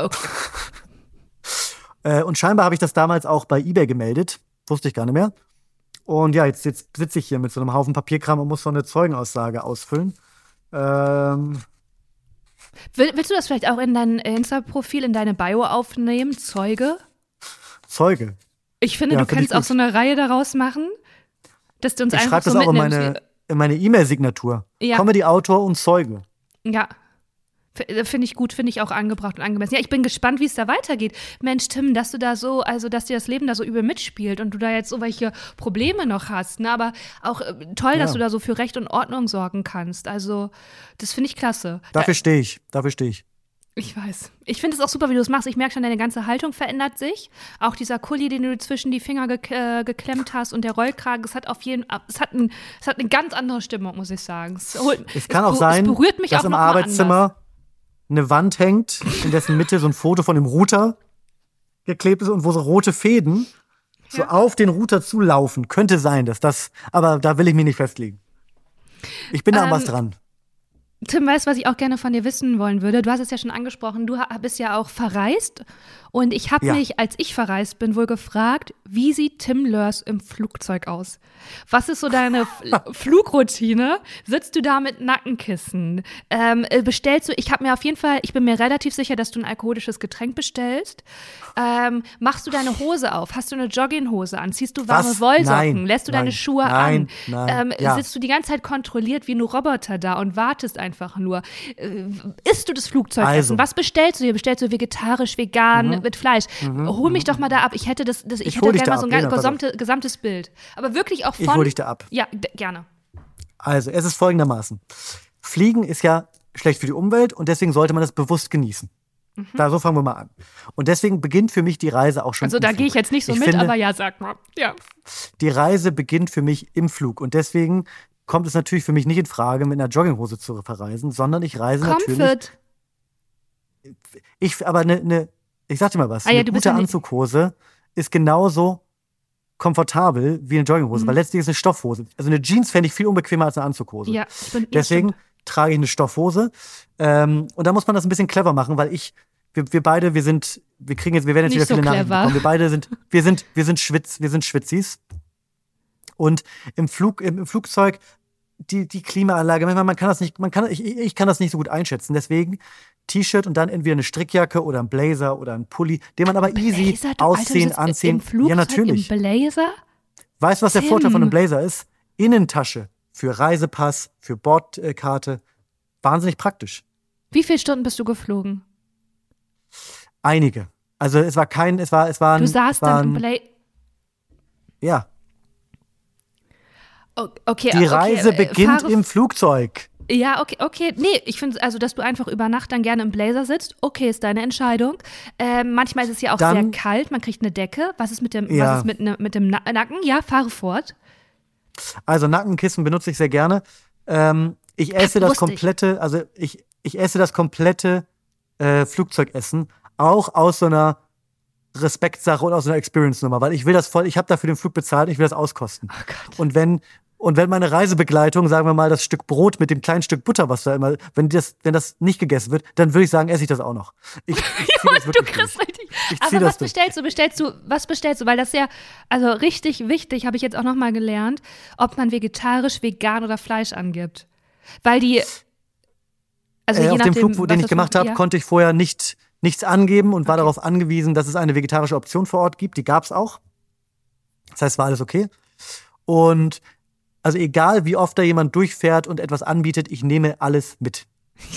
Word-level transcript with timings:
Okay. 0.06 0.28
Äh, 2.04 2.24
und 2.24 2.36
scheinbar 2.36 2.66
habe 2.66 2.74
ich 2.74 2.80
das 2.80 2.94
damals 2.94 3.28
auch 3.28 3.46
bei 3.46 3.60
eBay 3.60 3.86
gemeldet. 3.86 4.40
Wusste 4.68 4.88
ich 4.88 4.96
gar 4.96 5.06
nicht 5.06 5.14
mehr. 5.14 5.34
Und 6.04 6.34
ja, 6.34 6.48
jetzt, 6.48 6.66
jetzt 6.66 6.98
sitze 6.98 7.20
ich 7.20 7.28
hier 7.28 7.38
mit 7.38 7.52
so 7.52 7.62
einem 7.62 7.74
Haufen 7.76 7.94
Papierkram 7.94 8.40
und 8.40 8.48
muss 8.48 8.64
so 8.64 8.72
eine 8.72 8.84
Zeugenaussage 8.84 9.64
ausfüllen. 9.64 10.16
Ähm, 10.74 11.62
Will, 12.96 13.12
willst 13.14 13.30
du 13.30 13.36
das 13.36 13.46
vielleicht 13.46 13.70
auch 13.70 13.78
in 13.78 13.94
dein 13.94 14.18
Insta-Profil, 14.18 15.04
in 15.04 15.14
deine 15.14 15.36
Bio 15.36 15.64
aufnehmen? 15.64 16.36
Zeuge? 16.36 16.98
Zeuge. 17.88 18.36
Ich 18.80 18.98
finde, 18.98 19.16
Ja, 19.16 19.22
du 19.24 19.28
ich 19.30 19.36
kannst 19.38 19.54
auch 19.54 19.64
so 19.64 19.76
eine 19.76 19.94
Reihe 19.94 20.16
daraus 20.16 20.56
machen, 20.56 20.90
dass 21.82 21.94
du 21.96 22.04
uns 22.06 22.14
Ich 22.14 22.20
einfach 22.20 22.42
schreibe 22.42 22.50
so 22.50 22.58
das 22.58 22.68
auch 22.68 22.72
in 22.72 22.78
mitnimmst. 22.80 22.98
meine 23.00 23.22
in 23.48 23.58
meine 23.58 23.76
E-Mail-Signatur. 23.76 24.66
Ja. 24.82 24.98
Comedy-Autor 24.98 25.64
und 25.64 25.76
Zeuge. 25.78 26.24
Ja. 26.64 26.88
Äh, 27.78 28.04
Finde 28.06 28.26
ich 28.26 28.36
gut, 28.36 28.54
finde 28.54 28.70
ich 28.70 28.82
auch 28.82 28.92
angebracht 28.92 29.38
und 29.40 29.46
angemessen. 29.46 29.74
Ja, 29.76 29.80
ich 29.80 29.90
bin 29.90 30.04
gespannt, 30.04 30.40
wie 30.40 30.46
es 30.46 30.54
da 30.56 30.68
weitergeht. 30.68 31.14
Mensch, 31.42 31.68
Tim, 31.70 31.94
dass 31.94 32.12
du 32.12 32.18
da 32.18 32.36
so, 32.36 32.62
also 32.62 32.90
dass 32.90 33.06
dir 33.06 33.16
das 33.16 33.28
Leben 33.28 33.48
da 33.48 33.56
so 33.56 33.64
übel 33.64 33.84
mitspielt 33.84 34.40
und 34.42 34.52
du 34.52 34.58
da 34.58 34.72
jetzt 34.72 34.90
so 34.90 35.00
welche 35.02 35.32
Probleme 35.58 36.06
noch 36.06 36.30
hast. 36.30 36.60
Ne? 36.60 36.70
Aber 36.72 36.92
auch 37.22 37.42
äh, 37.42 37.54
toll, 37.76 37.98
dass 37.98 38.12
Ja. 38.12 38.14
du 38.14 38.20
da 38.20 38.30
so 38.30 38.40
für 38.40 38.58
Recht 38.58 38.78
und 38.78 38.88
Ordnung 38.88 39.28
sorgen 39.28 39.64
kannst. 39.64 40.08
Also, 40.08 40.50
das 40.98 41.14
finde 41.14 41.28
ich 41.30 41.36
klasse. 41.36 41.82
Dafür 41.94 42.14
stehe 42.14 42.40
ich. 42.40 42.60
Dafür 42.72 42.92
stehe 42.92 43.10
ich. 43.10 43.24
Ich 43.74 43.96
weiß. 43.96 44.34
Ich 44.44 44.60
finde 44.60 44.76
es 44.76 44.82
auch 44.84 44.90
super, 44.90 45.10
wie 45.10 45.14
du 45.14 45.22
es 45.22 45.30
machst. 45.30 45.48
Ich 45.48 45.56
merke 45.56 45.74
schon, 45.74 45.82
deine 45.84 45.96
ganze 45.96 46.26
Haltung 46.28 46.52
verändert 46.52 46.98
sich. 46.98 47.30
Auch 47.62 47.78
dieser 47.78 48.00
Kuli, 48.00 48.28
den 48.28 48.44
du 48.44 48.58
zwischen 48.58 48.92
die 48.92 49.00
Finger 49.00 49.30
gek 49.30 49.50
äh, 49.50 49.86
geklemmt 49.86 50.34
hast 50.34 50.52
und 50.52 50.66
der 50.66 50.74
Rollkragen, 50.74 51.24
es 51.24 51.36
hat 51.36 51.48
auf 51.48 51.62
jeden 51.62 51.86
es 52.10 52.20
hat, 52.20 52.34
ein, 52.34 52.52
es 52.82 52.88
hat 52.88 53.00
eine 53.00 53.08
ganz 53.08 53.34
andere 53.34 53.62
Stimmung, 53.62 53.96
muss 53.96 54.10
ich 54.12 54.20
sagen. 54.20 54.56
Es, 54.58 54.78
holt, 54.78 55.06
Es 55.16 55.30
kann 55.30 55.46
auch 55.46 55.54
be- 55.54 55.58
sein, 55.58 55.86
es 55.86 55.90
berührt 55.90 56.20
mich 56.20 56.32
dass 56.32 56.42
auch 56.42 56.46
im 56.48 56.54
Arbeitszimmer 56.54 57.16
anders. 57.22 57.38
Eine 58.12 58.30
Wand 58.30 58.60
hängt, 58.60 59.02
in 59.24 59.32
dessen 59.32 59.58
Mitte 59.58 59.80
so 59.80 59.88
ein 59.88 59.94
Foto 59.94 60.22
von 60.24 60.36
dem 60.36 60.46
Router 60.46 60.98
geklebt 61.86 62.22
ist 62.22 62.28
und 62.30 62.44
wo 62.44 62.52
so 62.52 62.60
rote 62.62 62.94
Fäden 62.94 63.48
so 64.10 64.20
Ja. 64.20 64.30
auf 64.30 64.56
den 64.56 64.70
Router 64.70 65.02
zulaufen. 65.02 65.68
Könnte 65.68 65.98
sein, 65.98 66.26
dass 66.26 66.40
das, 66.40 66.72
aber 66.92 67.18
da 67.20 67.38
will 67.38 67.48
ich 67.48 67.54
mich 67.54 67.66
nicht 67.66 67.78
festlegen. 67.78 68.20
Ich 69.32 69.44
bin 69.44 69.56
da 69.56 69.64
Ähm, 69.66 69.72
was 69.72 69.86
dran. 69.86 70.16
Tim, 71.08 71.26
weißt 71.26 71.48
du, 71.48 71.52
was 71.52 71.58
ich 71.58 71.66
auch 71.66 71.78
gerne 71.78 71.98
von 71.98 72.14
dir 72.14 72.24
wissen 72.24 72.60
wollen 72.60 72.84
würde? 72.84 73.02
Du 73.02 73.10
hast 73.10 73.20
es 73.20 73.32
ja 73.32 73.38
schon 73.38 73.50
angesprochen, 73.50 74.06
du 74.06 74.18
bist 74.42 74.60
ja 74.60 74.78
auch 74.78 74.88
verreist. 74.90 75.66
Und 76.12 76.34
ich 76.34 76.52
habe 76.52 76.66
Ja. 76.66 76.74
mich, 76.74 77.00
als 77.00 77.16
ich 77.18 77.34
verreist 77.34 77.80
bin, 77.80 77.96
wohl 77.96 78.06
gefragt, 78.06 78.74
wie 78.88 79.14
sieht 79.14 79.40
Tim 79.40 79.66
Lörs 79.66 80.02
im 80.02 80.20
Flugzeug 80.20 80.88
aus? 80.88 81.20
Was 81.70 81.90
ist 81.90 82.02
so 82.02 82.10
deine 82.10 82.46
Flugroutine? 82.92 84.00
Sitzt 84.26 84.56
du 84.56 84.62
da 84.62 84.80
mit 84.82 85.00
Nackenkissen? 85.02 86.04
Ähm, 86.30 86.66
äh, 86.70 86.82
bestellst 86.84 87.30
du, 87.30 87.34
ich 87.38 87.52
habe 87.52 87.64
mir 87.64 87.74
auf 87.74 87.84
jeden 87.86 87.98
Fall, 87.98 88.20
ich 88.24 88.34
bin 88.34 88.44
mir 88.44 88.60
relativ 88.60 88.94
sicher, 88.94 89.16
dass 89.16 89.32
du 89.32 89.40
ein 89.40 89.46
alkoholisches 89.46 90.00
Getränk 90.00 90.36
bestellst. 90.36 91.04
Ähm, 91.58 92.04
machst 92.20 92.46
du 92.46 92.52
deine 92.52 92.78
Hose 92.78 93.16
auf? 93.16 93.36
Hast 93.36 93.52
du 93.52 93.56
eine 93.56 93.66
Jogginghose 93.66 94.38
an? 94.38 94.52
Ziehst 94.52 94.78
du 94.78 94.88
warme 94.88 95.10
Was? 95.10 95.22
Wollsocken? 95.22 95.46
Nein, 95.74 95.86
Lässt 95.88 96.08
du 96.08 96.12
deine 96.12 96.26
nein, 96.26 96.32
Schuhe 96.34 96.66
nein, 96.66 97.08
an? 97.28 97.46
nein, 97.48 97.72
ähm, 97.72 97.74
ja. 97.80 97.96
Sitzt 97.96 98.14
du 98.16 98.20
die 98.20 98.28
ganze 98.28 98.52
Zeit 98.52 98.64
kontrolliert 98.64 99.28
wie 99.28 99.34
ein 99.36 99.42
Roboter 99.42 99.98
da 99.98 100.20
und 100.20 100.36
wartest 100.36 100.78
einfach 100.78 100.91
nur? 101.18 101.42
Äh, 101.76 102.06
isst 102.50 102.70
du 102.70 102.74
das 102.74 102.88
Flugzeugessen? 102.88 103.36
Also. 103.36 103.54
Mhm. 103.54 103.60
Was 103.60 103.74
bestellst 103.74 104.20
du 104.20 104.26
dir? 104.26 104.34
Bestellst 104.34 104.62
du 104.62 104.72
vegetarisch, 104.72 105.38
vegan, 105.38 106.02
mit 106.02 106.16
Fleisch? 106.16 106.46
Hol 106.64 107.10
mich 107.12 107.24
doch 107.24 107.38
mal 107.38 107.50
da 107.50 107.60
ab. 107.60 107.72
Ich 107.74 107.88
hätte 107.88 108.06
das, 108.06 108.24
das 108.26 108.40
ich, 108.40 108.48
Ich 108.48 108.56
hätte 108.58 108.72
gerne 108.72 108.90
mal 108.90 108.98
so 109.00 109.08
ein 109.08 109.26
ab, 109.26 109.32
gesamte, 109.32 109.78
gesamtes 109.78 110.18
Bild. 110.18 110.52
Aber 110.76 110.94
wirklich 110.94 111.26
auch 111.26 111.36
von. 111.36 111.46
Ich 111.46 111.54
hol 111.54 111.66
dich 111.66 111.76
da 111.76 111.86
ab. 111.86 112.06
Ja, 112.10 112.28
gerne. 112.56 112.86
Also, 113.58 113.92
es 113.92 114.06
ist 114.06 114.16
folgendermaßen. 114.16 114.80
Fliegen 115.40 115.84
ist 115.84 116.02
ja 116.02 116.28
schlecht 116.56 116.80
für 116.80 116.86
die 116.86 116.94
Umwelt 116.94 117.34
und 117.34 117.48
deswegen 117.48 117.74
sollte 117.74 117.94
man 117.94 118.02
das 118.02 118.12
bewusst 118.12 118.52
genießen. 118.52 118.90
Da, 119.54 119.70
so 119.70 119.80
fangen 119.80 119.96
wir 119.96 120.04
mal 120.04 120.14
an. 120.14 120.30
Und 120.76 120.88
deswegen 120.88 121.22
beginnt 121.22 121.52
für 121.52 121.64
mich 121.64 121.78
die 121.78 121.90
Reise 121.90 122.26
auch 122.26 122.34
schon. 122.34 122.48
Also 122.48 122.60
da 122.60 122.74
gehe 122.74 122.86
ich 122.86 122.94
jetzt 122.94 123.12
nicht 123.12 123.26
so 123.26 123.32
Ich 123.32 123.40
mit, 123.40 123.50
finde, 123.50 123.64
aber 123.64 123.76
ja, 123.76 123.94
sag 123.94 124.20
mal. 124.20 124.36
Ja. 124.58 124.76
Die 125.40 125.50
Reise 125.50 125.92
beginnt 125.92 126.30
für 126.30 126.42
mich 126.42 126.76
im 126.76 126.90
Flug. 126.90 127.22
Und 127.22 127.34
deswegen 127.34 127.86
kommt 128.32 128.48
es 128.48 128.54
natürlich 128.54 128.86
für 128.86 128.94
mich 128.94 129.06
nicht 129.06 129.18
in 129.18 129.26
Frage, 129.26 129.66
mit 129.66 129.78
einer 129.78 129.90
Jogginghose 129.90 130.40
zu 130.40 130.62
verreisen, 130.62 131.12
sondern 131.12 131.44
ich 131.44 131.60
reise 131.60 131.84
natürlich. 131.84 132.18
Comfort. 132.18 132.50
Ich, 134.40 134.66
aber 134.66 134.80
eine, 134.80 135.02
eine, 135.02 135.30
Ich 135.68 135.80
sag 135.80 135.92
dir 135.92 135.98
mal 135.98 136.10
was. 136.10 136.26
Ah 136.26 136.32
ja, 136.32 136.40
eine 136.40 136.50
gute 136.54 136.70
ja 136.70 136.76
Anzughose 136.76 137.54
ist 137.94 138.10
genauso 138.10 138.80
komfortabel 139.58 140.40
wie 140.44 140.56
eine 140.60 140.64
Jogginghose, 140.64 141.04
Mhm. 141.04 141.08
weil 141.10 141.16
letztlich 141.16 141.42
ist 141.42 141.50
eine 141.50 141.56
Stoffhose. 141.56 142.06
Also 142.16 142.30
eine 142.30 142.42
Jeans 142.42 142.72
fände 142.72 142.88
ich 142.88 142.94
viel 142.94 143.06
unbequemer 143.08 143.44
als 143.44 143.58
eine 143.58 143.66
Anzughose. 143.66 144.12
Ja, 144.12 144.26
ich 144.30 144.54
bin, 144.54 144.62
ja, 144.64 144.68
Deswegen 144.72 145.10
stimmt. 145.10 145.24
trage 145.44 145.74
ich 145.74 145.78
eine 145.78 145.88
Stoffhose. 145.88 146.52
Ähm, 147.00 147.50
und 147.56 147.68
da 147.68 147.74
muss 147.74 147.86
man 147.86 147.96
das 147.96 148.06
ein 148.06 148.10
bisschen 148.10 148.28
clever 148.28 148.54
machen, 148.54 148.78
weil 148.78 148.94
ich, 148.94 149.14
wir, 149.54 149.66
wir 149.74 149.84
beide, 149.84 150.14
wir 150.14 150.24
sind, 150.24 150.62
wir 150.80 150.96
kriegen 150.96 151.16
jetzt, 151.18 151.28
wir 151.28 151.36
werden 151.36 151.48
jetzt 151.52 151.56
Nicht 151.60 151.68
wieder 151.70 151.76
viele 151.76 151.84
so 151.84 151.90
Nachrichten 151.90 152.10
bekommen. 152.10 152.34
Wir 152.34 152.44
beide 152.44 152.70
sind, 152.70 152.90
wir 153.10 153.24
sind, 153.24 153.44
wir 153.56 153.66
sind 153.66 153.78
Schwitz, 153.78 154.22
wir 154.22 154.30
sind 154.30 154.46
Schwitzis. 154.46 155.00
Und 156.16 156.46
im 156.76 156.88
Flug, 156.88 157.20
im 157.20 157.46
Flugzeug, 157.46 158.00
die, 158.70 158.88
die 158.88 159.02
Klimaanlage, 159.02 159.66
man 159.66 159.96
kann 159.96 160.10
das 160.10 160.22
nicht, 160.22 160.40
man 160.40 160.52
kann, 160.52 160.70
ich, 160.70 160.84
ich 160.84 161.16
kann 161.16 161.28
das 161.28 161.40
nicht 161.40 161.52
so 161.52 161.58
gut 161.58 161.70
einschätzen. 161.70 162.14
Deswegen 162.14 162.60
T-Shirt 163.08 163.48
und 163.48 163.56
dann 163.56 163.70
entweder 163.70 163.94
eine 163.94 164.04
Strickjacke 164.04 164.64
oder 164.64 164.80
ein 164.80 164.90
Blazer 164.90 165.38
oder 165.38 165.54
ein 165.54 165.66
Pulli, 165.66 166.00
den 166.18 166.28
man 166.28 166.38
aber 166.38 166.56
easy 166.58 166.92
Blazer, 166.92 167.10
Alter, 167.10 167.18
du 167.18 167.26
ausziehen, 167.26 167.70
sitzt 167.70 167.80
anziehen. 167.80 168.16
Im 168.16 168.22
Flugzeug, 168.22 168.50
ja, 168.50 168.56
natürlich. 168.56 169.12
Im 169.12 169.20
Blazer? 169.20 169.70
Weißt 170.40 170.62
du, 170.62 170.66
was 170.66 170.74
der 170.74 170.82
Tim. 170.82 170.90
Vorteil 170.90 171.12
von 171.12 171.22
einem 171.22 171.30
Blazer 171.30 171.62
ist? 171.62 171.88
Innentasche 172.18 172.90
für 173.12 173.38
Reisepass, 173.38 174.12
für 174.20 174.38
Bordkarte. 174.38 175.42
Wahnsinnig 176.02 176.38
praktisch. 176.38 176.84
Wie 177.32 177.44
viele 177.44 177.60
Stunden 177.60 177.84
bist 177.84 178.00
du 178.00 178.04
geflogen? 178.04 178.64
Einige. 180.22 180.68
Also 181.00 181.20
es 181.20 181.36
war 181.36 181.46
kein, 181.46 181.80
es 181.80 181.92
war, 181.92 182.10
es 182.10 182.22
waren, 182.22 182.42
Du 182.42 182.48
saßt 182.48 182.82
dann 182.82 183.10
im 183.10 183.14
Blazer. 183.16 183.42
Ja, 184.82 185.08
Okay, 187.16 187.72
die 187.74 187.78
okay, 187.78 187.86
Reise 187.88 188.30
äh, 188.34 188.46
beginnt 188.48 188.84
im 188.84 189.04
Flugzeug. 189.04 189.90
Ja, 190.10 190.42
okay, 190.42 190.58
okay. 190.60 190.94
Nee, 190.98 191.22
ich 191.26 191.40
finde, 191.40 191.62
also, 191.62 191.78
dass 191.78 191.96
du 191.96 192.02
einfach 192.02 192.28
über 192.28 192.50
Nacht 192.50 192.72
dann 192.72 192.82
gerne 192.82 193.02
im 193.02 193.12
Blazer 193.12 193.46
sitzt, 193.46 193.76
okay, 193.82 194.10
ist 194.10 194.24
deine 194.24 194.42
Entscheidung. 194.42 194.98
Ähm, 195.40 195.74
manchmal 195.74 196.06
ist 196.06 196.12
es 196.12 196.22
ja 196.22 196.34
auch 196.34 196.38
Dann- 196.38 196.72
sehr 196.72 196.82
kalt, 196.82 197.12
man 197.12 197.22
kriegt 197.22 197.42
eine 197.42 197.52
Decke. 197.52 197.92
Was 197.98 198.12
ist 198.12 198.22
mit 198.22 198.34
dem, 198.34 198.50
Ja. 198.54 198.72
was 198.72 198.78
ist 198.80 198.86
mit, 198.86 199.00
ne, 199.00 199.16
mit 199.20 199.36
dem 199.36 199.48
Na 199.50 199.60
Nacken? 199.72 199.98
Ja, 200.04 200.22
fahre 200.22 200.50
fort. 200.50 200.96
Also 202.06 202.28
Nackenkissen 202.28 202.84
benutze 202.84 203.12
ich 203.12 203.18
sehr 203.18 203.30
gerne. 203.30 203.64
Ähm, 204.08 204.58
ich 204.76 204.96
esse 204.96 205.20
das 205.20 205.34
ich. 205.34 205.38
komplette, 205.38 206.02
also 206.02 206.24
ich, 206.34 206.66
ich 206.84 207.00
esse 207.00 207.18
das 207.18 207.32
komplette 207.32 208.06
äh, 208.58 208.86
Flugzeugessen, 208.86 209.70
auch 209.98 210.36
aus 210.36 210.60
so 210.60 210.66
einer 210.66 210.98
Respektsache 211.78 212.44
und 212.46 212.52
aus 212.52 212.66
so 212.66 212.70
einer 212.70 212.78
Experience-Nummer, 212.78 213.40
weil 213.40 213.54
ich 213.54 213.66
will 213.66 213.74
das 213.74 213.88
voll, 213.88 214.06
ich 214.06 214.18
habe 214.18 214.28
dafür 214.28 214.48
den 214.48 214.58
Flug 214.58 214.74
bezahlt, 214.74 215.08
ich 215.10 215.18
will 215.18 215.24
das 215.26 215.34
auskosten. 215.34 215.88
Oh. 215.92 216.42
Und 216.42 216.54
wenn 216.54 216.82
und 217.22 217.38
wenn 217.38 217.50
meine 217.50 217.72
Reisebegleitung, 217.72 218.48
sagen 218.48 218.66
wir 218.68 218.74
mal, 218.74 218.90
das 218.90 219.04
Stück 219.04 219.28
Brot 219.28 219.60
mit 219.60 219.70
dem 219.70 219.82
kleinen 219.82 220.02
Stück 220.02 220.24
Butter, 220.24 220.50
was 220.50 220.64
da 220.64 220.74
immer, 220.76 220.96
wenn 221.14 221.30
das, 221.30 221.56
wenn 221.64 221.72
das 221.74 221.96
nicht 222.00 222.20
gegessen 222.20 222.52
wird, 222.52 222.64
dann 222.76 222.94
würde 222.94 223.04
ich 223.04 223.10
sagen, 223.12 223.30
esse 223.30 223.44
ich 223.44 223.48
das 223.48 223.60
auch 223.60 223.74
noch. 223.74 223.94
Ich, 224.26 224.38
ich 224.38 224.44
das 224.96 225.04
du 225.06 225.12
kriegst 225.24 225.56
durch. 225.56 225.68
richtig. 225.68 225.90
Ich 226.12 226.22
Aber 226.22 226.42
was 226.42 226.58
durch. 226.58 226.72
bestellst 226.72 226.98
du? 226.98 227.04
Bestellst 227.04 227.40
du, 227.40 227.52
was 227.68 227.86
bestellst 227.86 228.22
du? 228.22 228.26
Weil 228.26 228.38
das 228.38 228.48
ist 228.50 228.54
ja, 228.56 228.68
also 229.10 229.28
richtig 229.32 229.88
wichtig, 229.88 230.26
habe 230.26 230.36
ich 230.36 230.42
jetzt 230.42 230.56
auch 230.56 230.64
nochmal 230.64 230.94
gelernt, 230.94 231.42
ob 231.78 231.98
man 231.98 232.12
vegetarisch, 232.12 232.82
vegan 232.82 233.24
oder 233.24 233.38
Fleisch 233.38 233.74
angibt. 233.74 234.28
Weil 234.84 235.00
die, 235.00 235.22
also 236.66 236.82
äh, 236.82 236.86
je 236.86 236.90
auf 236.92 236.98
nachdem, 236.98 237.14
dem 237.14 237.20
Flug, 237.20 237.38
wo- 237.38 237.46
den 237.46 237.60
ich 237.60 237.68
gemacht 237.68 237.94
habe, 237.96 238.08
ja. 238.10 238.14
konnte 238.16 238.38
ich 238.38 238.46
vorher 238.46 238.74
nicht 238.74 239.18
nichts 239.44 239.64
angeben 239.64 240.14
und 240.14 240.28
war 240.28 240.36
Okay. 240.36 240.42
darauf 240.42 240.64
angewiesen, 240.64 241.14
dass 241.16 241.28
es 241.28 241.36
eine 241.36 241.56
vegetarische 241.56 241.96
Option 241.96 242.26
vor 242.28 242.42
Ort 242.42 242.58
gibt. 242.60 242.78
Die 242.78 242.84
gab 242.84 243.04
es 243.04 243.12
auch. 243.12 243.40
Das 244.52 244.62
heißt, 244.62 244.78
war 244.78 244.86
alles 244.88 245.02
okay. 245.02 245.28
Und 246.06 246.62
also 247.24 247.38
egal, 247.38 247.86
wie 247.86 247.96
oft 247.96 248.18
da 248.18 248.24
jemand 248.24 248.56
durchfährt 248.56 249.08
und 249.08 249.20
etwas 249.20 249.44
anbietet, 249.44 249.92
ich 249.92 250.04
nehme 250.04 250.40
alles 250.42 250.78
mit. 250.80 251.08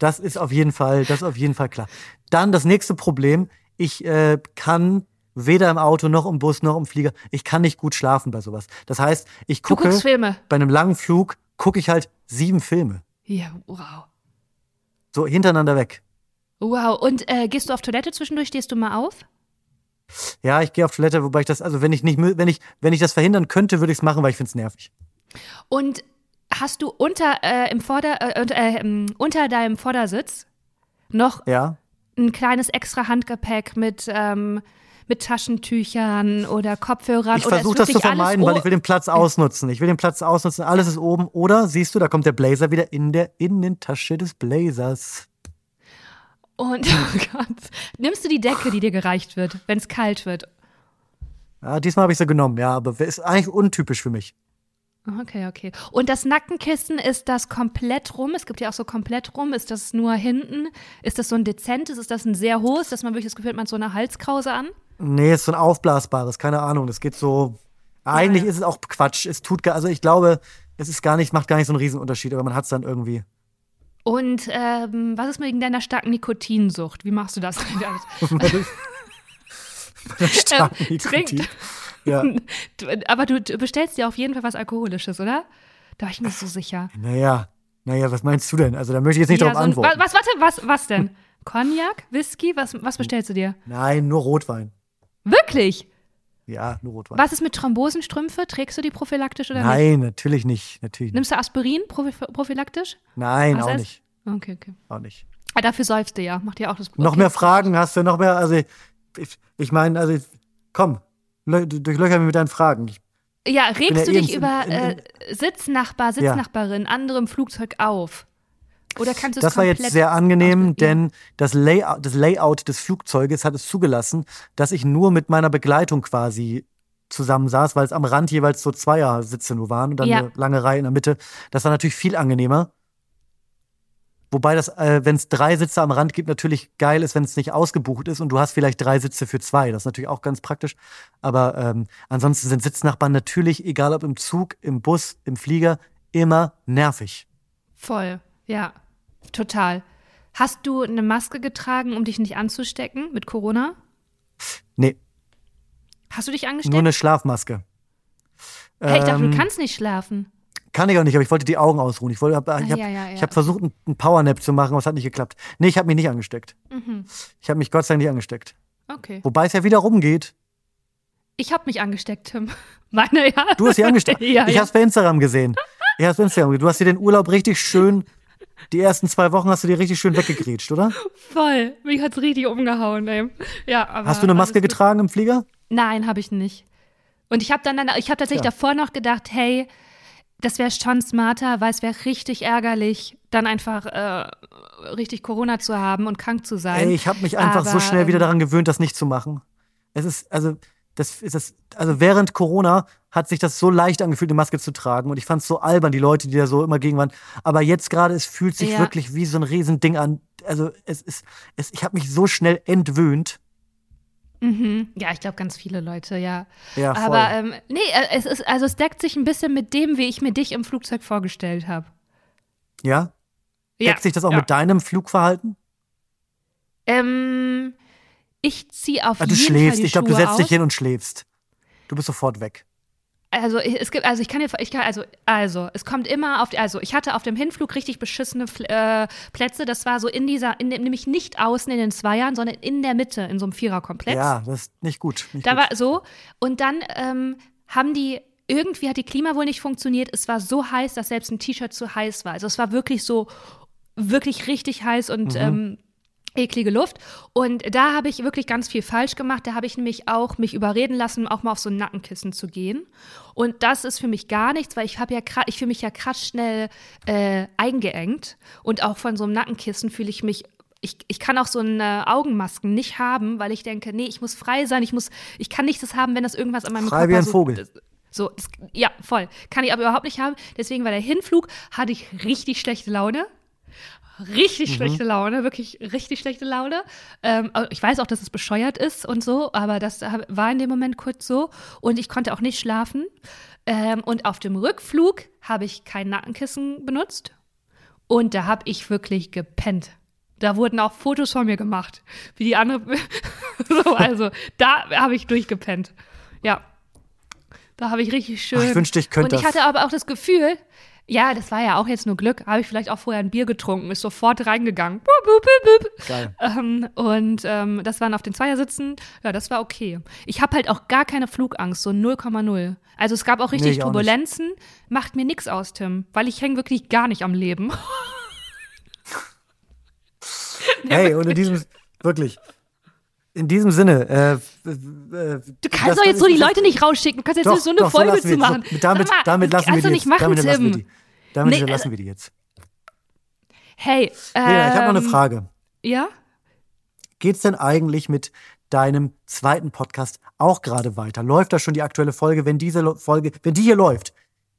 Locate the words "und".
17.00-17.28, 25.68-26.04, 46.56-46.86, 55.92-56.08, 74.04-74.48, 129.92-129.96, 138.20-138.30, 187.28-187.42, 196.06-196.18, 205.10-205.16, 230.62-230.72, 246.38-246.60, 255.14-255.36, 257.32-257.62, 263.34-263.62, 268.62-268.82, 289.06-289.24, 291.80-291.98, 294.04-294.24, 298.06-298.34, 309.34-309.40, 316.94-317.42, 331.14-331.26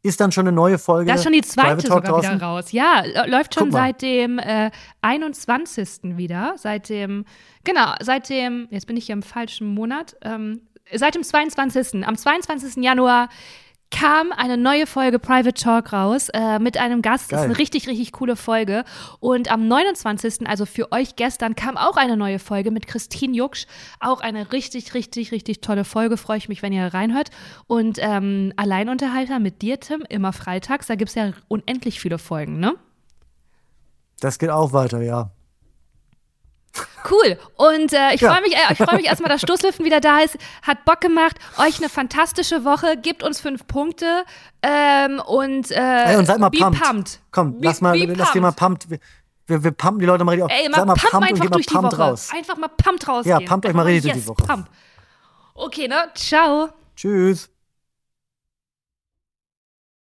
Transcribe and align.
ist 0.06 0.22
dann 0.22 0.32
schon 0.32 0.48
eine 0.48 0.56
neue 0.56 0.78
Folge? 0.78 1.08
Da 1.08 1.16
ist 1.16 1.24
schon 1.24 1.34
die 1.34 1.42
zweite 1.42 1.82
sogar 1.82 2.02
draußen? 2.02 2.36
wieder 2.36 2.46
raus. 2.46 2.72
Ja, 2.72 3.04
läuft 3.26 3.56
schon 3.56 3.72
seit 3.72 4.04
dem 4.04 4.38
äh, 4.38 4.70
21. 5.02 6.18
wieder. 6.18 6.54
Seit 6.58 6.90
dem, 6.90 7.26
genau, 7.64 7.94
seit 8.02 8.30
dem, 8.30 8.68
jetzt 8.70 8.86
bin 8.86 8.98
ich 8.98 9.08
hier 9.08 9.14
im 9.14 9.24
falschen 9.24 9.68
Monat, 9.68 10.16
ähm, 10.22 10.62
seit 10.94 11.16
dem 11.16 11.24
22. 11.24 12.06
Am 12.06 12.16
22. 12.16 12.84
Januar 12.84 13.30
kam 13.96 14.34
eine 14.34 14.58
neue 14.58 14.88
Folge 14.88 15.20
Private 15.20 15.54
Talk 15.54 15.94
raus 15.94 16.28
äh, 16.34 16.60
mit 16.60 16.78
einem 16.78 17.02
Gast. 17.02 17.32
Das 17.32 17.40
ist 17.40 17.44
Geil. 17.44 17.50
eine 17.52 17.58
richtig, 17.58 17.88
richtig 17.88 18.12
coole 18.12 18.36
Folge. 18.36 18.84
Und 19.22 19.50
am 19.50 19.70
29., 19.70 20.48
also 20.48 20.66
für 20.66 20.92
euch 20.92 21.16
gestern, 21.16 21.56
kam 21.56 21.78
auch 21.78 21.96
eine 21.96 22.18
neue 22.18 22.40
Folge 22.40 22.72
mit 22.72 22.88
Christine 22.88 23.34
Jucksch. 23.34 23.68
Auch 24.02 24.20
eine 24.20 24.52
richtig, 24.52 24.94
richtig, 24.94 25.32
richtig 25.32 25.62
tolle 25.62 25.86
Folge. 25.86 26.18
Freue 26.18 26.38
ich 26.38 26.50
mich, 26.50 26.62
wenn 26.62 26.74
ihr 26.74 26.94
reinhört. 26.94 27.30
Und 27.68 27.98
ähm, 28.02 28.52
Alleinunterhalter 28.58 29.40
mit 29.40 29.62
dir, 29.62 29.80
Tim, 29.80 30.04
immer 30.10 30.34
freitags. 30.34 30.88
Da 30.88 30.96
gibt 30.96 31.10
es 31.10 31.16
ja 31.16 31.32
unendlich 31.48 32.02
viele 32.02 32.18
Folgen, 32.18 32.60
ne? 32.60 32.76
Das 34.20 34.40
geht 34.40 34.50
auch 34.50 34.74
weiter, 34.74 35.02
ja. 35.02 35.32
Cool. 37.10 37.38
Und 37.56 37.94
äh, 37.94 38.14
ich 38.14 38.22
Ja. 38.22 38.32
freue 38.34 38.42
mich, 38.42 38.56
äh, 38.56 38.72
ich 38.74 38.78
freue 38.78 38.96
mich 38.98 39.06
erstmal, 39.06 39.30
dass 39.30 39.42
Stoßlüften 39.42 39.86
wieder 39.86 40.00
da 40.02 40.20
ist. 40.22 40.38
Hat 40.64 40.86
Bock 40.86 41.02
gemacht. 41.02 41.38
Euch 41.58 41.78
eine 41.78 41.90
fantastische 41.90 42.66
Woche. 42.66 42.98
Gebt 42.98 43.22
uns 43.24 43.40
fünf 43.40 43.68
Punkte. 43.68 44.24
Ähm, 44.64 45.20
und, 45.26 45.72
äh, 45.72 45.76
Ey, 46.06 46.16
und 46.18 46.26
seid 46.26 46.40
mal 46.40 46.50
pumped. 46.50 46.82
pumped. 46.82 47.20
Komm, 47.32 47.60
Be- 47.60 47.66
lass 47.68 47.82
mal, 47.82 47.96
lass 47.98 48.32
dir 48.32 48.42
mal 48.42 48.52
pumped. 48.52 48.88
Wir, 49.48 49.64
wir, 49.64 49.72
pumpen 49.72 50.00
die 50.00 50.06
Leute 50.08 50.24
mal 50.24 50.32
richtig 50.32 50.46
auf. 50.46 50.52
Ey, 50.52 50.68
mal 50.70 50.86
mal 50.86 50.96
pump 50.96 51.12
pumped 51.12 51.14
und 51.14 51.24
einfach 51.24 51.42
geht 51.44 51.50
mal 51.52 51.56
durch 51.56 51.66
die 51.68 51.74
pumped 51.76 51.92
Woche. 51.94 52.02
raus. 52.02 52.30
Einfach 52.34 52.58
mal 52.58 52.70
pumpt 52.70 53.08
rausgehen. 53.08 53.40
Ja, 53.42 53.48
pumpt 53.48 53.66
euch 53.68 53.74
mal 53.74 53.84
richtig 53.84 54.12
durch 54.14 54.14
die 54.14 54.20
yes, 54.20 54.28
Woche. 54.28 54.44
Pump. 54.48 54.68
Okay, 55.54 55.88
ne? 55.88 56.10
Ciao. 56.16 56.70
Tschüss. 56.96 57.50